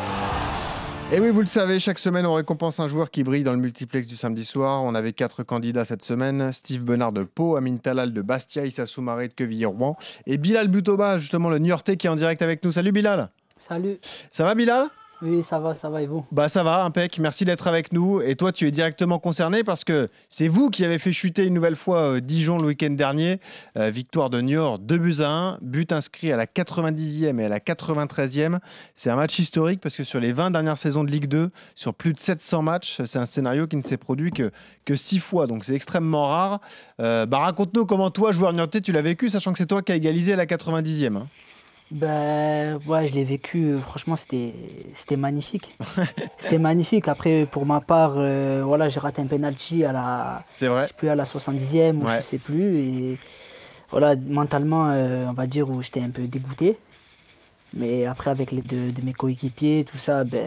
Et 1.16 1.20
oui, 1.20 1.30
vous 1.30 1.42
le 1.42 1.46
savez, 1.46 1.80
chaque 1.80 2.00
semaine, 2.00 2.26
on 2.26 2.34
récompense 2.34 2.80
un 2.80 2.88
joueur 2.88 3.12
qui 3.12 3.24
brille 3.24 3.44
dans 3.44 3.52
le 3.52 3.60
multiplex 3.60 4.08
du 4.08 4.16
samedi 4.16 4.44
soir. 4.44 4.84
On 4.84 4.96
avait 4.96 5.14
quatre 5.14 5.44
candidats 5.44 5.86
cette 5.86 6.02
semaine 6.02 6.52
Steve 6.52 6.84
Benard 6.84 7.12
de 7.12 7.22
Pau, 7.22 7.56
Amin 7.56 7.78
Talal 7.78 8.14
de 8.14 8.22
Bastia, 8.24 8.66
Issa 8.66 8.88
Soumaré 8.88 9.28
de 9.28 9.34
Quevilly-Rouen 9.34 9.96
et 10.26 10.40
Bilal 10.40 10.70
Butoba, 10.70 11.20
justement 11.20 11.52
le 11.52 11.60
Niortais 11.60 11.98
qui 11.98 12.08
est 12.08 12.10
en 12.10 12.16
direct 12.16 12.42
avec 12.42 12.64
nous. 12.64 12.72
Salut 12.72 12.92
Bilal 12.92 13.30
Salut. 13.60 14.00
Ça 14.32 14.44
va 14.44 14.56
Bilal? 14.56 14.88
Oui, 15.26 15.42
ça 15.42 15.58
va, 15.60 15.74
ça 15.74 15.90
va 15.90 16.02
et 16.02 16.06
vous 16.06 16.26
Bah 16.34 16.50
ça 16.50 16.64
va, 16.64 16.84
impec. 16.84 17.18
Merci 17.18 17.46
d'être 17.46 17.68
avec 17.68 17.94
nous. 17.94 18.20
Et 18.20 18.36
toi, 18.36 18.52
tu 18.52 18.68
es 18.68 18.72
directement 18.72 19.20
concerné 19.20 19.64
parce 19.64 19.86
que 19.86 20.10
c'est 20.30 20.50
vous 20.50 20.70
qui 20.70 20.84
avez 20.84 21.00
fait 21.00 21.14
chuter 21.14 21.46
une 21.46 21.54
nouvelle 21.54 21.78
fois 21.78 22.16
euh, 22.16 22.20
Dijon 22.20 22.58
le 22.58 22.66
week-end 22.66 22.90
dernier. 22.90 23.40
Euh, 23.78 23.90
victoire 23.90 24.30
de 24.30 24.42
Niort, 24.42 24.80
2 24.80 24.98
buts 24.98 25.22
à 25.22 25.30
1. 25.30 25.58
But 25.62 25.94
inscrit 25.94 26.34
à 26.34 26.36
la 26.36 26.46
90e 26.46 27.40
et 27.40 27.46
à 27.46 27.50
la 27.50 27.60
93e. 27.60 28.60
C'est 28.96 29.10
un 29.10 29.16
match 29.16 29.40
historique 29.40 29.80
parce 29.80 29.96
que 29.96 30.04
sur 30.04 30.20
les 30.20 30.34
20 30.34 30.52
dernières 30.52 30.78
saisons 30.78 31.06
de 31.06 31.12
Ligue 31.12 31.28
2, 31.28 31.52
sur 31.76 31.94
plus 31.94 32.14
de 32.14 32.20
700 32.20 32.62
matchs, 32.62 33.02
c'est 33.06 33.20
un 33.20 33.26
scénario 33.26 33.66
qui 33.66 33.78
ne 33.78 33.84
s'est 33.84 33.98
produit 33.98 34.32
que, 34.32 34.52
que 34.84 34.98
6 34.98 35.20
fois. 35.20 35.48
Donc 35.48 35.64
c'est 35.64 35.74
extrêmement 35.76 36.28
rare. 36.28 36.60
Euh, 37.02 37.26
bah 37.26 37.40
raconte-nous 37.40 37.86
comment 37.86 38.10
toi, 38.10 38.34
joueur 38.34 38.52
niortais, 38.52 38.82
tu 38.82 38.92
l'as 38.92 39.02
vécu, 39.02 39.30
sachant 39.30 39.54
que 39.54 39.58
c'est 39.58 39.68
toi 39.68 39.82
qui 39.82 39.94
as 39.94 39.96
égalisé 39.96 40.34
à 40.34 40.36
la 40.36 40.46
90e. 40.46 41.16
hein. 41.16 41.28
Ben 41.94 42.80
ouais, 42.88 43.06
je 43.08 43.14
l'ai 43.14 43.24
vécu, 43.24 43.66
euh, 43.66 43.78
franchement, 43.78 44.16
c'était 44.16 44.54
c'était 44.96 45.16
magnifique. 45.16 45.78
c'était 46.40 46.58
magnifique. 46.58 47.08
Après, 47.08 47.46
pour 47.50 47.68
ma 47.68 47.82
part, 47.82 48.16
euh, 48.18 48.64
voilà, 48.66 48.90
j'ai 48.90 49.00
raté 49.00 49.22
un 49.22 49.28
penalty 49.28 49.86
à 49.86 49.92
la, 49.92 50.44
C'est 50.58 50.68
vrai. 50.68 50.84
je 50.84 50.88
sais 50.88 50.94
plus, 50.96 51.10
à 51.10 51.16
la 51.16 51.24
70e 51.24 51.98
ou 52.02 52.06
Ouais. 52.06 52.18
je 52.18 52.22
sais 52.24 52.38
plus. 52.40 52.78
Et 52.78 53.18
voilà, 53.92 54.16
mentalement, 54.16 54.90
euh, 54.92 55.28
on 55.30 55.34
va 55.34 55.46
dire, 55.46 55.70
où 55.70 55.82
j'étais 55.84 56.02
un 56.02 56.10
peu 56.10 56.24
dégoûté. 56.24 56.78
Mais 57.76 58.06
après, 58.06 58.32
avec 58.32 58.52
les 58.52 58.62
deux 58.62 58.92
de 58.92 59.02
mes 59.06 59.14
coéquipiers, 59.14 59.86
tout 59.90 59.98
ça, 59.98 60.24
ben, 60.24 60.46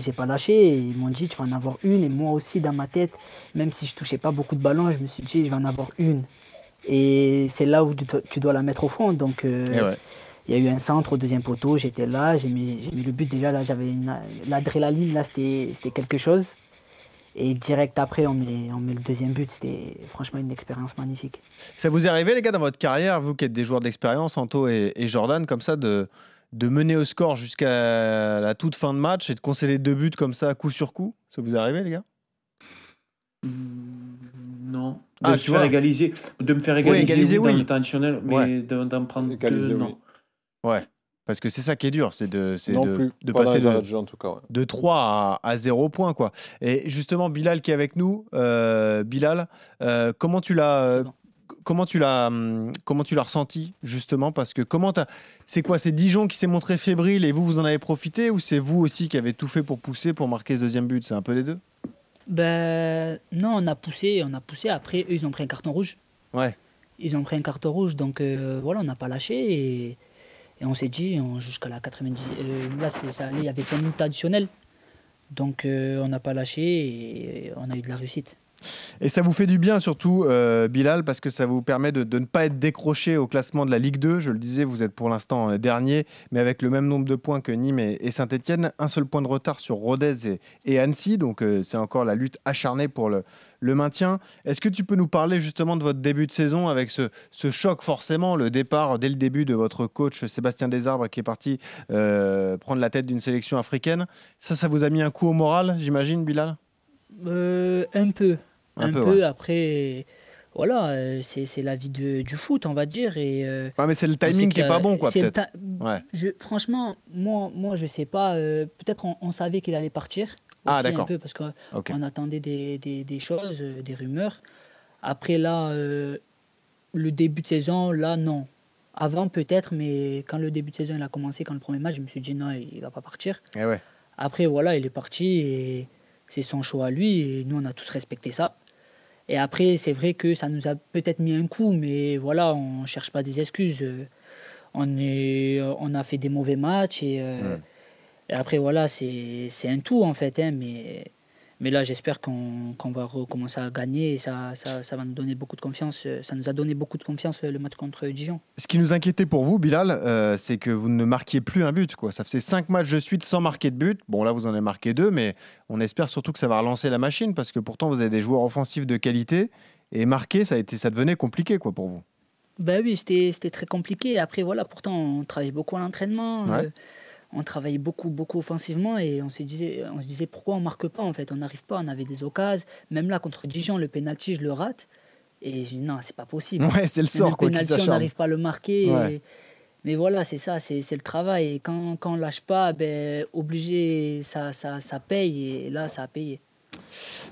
j'ai 0.00 0.12
pas 0.12 0.26
lâché. 0.26 0.76
Ils 0.76 0.96
m'ont 0.96 1.08
dit, 1.08 1.28
tu 1.28 1.36
vas 1.36 1.44
en 1.44 1.52
avoir 1.52 1.78
une. 1.82 2.04
Et 2.04 2.08
moi 2.08 2.30
aussi, 2.32 2.60
dans 2.60 2.72
ma 2.72 2.86
tête, 2.86 3.12
même 3.56 3.72
si 3.72 3.86
je 3.86 3.94
touchais 3.94 4.18
pas 4.18 4.30
beaucoup 4.30 4.54
de 4.56 4.62
ballons, 4.62 4.90
je 4.92 4.98
me 4.98 5.06
suis 5.08 5.22
dit, 5.24 5.44
je 5.44 5.50
vais 5.50 5.56
en 5.56 5.64
avoir 5.64 5.88
une. 5.98 6.22
Et 6.88 7.48
c'est 7.52 7.66
là 7.66 7.82
où 7.84 7.94
tu 8.30 8.38
dois, 8.40 8.52
la 8.52 8.62
mettre 8.62 8.84
au 8.84 8.88
fond. 8.88 9.12
Donc, 9.12 9.44
euh, 9.44 9.64
ouais. 9.90 9.96
Il 10.48 10.56
y 10.56 10.58
a 10.58 10.60
eu 10.60 10.68
un 10.72 10.78
centre 10.78 11.12
au 11.14 11.16
deuxième 11.16 11.42
poteau, 11.42 11.76
j'étais 11.78 12.06
là, 12.06 12.36
j'ai 12.36 12.48
mis, 12.48 12.78
j'ai 12.82 12.90
mis 12.96 13.02
le 13.02 13.12
but 13.12 13.28
déjà, 13.30 13.52
là 13.52 13.62
j'avais 13.62 13.88
une- 13.90 14.14
l'adrénaline, 14.48 15.12
là 15.14 15.24
c'était 15.24 15.70
c'était 15.74 15.90
quelque 15.90 16.18
chose. 16.18 16.46
Et 17.38 17.52
direct 17.52 17.98
après, 17.98 18.26
on 18.26 18.32
met, 18.32 18.70
on 18.74 18.78
met 18.80 18.94
le 18.94 19.00
deuxième 19.00 19.32
but, 19.32 19.50
c'était 19.50 19.98
franchement 20.08 20.40
une 20.40 20.50
expérience 20.50 20.96
magnifique. 20.96 21.42
Ça 21.76 21.90
vous 21.90 22.06
est 22.06 22.08
arrivé, 22.08 22.34
les 22.34 22.40
gars, 22.40 22.50
dans 22.50 22.58
votre 22.58 22.78
carrière, 22.78 23.20
vous 23.20 23.34
qui 23.34 23.44
êtes 23.44 23.52
des 23.52 23.62
joueurs 23.64 23.80
d'expérience, 23.80 24.38
Anto 24.38 24.68
et, 24.68 24.92
et 24.96 25.06
Jordan, 25.06 25.44
comme 25.44 25.60
ça, 25.60 25.76
de, 25.76 26.08
de 26.54 26.68
mener 26.68 26.96
au 26.96 27.04
score 27.04 27.36
jusqu'à 27.36 28.40
la 28.40 28.54
toute 28.54 28.74
fin 28.74 28.94
de 28.94 28.98
match 28.98 29.28
et 29.28 29.34
de 29.34 29.40
concéder 29.40 29.76
deux 29.78 29.94
buts 29.94 30.10
comme 30.16 30.32
ça, 30.32 30.54
coup 30.54 30.70
sur 30.70 30.94
coup? 30.94 31.14
Ça 31.30 31.42
vous 31.42 31.54
est 31.54 31.58
arrivé, 31.58 31.82
les 31.82 31.90
gars? 31.90 32.04
Non. 33.44 34.92
De 34.92 34.98
Ah, 35.22 35.32
me 35.32 35.36
tu 35.36 35.50
faire 35.50 35.58
vois. 35.60 35.66
égaliser, 35.66 36.14
de 36.40 36.54
me 36.54 36.60
faire 36.60 36.76
égaliser, 36.76 37.02
égaliser, 37.02 37.38
oui, 37.38 37.48
dans 37.48 37.52
oui. 37.54 37.60
le 37.60 37.66
temps 37.66 37.74
additionnel, 37.74 38.20
mais 38.24 38.34
Ouais. 38.34 38.60
de- 38.62 38.84
d'en 38.84 39.04
prendre 39.04 39.32
Égaliser, 39.32 39.68
deux, 39.68 39.74
oui. 39.74 39.80
non. 39.80 39.98
Ouais. 40.66 40.82
Parce 41.24 41.40
que 41.40 41.50
c'est 41.50 41.62
ça 41.62 41.74
qui 41.74 41.88
est 41.88 41.90
dur, 41.90 42.12
c'est 42.14 42.28
de, 42.30 42.56
c'est 42.56 42.72
Non 42.72 42.84
de, 42.86 42.94
plus, 42.94 43.12
de 43.22 43.32
pas 43.32 43.40
dans 43.44 43.52
passer 43.52 43.68
les 43.68 43.80
de, 43.80 43.84
jeu 43.84 43.96
en 43.98 44.04
tout 44.04 44.16
cas. 44.16 44.28
ouais. 44.28 44.40
de 44.48 44.62
3 44.64 44.94
à, 44.96 45.40
à 45.42 45.56
0 45.58 45.88
points. 45.88 46.14
Quoi. 46.14 46.30
Et 46.60 46.88
justement, 46.88 47.28
Bilal 47.30 47.60
qui 47.62 47.72
est 47.72 47.74
avec 47.74 47.96
nous, 47.96 48.26
euh, 48.32 49.02
Bilal, 49.02 49.48
euh, 49.82 50.12
comment 50.16 50.40
tu 50.40 50.54
l'as. 50.54 50.82
euh, 50.84 51.04
Comment 51.62 51.84
tu 51.84 51.98
l'as 51.98 52.28
hum, 52.28 52.70
comment 52.84 53.02
tu 53.02 53.16
l'as 53.16 53.22
ressenti 53.24 53.72
justement? 53.82 54.30
Parce 54.30 54.52
que 54.52 54.62
comment 54.62 54.92
t'as 54.92 55.06
c'est 55.46 55.62
quoi 55.62 55.78
c'est 55.78 55.90
Dijon 55.90 56.28
qui 56.28 56.36
s'est 56.36 56.46
montré 56.46 56.76
fébrile 56.78 57.24
et 57.24 57.32
vous 57.32 57.44
vous 57.44 57.58
en 57.58 57.64
avez 57.64 57.78
profité 57.80 58.30
ou 58.30 58.38
c'est 58.38 58.60
vous 58.60 58.78
aussi 58.80 59.08
qui 59.08 59.16
avez 59.16 59.32
tout 59.32 59.48
fait 59.48 59.64
pour 59.64 59.78
pousser 59.80 60.12
pour 60.12 60.28
marquer 60.28 60.56
ce 60.56 60.60
deuxième 60.60 60.86
but? 60.86 61.04
C'est 61.04 61.14
un 61.14 61.22
peu 61.22 61.34
des 61.34 61.42
deux? 61.42 61.58
Ben 62.28 63.18
non, 63.32 63.52
on 63.56 63.66
a 63.66 63.74
poussé, 63.74 64.22
on 64.24 64.32
a 64.34 64.40
poussé. 64.40 64.68
Après, 64.68 65.02
eux, 65.02 65.12
ils 65.12 65.26
ont 65.26 65.30
pris 65.30 65.44
un 65.44 65.46
carton 65.48 65.72
rouge. 65.72 65.96
ouais 66.34 66.56
Ils 66.98 67.16
ont 67.16 67.22
pris 67.22 67.36
un 67.36 67.42
carton 67.42 67.72
rouge, 67.72 67.96
donc 67.96 68.20
euh, 68.20 68.60
voilà, 68.62 68.80
on 68.80 68.84
n'a 68.84 68.96
pas 68.96 69.08
lâché. 69.08 69.34
Et, 69.90 69.98
et 70.60 70.64
on 70.64 70.74
s'est 70.74 70.88
dit, 70.88 71.20
jusqu'à 71.38 71.68
la 71.68 71.80
90. 71.80 72.22
euh, 72.40 72.68
là, 72.80 72.88
il 73.32 73.44
y 73.44 73.48
avait 73.48 73.62
5 73.62 73.78
minutes 73.78 74.00
additionnelles. 74.00 74.48
Donc 75.30 75.64
euh, 75.64 76.02
on 76.02 76.08
n'a 76.08 76.20
pas 76.20 76.34
lâché 76.34 76.62
et 76.62 77.52
on 77.56 77.70
a 77.70 77.76
eu 77.76 77.82
de 77.82 77.88
la 77.88 77.96
réussite. 77.96 78.36
Et 79.00 79.10
ça 79.10 79.20
vous 79.20 79.32
fait 79.32 79.46
du 79.46 79.58
bien 79.58 79.80
surtout, 79.80 80.24
euh, 80.24 80.66
Bilal, 80.66 81.04
parce 81.04 81.20
que 81.20 81.28
ça 81.28 81.44
vous 81.44 81.60
permet 81.60 81.92
de, 81.92 82.18
ne 82.18 82.24
pas 82.24 82.46
être 82.46 82.58
décroché 82.58 83.18
au 83.18 83.26
classement 83.26 83.66
de 83.66 83.70
la 83.70 83.78
Ligue 83.78 83.98
2. 83.98 84.20
Je 84.20 84.30
le 84.30 84.38
disais, 84.38 84.64
vous 84.64 84.82
êtes 84.82 84.94
pour 84.94 85.10
l'instant 85.10 85.58
dernier, 85.58 86.06
mais 86.30 86.40
avec 86.40 86.62
le 86.62 86.70
même 86.70 86.86
nombre 86.86 87.04
de 87.04 87.16
points 87.16 87.42
que 87.42 87.52
Nîmes 87.52 87.80
et, 87.80 88.10
Saint-Etienne. 88.10 88.72
Un 88.78 88.88
seul 88.88 89.04
point 89.04 89.20
de 89.20 89.26
retard 89.26 89.60
sur 89.60 89.76
Rodez 89.76 90.38
et, 90.64 90.78
Annecy. 90.78 91.18
Donc 91.18 91.44
c'est 91.62 91.76
encore 91.76 92.04
la 92.06 92.14
lutte 92.14 92.38
acharnée 92.46 92.88
pour 92.88 93.10
le, 93.10 93.24
le 93.60 93.74
maintien. 93.74 94.18
Est-ce 94.44 94.60
que 94.60 94.68
tu 94.68 94.84
peux 94.84 94.96
nous 94.96 95.08
parler 95.08 95.40
justement 95.40 95.76
de 95.76 95.82
votre 95.82 96.00
début 96.00 96.26
de 96.26 96.32
saison 96.32 96.68
avec 96.68 96.90
ce, 96.90 97.10
ce 97.30 97.50
choc 97.50 97.82
forcément, 97.82 98.36
le 98.36 98.50
départ 98.50 98.98
dès 98.98 99.08
le 99.08 99.14
début 99.16 99.44
de 99.44 99.54
votre 99.54 99.86
coach 99.86 100.24
Sébastien 100.26 100.68
Desarbres 100.68 101.08
qui 101.08 101.20
est 101.20 101.22
parti 101.22 101.58
euh, 101.90 102.56
prendre 102.56 102.80
la 102.80 102.90
tête 102.90 103.06
d'une 103.06 103.20
sélection 103.20 103.58
africaine? 103.58 104.06
Ça, 104.38 104.54
ça 104.54 104.68
vous 104.68 104.84
a 104.84 104.90
mis 104.90 105.02
un 105.02 105.10
coup 105.10 105.28
au 105.28 105.32
moral, 105.32 105.76
j'imagine, 105.78 106.24
Bilal? 106.24 106.56
Euh, 107.26 107.84
un 107.94 108.10
peu. 108.10 108.36
Un 108.76 108.88
Un, 108.88 108.92
peu, 108.92 109.04
peu, 109.04 109.10
ouais. 109.16 109.22
après, 109.22 110.04
voilà, 110.54 110.88
euh, 110.90 111.20
c'est 111.22 111.62
la 111.62 111.76
vie 111.76 111.88
de- 111.88 112.20
du 112.22 112.36
foot, 112.36 112.66
on 112.66 112.74
va 112.74 112.84
dire. 112.84 113.16
Et, 113.16 113.48
euh, 113.48 113.70
Ouais, 113.78 113.86
mais 113.86 113.94
c'est 113.94 114.06
le 114.06 114.16
timing 114.16 114.48
qui 114.48 114.56
qu'il 114.56 114.58
y 114.58 114.60
est 114.60 114.64
a- 114.64 114.68
pas 114.68 114.78
bon, 114.80 114.98
quoi, 114.98 115.10
peut-être. 115.10 115.40
Ouais. 115.80 116.02
franchement, 116.38 116.96
moi, 117.10 117.50
moi, 117.54 117.76
je 117.76 117.86
sais 117.86 118.04
pas. 118.04 118.34
euh, 118.34 118.66
Peut-être 118.66 119.06
on, 119.06 119.16
on 119.22 119.30
savait 119.30 119.60
qu'il 119.62 119.74
allait 119.74 119.88
partir. 119.90 120.28
Ah, 120.66 120.78
un 120.78 120.82
d'accord. 120.82 121.06
peu, 121.06 121.18
parce 121.18 121.32
qu'on 121.34 122.02
attendait 122.02 122.40
des, 122.40 122.78
des- 122.78 123.04
des 123.04 123.18
choses, 123.20 123.58
euh, 123.60 123.82
des 123.82 123.94
rumeurs. 123.94 124.40
Après, 125.02 125.38
là, 125.38 125.68
euh, 125.70 126.18
le 126.94 127.12
début 127.12 127.42
de 127.42 127.46
saison, 127.46 127.92
là, 127.92 128.16
non. 128.16 128.46
Avant, 128.94 129.28
peut-être, 129.28 129.74
mais 129.74 130.18
quand 130.26 130.38
le 130.38 130.50
début 130.50 130.70
de 130.70 130.76
saison 130.76 130.94
il 130.96 131.02
a 131.02 131.08
commencé, 131.08 131.44
quand 131.44 131.52
le 131.54 131.60
premier 131.60 131.78
match, 131.78 131.96
je 131.96 132.00
me 132.00 132.06
suis 132.06 132.20
dit 132.20 132.34
non, 132.34 132.50
il 132.52 132.80
va 132.80 132.90
pas 132.90 133.02
partir. 133.02 133.42
Eh 133.54 133.64
ouais. 133.64 133.80
Après, 134.16 134.46
voilà, 134.46 134.76
il 134.76 134.86
est 134.86 134.90
parti 134.90 135.38
et 135.40 135.88
c'est 136.28 136.40
son 136.42 136.62
choix 136.62 136.86
à 136.86 136.90
lui 136.90 137.20
et 137.20 137.44
nous, 137.44 137.58
on 137.60 137.64
a 137.66 137.74
tous 137.74 137.88
respecté 137.90 138.32
ça. 138.32 138.56
Et 139.28 139.36
après, 139.36 139.76
c'est 139.76 139.92
vrai 139.92 140.14
que 140.14 140.34
ça 140.34 140.48
nous 140.48 140.66
a 140.66 140.74
peut-être 140.76 141.18
mis 141.18 141.34
un 141.34 141.46
coup, 141.46 141.72
mais 141.72 142.16
voilà, 142.16 142.54
on 142.54 142.82
ne 142.82 142.86
cherche 142.86 143.10
pas 143.10 143.22
des 143.22 143.38
excuses. 143.40 143.84
On, 144.72 144.96
est, 144.98 145.60
on 145.78 145.94
a 145.94 146.02
fait 146.02 146.16
des 146.18 146.28
mauvais 146.30 146.56
matchs 146.56 147.02
et, 147.02 147.18
euh, 147.20 147.56
Et 148.28 148.34
après, 148.34 148.58
voilà, 148.58 148.88
c'est 148.88 149.48
un 149.68 149.78
tout 149.78 150.02
en 150.02 150.14
fait. 150.14 150.38
hein, 150.40 150.50
mais, 150.52 151.04
mais 151.60 151.70
là, 151.70 151.84
j'espère 151.84 152.20
qu'on 152.20 152.74
qu'on 152.76 152.90
va 152.90 153.04
recommencer 153.04 153.60
à 153.60 153.70
gagner 153.70 154.14
et 154.14 154.18
ça, 154.18 154.54
ça, 154.54 154.82
ça 154.82 154.96
va 154.96 155.04
nous 155.04 155.14
donner 155.14 155.34
beaucoup 155.34 155.56
de 155.56 155.60
confiance. 155.60 156.02
euh, 156.06 156.22
Ça 156.22 156.34
nous 156.34 156.48
a 156.48 156.52
donné 156.52 156.74
beaucoup 156.74 156.98
de 156.98 157.04
confiance 157.04 157.40
euh, 157.44 157.50
le 157.50 157.58
match 157.58 157.74
contre 157.76 158.06
Dijon. 158.08 158.40
Ce 158.58 158.66
qui 158.66 158.78
nous 158.78 158.92
inquiétait 158.92 159.26
pour 159.26 159.44
vous, 159.44 159.58
Bilal, 159.58 159.90
euh, 159.90 160.36
c'est 160.38 160.58
que 160.58 160.70
vous 160.70 160.88
ne 160.88 161.04
marquiez 161.04 161.40
plus 161.40 161.64
un 161.64 161.72
but. 161.72 161.94
Quoi. 161.96 162.12
Ça 162.12 162.24
faisait 162.24 162.40
cinq 162.40 162.68
matchs 162.68 162.90
de 162.90 163.00
suite 163.00 163.22
sans 163.22 163.40
marquer 163.40 163.70
de 163.70 163.76
but. 163.76 164.00
Bon, 164.08 164.22
là, 164.24 164.32
vous 164.32 164.46
en 164.46 164.50
avez 164.50 164.60
marqué 164.60 164.92
deux, 164.92 165.10
mais 165.10 165.34
on 165.68 165.80
espère 165.80 166.08
surtout 166.10 166.32
que 166.32 166.38
ça 166.38 166.48
va 166.48 166.58
relancer 166.58 166.90
la 166.90 166.98
machine 166.98 167.32
parce 167.32 167.52
que 167.52 167.60
pourtant, 167.60 167.88
vous 167.88 168.00
avez 168.00 168.10
des 168.10 168.22
joueurs 168.22 168.42
offensifs 168.42 168.86
de 168.86 168.96
qualité 168.96 169.50
et 169.92 170.04
marquer, 170.04 170.44
ça, 170.44 170.56
a 170.56 170.58
été, 170.58 170.76
ça 170.76 170.90
devenait 170.90 171.14
compliqué 171.16 171.58
quoi, 171.58 171.70
pour 171.72 171.86
vous. 171.86 172.02
Ben 172.58 172.82
oui, 172.82 172.96
c'était 172.96 173.30
c'était 173.32 173.50
très 173.50 173.66
compliqué. 173.66 174.18
Après, 174.18 174.42
voilà, 174.42 174.64
pourtant, 174.64 174.94
on 174.94 175.24
travaillait 175.24 175.52
beaucoup 175.52 175.76
à 175.76 175.80
l'entraînement. 175.80 176.44
Ouais. 176.46 176.64
euh, 176.64 176.70
on 177.36 177.42
travaillait 177.44 177.78
beaucoup, 177.78 178.08
beaucoup 178.10 178.38
offensivement 178.38 178.98
et 178.98 179.22
on 179.22 179.28
se 179.28 179.42
disait, 179.44 179.84
on 179.94 180.00
se 180.00 180.06
disait 180.06 180.26
pourquoi 180.26 180.56
on 180.56 180.60
marque 180.60 180.88
pas 180.88 181.02
en 181.02 181.12
fait? 181.12 181.30
On 181.32 181.36
n'arrive 181.36 181.64
pas, 181.64 181.78
on 181.82 181.88
avait 181.88 182.04
des 182.04 182.24
occasions. 182.24 182.66
Même 182.90 183.08
là, 183.08 183.18
contre 183.18 183.46
Dijon, 183.46 183.76
le 183.78 183.88
penalty, 183.88 184.34
je 184.34 184.40
le 184.42 184.52
rate. 184.52 184.88
Et 185.42 185.64
je 185.64 185.68
dis 185.70 185.78
non, 185.80 185.98
c'est 186.00 186.16
pas 186.16 186.24
possible. 186.26 186.64
Ouais, 186.64 186.88
c'est 186.88 187.02
le 187.02 187.08
sort, 187.08 187.36
quoi, 187.36 187.48
penalty, 187.48 187.72
on 187.74 187.76
n'arrive 187.90 188.14
pas 188.14 188.24
à 188.24 188.26
le 188.26 188.36
marquer. 188.38 188.90
Ouais. 188.90 189.14
et- 189.16 189.22
Mais 189.84 189.94
voilà, 189.94 190.24
c'est 190.24 190.38
ça, 190.38 190.58
c'est 190.58 190.82
c'est 190.82 190.96
le 190.96 191.02
travail. 191.02 191.54
Et 191.54 191.60
quand, 191.60 191.96
quand 192.00 192.14
on 192.14 192.16
lâche 192.16 192.40
pas, 192.40 192.72
ben, 192.72 193.24
obligé, 193.32 194.22
ça, 194.24 194.52
ça, 194.52 194.80
ça 194.80 194.98
paye. 194.98 195.66
Et 195.66 195.70
là, 195.70 195.88
ça 195.88 196.02
a 196.02 196.08
payé. 196.08 196.40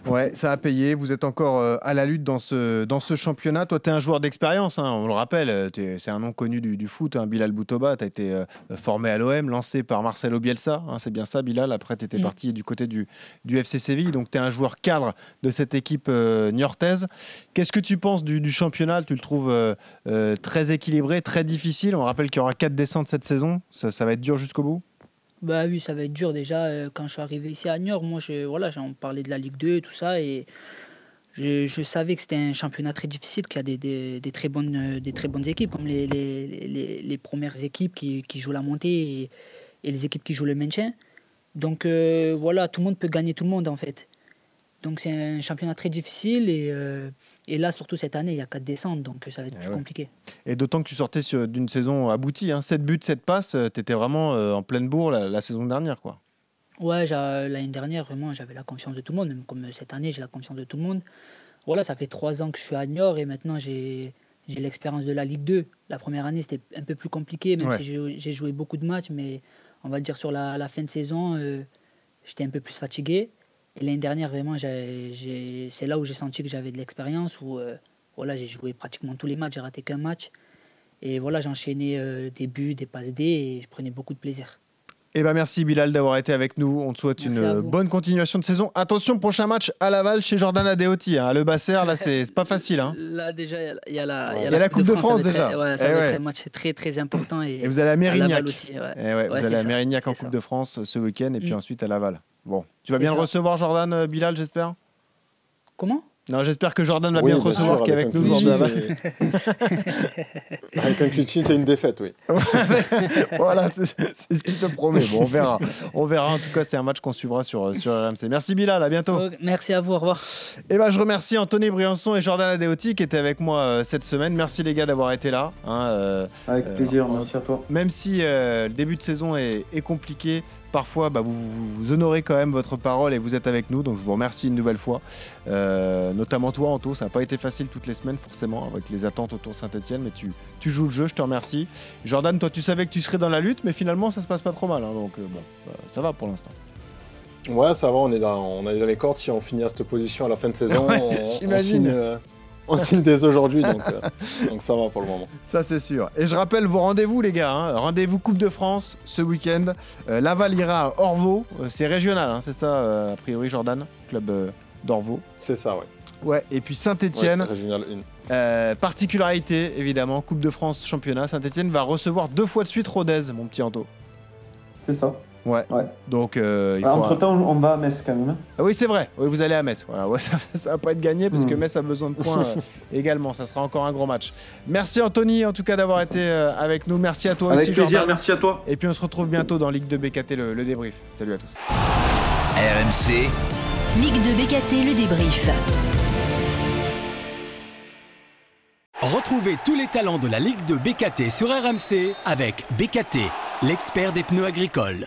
Ouais, 0.07 0.33
ça 0.35 0.53
a 0.53 0.57
payé. 0.57 0.95
Vous 0.95 1.13
êtes 1.13 1.25
encore 1.25 1.59
euh, 1.61 1.77
à 1.83 1.95
la 1.95 2.05
lutte 2.05 2.23
dans 2.23 2.39
ce, 2.39 2.85
dans 2.85 3.01
ce 3.01 3.17
championnat. 3.17 3.67
Toi, 3.67 3.81
tu 3.81 3.89
es 3.91 3.93
un 3.93 4.01
joueur 4.01 4.21
d'expérience, 4.21 4.79
hein, 4.79 4.91
on 4.93 5.07
le 5.07 5.15
rappelle. 5.15 5.49
euh, 5.51 5.71
C'est 5.99 6.11
un 6.11 6.19
nom 6.19 6.33
connu 6.33 6.61
du, 6.61 6.77
du 6.77 6.89
foot, 6.89 7.17
hein, 7.17 7.27
Bilal 7.27 7.53
Boutoba. 7.53 7.97
Tu 7.97 8.05
as 8.05 8.07
été 8.07 8.33
euh, 8.33 8.45
formé 8.77 9.11
à 9.11 9.19
l'OM, 9.19 9.49
lancé 9.49 9.83
par 9.83 10.03
Marcelo 10.03 10.41
Bielsa. 10.41 10.83
hein, 10.89 10.99
c'est 10.99 11.11
bien 11.11 11.25
ça, 11.25 11.43
Bilal. 11.43 11.73
Après, 11.73 11.97
tu 11.97 12.05
étais 12.05 12.19
Mm. 12.19 12.23
parti 12.23 12.53
du 12.53 12.65
côté 12.65 12.87
du, 12.87 13.07
du 13.45 13.59
FC 13.59 13.79
Séville. 13.79 14.11
Donc, 14.13 14.31
tu 14.31 14.39
es 14.39 14.41
un 14.41 14.51
joueur 14.51 14.77
cadre 14.77 15.15
de 15.43 15.51
cette 15.51 15.75
équipe 15.75 16.07
euh, 16.09 16.51
niortaise. 16.53 17.07
Qu'est-ce 17.55 17.73
que 17.73 17.81
tu 17.81 17.97
penses 17.97 18.25
du, 18.25 18.41
du 18.41 18.53
championnat? 18.53 19.03
Tu 19.03 19.15
le 19.15 19.21
trouves 19.21 19.51
euh, 19.51 20.37
très 20.37 20.71
équilibré, 20.71 21.23
très 21.23 21.45
difficile? 21.45 21.97
On 21.97 22.03
rappelle 22.05 22.31
qu'il 22.31 22.41
y 22.41 22.43
aura 22.43 22.53
quatre 22.53 22.75
descentes 22.75 23.09
cette 23.09 23.25
saison. 23.25 23.61
Ça, 23.71 23.91
ça 23.91 24.05
va 24.05 24.13
être 24.13 24.21
dur 24.21 24.37
jusqu'au 24.37 24.63
bout? 24.63 24.83
Bah 25.45 25.67
oui, 25.67 25.79
ça 25.79 25.93
va 25.93 26.05
être 26.05 26.13
dur 26.15 26.33
déjà. 26.33 26.65
euh, 26.65 26.89
Quand 26.93 27.07
je 27.07 27.13
suis 27.13 27.21
arrivé 27.21 27.51
ici 27.51 27.69
à 27.69 27.79
Niort, 27.79 28.03
moi, 28.03 28.19
voilà, 28.47 28.71
j'en 28.71 28.95
parlais 28.95 29.23
de 29.23 29.29
la 29.29 29.37
Ligue 29.37 29.59
2 29.59 29.77
et 29.77 29.81
tout 29.83 29.93
ça. 29.93 30.19
Et 30.19 30.47
je, 31.35 31.83
savais 31.83 32.15
que 32.17 32.23
c'était 32.23 32.37
un 32.37 32.55
championnat 32.55 32.95
très 32.95 33.09
difficile, 33.09 33.47
qu'il 33.47 33.59
y 33.59 33.75
a 33.75 34.21
des, 34.21 34.33
très, 34.33 34.49
bonnes, 34.49 34.97
euh, 34.97 35.01
des 35.01 35.13
très 35.13 35.29
bonnes 35.29 35.47
équipes, 35.47 35.71
comme 35.73 35.87
les, 35.87 37.19
premières 37.23 37.63
équipes 37.63 37.95
qui, 37.95 38.39
jouent 38.39 38.53
la 38.53 38.63
montée 38.63 38.89
et, 39.23 39.31
et 39.85 39.93
les 39.93 40.07
équipes 40.07 40.25
qui 40.25 40.33
jouent 40.33 40.47
le 40.47 40.55
maintien. 40.55 40.95
Donc 41.55 41.85
euh, 41.85 42.35
voilà, 42.39 42.69
tout 42.69 42.81
le 42.81 42.87
monde 42.87 42.99
peut 42.99 43.09
gagner 43.09 43.35
tout 43.35 43.45
le 43.45 43.51
monde 43.51 43.69
en 43.69 43.77
fait. 43.77 44.09
Donc 44.85 45.01
c'est 45.01 45.11
un 45.11 45.41
championnat 45.41 45.75
très 45.75 45.89
difficile 45.89 46.49
et, 46.51 46.69
euh, 46.71 47.11
et 47.49 47.59
là, 47.59 47.73
surtout 47.73 47.97
cette 47.97 48.15
année, 48.17 48.33
il 48.33 48.37
y 48.37 48.41
a 48.43 48.47
quatre 48.47 48.63
descentes, 48.65 49.03
donc 49.03 49.27
ça 49.31 49.41
va 49.43 49.49
être 49.49 49.55
Eh 49.57 49.61
plus 49.61 49.69
ouais. 49.71 49.75
compliqué. 49.75 50.09
Et 50.47 50.55
d'autant 50.57 50.83
que 50.83 50.89
tu 50.89 50.95
sortais 50.95 51.21
d'une 51.49 51.69
saison 51.69 52.11
aboutie. 52.11 52.53
Hein. 52.53 52.61
7 52.63 52.85
buts, 52.85 52.99
7 53.03 53.23
passes. 53.25 53.57
tu 53.73 53.81
étais 53.81 53.95
vraiment 53.95 54.35
euh, 54.35 54.53
en 54.53 54.63
pleine 54.63 54.89
bourre 54.89 55.11
la, 55.11 55.29
la 55.29 55.41
saison 55.41 55.65
dernière. 55.67 56.01
quoi. 56.03 56.21
Ouais, 56.81 57.07
l'année 57.07 57.67
dernière, 57.69 58.05
vraiment, 58.05 58.31
j'avais 58.33 58.53
la 58.55 58.63
confiance 58.63 58.95
de 58.95 59.01
tout 59.01 59.13
le 59.13 59.17
monde. 59.17 59.29
Même 59.29 59.45
comme 59.45 59.73
cette 59.73 59.95
année, 59.95 60.13
j'ai 60.13 60.21
la 60.21 60.27
confiance 60.29 60.57
de 60.59 60.65
tout 60.65 60.77
le 60.77 60.83
monde. 60.83 61.01
Voilà, 61.67 61.83
ça 61.83 61.95
fait 61.95 62.07
trois 62.07 62.43
ans 62.43 62.51
que 62.51 62.59
je 62.59 62.65
suis 62.65 62.77
à 62.77 62.85
Niort 62.87 63.17
et 63.19 63.25
maintenant 63.25 63.59
j'ai 63.59 64.13
l'expérience 64.49 65.07
de 65.07 65.13
la 65.13 65.25
Ligue 65.25 65.45
2. 65.45 65.67
La 65.89 65.99
première 65.99 66.27
année, 66.27 66.43
c'était 66.43 66.61
un 66.77 66.83
peu 66.83 66.95
plus 66.95 67.09
compliqué, 67.09 67.57
même 67.57 67.69
Ouais. 67.69 67.79
si 67.79 67.85
j'ai 67.85 68.19
j'ai 68.19 68.33
joué 68.33 68.53
beaucoup 68.53 68.77
de 68.77 68.85
matchs. 68.85 69.09
Mais 69.09 69.41
on 69.83 69.89
va 69.89 70.01
dire 70.01 70.17
sur 70.19 70.31
la, 70.31 70.59
la 70.59 70.69
fin 70.69 70.83
de 70.83 70.91
saison, 70.91 71.37
euh, 71.37 71.63
j'étais 72.27 72.45
un 72.45 72.51
peu 72.51 72.61
plus 72.61 72.75
fatigué. 72.75 73.31
Et 73.81 73.85
l'année 73.85 73.99
dernière, 73.99 74.29
vraiment, 74.29 74.57
c'est 74.59 75.87
là 75.87 75.99
où 75.99 76.05
j'ai 76.05 76.15
senti 76.15 76.43
que 76.43 76.49
j'avais 76.49 76.71
de 76.73 76.79
l'expérience, 76.79 77.41
où 77.41 77.59
euh, 77.59 77.75
voilà, 78.17 78.37
j'ai 78.37 78.47
joué 78.47 78.73
pratiquement 78.73 79.15
tous 79.17 79.27
les 79.27 79.37
matchs, 79.37 79.55
j'ai 79.55 79.61
raté 79.61 79.83
qu'un 79.83 79.99
match. 79.99 80.31
Et 81.03 81.19
voilà, 81.19 81.41
j'enchaînais 81.41 81.99
euh, 81.99 82.31
des 82.35 82.47
buts, 82.47 82.75
des 82.75 82.87
passes 82.87 83.13
D 83.13 83.25
et 83.25 83.61
je 83.63 83.69
prenais 83.69 83.91
beaucoup 83.91 84.15
de 84.15 84.19
plaisir. 84.19 84.59
Eh 85.17 85.23
ben 85.23 85.33
merci 85.33 85.65
Bilal 85.65 85.93
d'avoir 85.93 86.17
été 86.17 86.33
avec 86.33 86.59
nous. 86.59 86.81
On 86.81 86.93
te 86.93 86.99
souhaite 87.01 87.25
Merci 87.27 87.41
une 87.41 87.61
bonne 87.61 87.89
continuation 87.89 88.39
de 88.41 88.45
saison. 88.45 88.73
Attention, 88.75 89.17
prochain 89.21 89.47
match 89.47 89.71
à 89.79 89.89
Laval 89.91 90.23
chez 90.23 90.39
Jordan 90.39 90.67
Adeoti. 90.67 91.19
Hein. 91.19 91.33
Le 91.33 91.45
Basser, 91.45 91.73
là, 91.73 91.95
c'est 91.95 92.33
pas 92.35 92.45
facile. 92.45 92.81
Hein. 92.81 92.95
Là, 92.99 93.33
déjà, 93.33 93.59
il 93.87 93.95
y 93.95 93.99
a- 94.01 94.03
y, 94.03 94.07
la, 94.07 94.35
Il 94.39 94.43
y 94.51 94.55
a 94.55 94.59
la 94.59 94.69
Coupe 94.69 94.83
de 94.83 94.95
France, 94.97 95.23
déjà. 95.23 95.57
ouais, 95.57 95.77
ça 95.77 95.89
Eh 95.89 95.93
va 95.95 96.01
ouais. 96.01 96.07
être 96.09 96.17
un 96.17 96.25
match 96.25 96.43
très, 96.51 96.73
très 96.73 96.99
important. 96.99 97.43
Et, 97.43 97.61
Et 97.63 97.69
vous 97.69 97.79
allez 97.79 97.91
à 97.91 97.97
Mérignac. 97.97 98.29
Laval 98.31 98.49
aussi. 98.49 98.73
Ouais. 98.73 98.79
Eh 98.97 99.03
ouais, 99.03 99.15
Ouais, 99.15 99.29
vous 99.41 99.47
allez 99.47 99.57
à 99.57 99.63
Mérignac 99.65 100.05
en 100.09 100.13
Coupe 100.15 100.21
ça. 100.23 100.29
de 100.31 100.41
France 100.41 100.79
euh, 100.79 100.85
ce 100.85 100.99
week-end 100.99 101.33
et 101.35 101.39
puis 101.41 101.53
Mm. 101.53 101.57
ensuite 101.57 101.83
à 101.85 101.87
Laval. 101.87 102.21
Bon, 102.47 102.65
tu 102.83 102.93
vas 102.93 102.99
C'est 102.99 103.05
bien 103.05 103.15
le 103.15 103.21
recevoir, 103.21 103.57
Jordan 103.57 103.93
euh, 103.93 104.07
Bilal, 104.07 104.37
j'espère? 104.37 104.75
Comment? 105.77 106.03
Non, 106.31 106.43
j'espère 106.43 106.73
que 106.73 106.85
Jordan 106.85 107.13
va 107.13 107.21
Oui, 107.21 107.33
bien 107.33 107.39
te 107.41 107.49
recevoir, 107.49 107.83
qui 107.83 107.91
est 107.91 107.93
avec 107.93 108.15
nous, 108.15 108.23
Laval. 108.47 108.71
Avec 110.77 111.03
un 111.03 111.11
sheet 111.11 111.43
et 111.51 111.55
une 111.55 111.65
défaite, 111.67 112.01
oui. 112.01 112.15
voilà, 113.37 113.69
c'est 113.75 113.95
c'est 114.29 114.39
ce 114.39 114.43
qu'il 114.43 114.55
te 114.55 114.65
promet. 114.67 115.03
Bon, 115.13 115.21
on 115.23 115.25
verra. 115.27 115.59
On 115.93 116.07
verra. 116.07 116.33
En 116.33 116.39
tout 116.39 116.51
cas, 116.55 116.65
c'est 116.65 116.79
un 116.79 116.83
match 116.83 117.01
qu'on 117.01 117.13
suivra 117.13 117.45
sur, 117.45 117.77
sur 117.77 117.93
RMC. 117.93 118.29
Merci 118.31 118.55
Bilal, 118.55 118.83
à 118.83 118.89
bientôt. 118.89 119.19
Merci 119.43 119.75
à 119.75 119.81
vous, 119.81 119.93
au 119.93 119.99
revoir. 119.99 120.19
Et 120.71 120.79
ben, 120.79 120.91
je 120.91 120.99
remercie 120.99 121.37
Anthony 121.37 121.69
Briançon 121.71 122.17
et 122.17 122.23
Jordan 122.23 122.49
Adeoti 122.51 122.95
qui 122.95 123.03
étaient 123.03 123.19
avec 123.19 123.41
moi 123.41 123.59
euh, 123.61 123.85
cette 123.85 124.03
semaine. 124.03 124.35
Merci 124.35 124.63
les 124.63 124.73
gars 124.73 124.87
d'avoir 124.87 125.13
été 125.13 125.31
là. 125.31 125.53
hein, 125.67 125.89
euh, 125.91 126.27
Avec 126.49 126.75
plaisir, 126.75 127.07
merci 127.07 127.37
à 127.37 127.41
toi. 127.41 127.63
Même 127.69 127.91
si 127.91 128.21
euh, 128.23 128.69
le 128.69 128.75
début 128.75 128.97
de 128.97 129.03
saison 129.03 129.37
est, 129.37 129.65
est 129.75 129.83
compliqué, 129.83 130.43
parfois 130.75 131.09
bah, 131.09 131.23
vous, 131.25 131.93
honorez 131.93 132.23
quand 132.23 132.35
même 132.35 132.51
votre 132.51 132.77
parole 132.77 133.15
et 133.15 133.19
vous 133.19 133.37
êtes 133.37 133.47
avec 133.47 133.71
nous. 133.71 133.85
Donc 133.85 133.97
je 133.97 134.03
vous 134.03 134.11
remercie 134.13 134.49
une 134.49 134.57
nouvelle 134.57 134.77
fois. 134.77 135.01
Euh, 135.47 136.13
notamment 136.13 136.51
toi, 136.51 136.71
Anto. 136.71 136.95
Ça 136.97 137.05
n'a 137.05 137.11
pas 137.11 137.23
été 137.23 137.37
facile 137.37 137.69
toutes 137.69 137.87
les 137.87 137.95
semaines, 137.95 138.17
forcément, 138.21 138.67
avec 138.67 138.91
les 138.91 139.05
attentes 139.05 139.33
autour 139.33 139.53
de 139.53 139.59
Saint-Etienne. 139.59 140.03
Mais 140.03 140.11
tu, 140.11 140.33
tu 140.59 140.71
joues 140.71 140.85
le 140.85 140.91
jeu, 140.91 141.07
je 141.07 141.15
te 141.15 141.23
remercie. 141.23 141.69
Jordan, 142.05 142.37
toi, 142.41 142.51
tu 142.51 142.61
savais 142.61 142.87
que 142.87 142.91
tu 142.93 143.01
serais 143.01 143.19
dans 143.19 143.29
la 143.29 143.39
lutte, 143.41 143.63
mais 143.63 143.73
finalement, 143.73 144.11
ça 144.11 144.21
se 144.21 144.27
passe 144.27 144.43
pas 144.43 144.53
trop 144.53 144.67
mal. 144.67 144.83
hein, 144.83 144.93
donc 144.93 145.13
euh, 145.19 145.23
bon, 145.31 145.41
bah, 145.67 145.73
ça 145.87 146.01
va 146.01 146.13
pour 146.13 146.27
l'instant. 146.27 146.51
Ouais, 147.49 147.73
ça 147.75 147.89
va, 147.93 147.97
on 147.99 148.11
est 148.11 148.19
dans, 148.19 148.39
on 148.45 148.69
est 148.69 148.79
dans 148.79 148.87
les 148.87 148.97
cordes. 148.97 149.19
Si 149.19 149.31
on 149.31 149.41
finit 149.41 149.63
à 149.63 149.69
cette 149.69 149.87
position 149.87 150.25
à 150.27 150.29
la 150.29 150.37
fin 150.37 150.49
de 150.49 150.57
saison, 150.57 150.87
Ouais, 150.89 151.01
on- 151.01 151.59
signe, 151.61 151.87
euh, 151.89 152.17
on 152.69 152.77
signe 152.77 153.03
dès 153.03 153.25
aujourd'hui, 153.25 153.63
donc, 153.63 153.83
euh, 153.89 154.01
donc 154.51 154.63
ça 154.63 154.75
va 154.75 154.89
pour 154.89 155.03
le 155.03 155.09
moment. 155.09 155.27
Ça, 155.45 155.63
c'est 155.63 155.81
sûr. 155.81 156.11
Et 156.17 156.27
je 156.27 156.35
rappelle 156.35 156.67
vos 156.67 156.79
rendez-vous, 156.81 157.21
les 157.21 157.33
gars. 157.33 157.51
hein. 157.53 157.77
Rendez-vous 157.77 158.19
Coupe 158.19 158.39
de 158.39 158.49
France 158.49 158.97
ce 159.05 159.23
week-end. 159.23 159.67
Euh, 160.09 160.21
Laval 160.21 160.55
ira 160.55 160.87
à 160.87 160.95
Orvaux. 161.01 161.45
Euh, 161.61 161.67
c'est 161.69 161.87
régional, 161.87 162.29
hein, 162.31 162.41
c'est 162.43 162.53
ça, 162.55 162.67
euh, 162.75 163.13
a 163.13 163.17
priori, 163.17 163.49
Jordan 163.49 163.85
Club 164.09 164.31
euh, 164.31 164.51
d'Orvaux. 164.85 165.21
C'est 165.39 165.57
ça, 165.57 165.77
ouais. 165.77 165.85
Ouais, 166.23 166.45
et 166.51 166.61
puis 166.63 166.75
Saint-Etienne. 166.75 167.43
Ouais, 167.43 167.49
Régional 167.49 167.83
1. 167.83 168.33
Euh, 168.33 168.75
particularité, 168.75 169.79
évidemment, 169.79 170.23
Coupe 170.23 170.41
de 170.41 170.49
France, 170.49 170.87
championnat. 170.87 171.29
Saint-Etienne 171.29 171.71
va 171.71 171.83
recevoir 171.83 172.29
deux 172.29 172.47
fois 172.47 172.63
de 172.63 172.69
suite 172.69 172.89
Rodez, 172.89 173.21
mon 173.35 173.45
petit 173.45 173.63
Anto. 173.63 173.85
C'est 174.81 174.95
ça. 174.95 175.13
Ouais. 175.47 175.65
Ouais. 175.71 175.85
Donc, 176.09 176.37
euh, 176.37 176.77
il 176.79 176.83
faut 176.83 176.89
un- 176.89 176.93
Entre-temps, 176.93 177.33
on 177.33 177.55
va 177.57 177.73
à 177.73 177.77
Metz 177.77 178.03
quand 178.05 178.15
même. 178.15 178.31
hein. 178.31 178.37
Ah 178.59 178.63
oui, 178.63 178.75
c'est 178.75 178.87
vrai. 178.87 179.11
Oui, 179.19 179.29
vous 179.29 179.43
allez 179.43 179.55
à 179.55 179.63
Metz. 179.63 179.85
Voilà. 179.89 180.09
Ouais, 180.09 180.19
ça, 180.21 180.37
ça 180.55 180.71
va 180.71 180.79
pas 180.79 180.93
être 180.93 181.01
gagné 181.01 181.29
parce 181.29 181.45
que 181.45 181.55
Hmm. 181.55 181.59
Metz 181.59 181.77
a 181.77 181.83
besoin 181.83 182.11
de 182.11 182.15
points 182.15 182.39
euh, 182.57 182.61
également. 182.93 183.35
Ça 183.35 183.45
sera 183.45 183.61
encore 183.61 183.85
un 183.85 183.93
gros 183.93 184.07
match. 184.07 184.33
Merci 184.67 185.03
Anthony, 185.03 185.45
en 185.45 185.53
tout 185.53 185.63
cas, 185.65 185.77
d'avoir 185.77 186.01
été 186.01 186.19
euh, 186.21 186.53
avec 186.59 186.87
nous. 186.87 186.97
Merci 186.99 187.29
à 187.29 187.35
toi 187.35 187.53
Avec 187.53 187.65
aussi, 187.65 187.73
plaisir, 187.73 187.99
Jordan. 187.99 188.09
merci 188.15 188.33
à 188.33 188.37
toi. 188.37 188.63
Et 188.67 188.77
puis 188.77 188.89
on 188.89 188.93
se 188.95 189.01
retrouve 189.03 189.29
bientôt 189.29 189.59
dans 189.59 189.69
Ligue 189.71 189.87
2 189.87 189.99
BKT, 189.99 190.37
le, 190.37 190.55
le 190.55 190.65
débrief. 190.65 190.95
Salut 191.17 191.35
à 191.35 191.39
tous. 191.39 191.47
RMC, 192.57 193.29
Ligue 193.97 194.23
de 194.23 194.43
BKT, 194.43 194.85
le 194.87 194.95
débrief. 194.95 195.51
Retrouvez 199.03 199.57
tous 199.67 199.75
les 199.75 199.87
talents 199.89 200.19
de 200.19 200.29
la 200.29 200.39
Ligue 200.39 200.65
de 200.65 200.77
BKT 200.77 201.31
sur 201.31 201.49
RMC 201.49 202.15
avec 202.25 202.65
BKT, 202.79 203.19
l'expert 203.63 204.13
des 204.13 204.23
pneus 204.23 204.47
agricoles. 204.47 205.07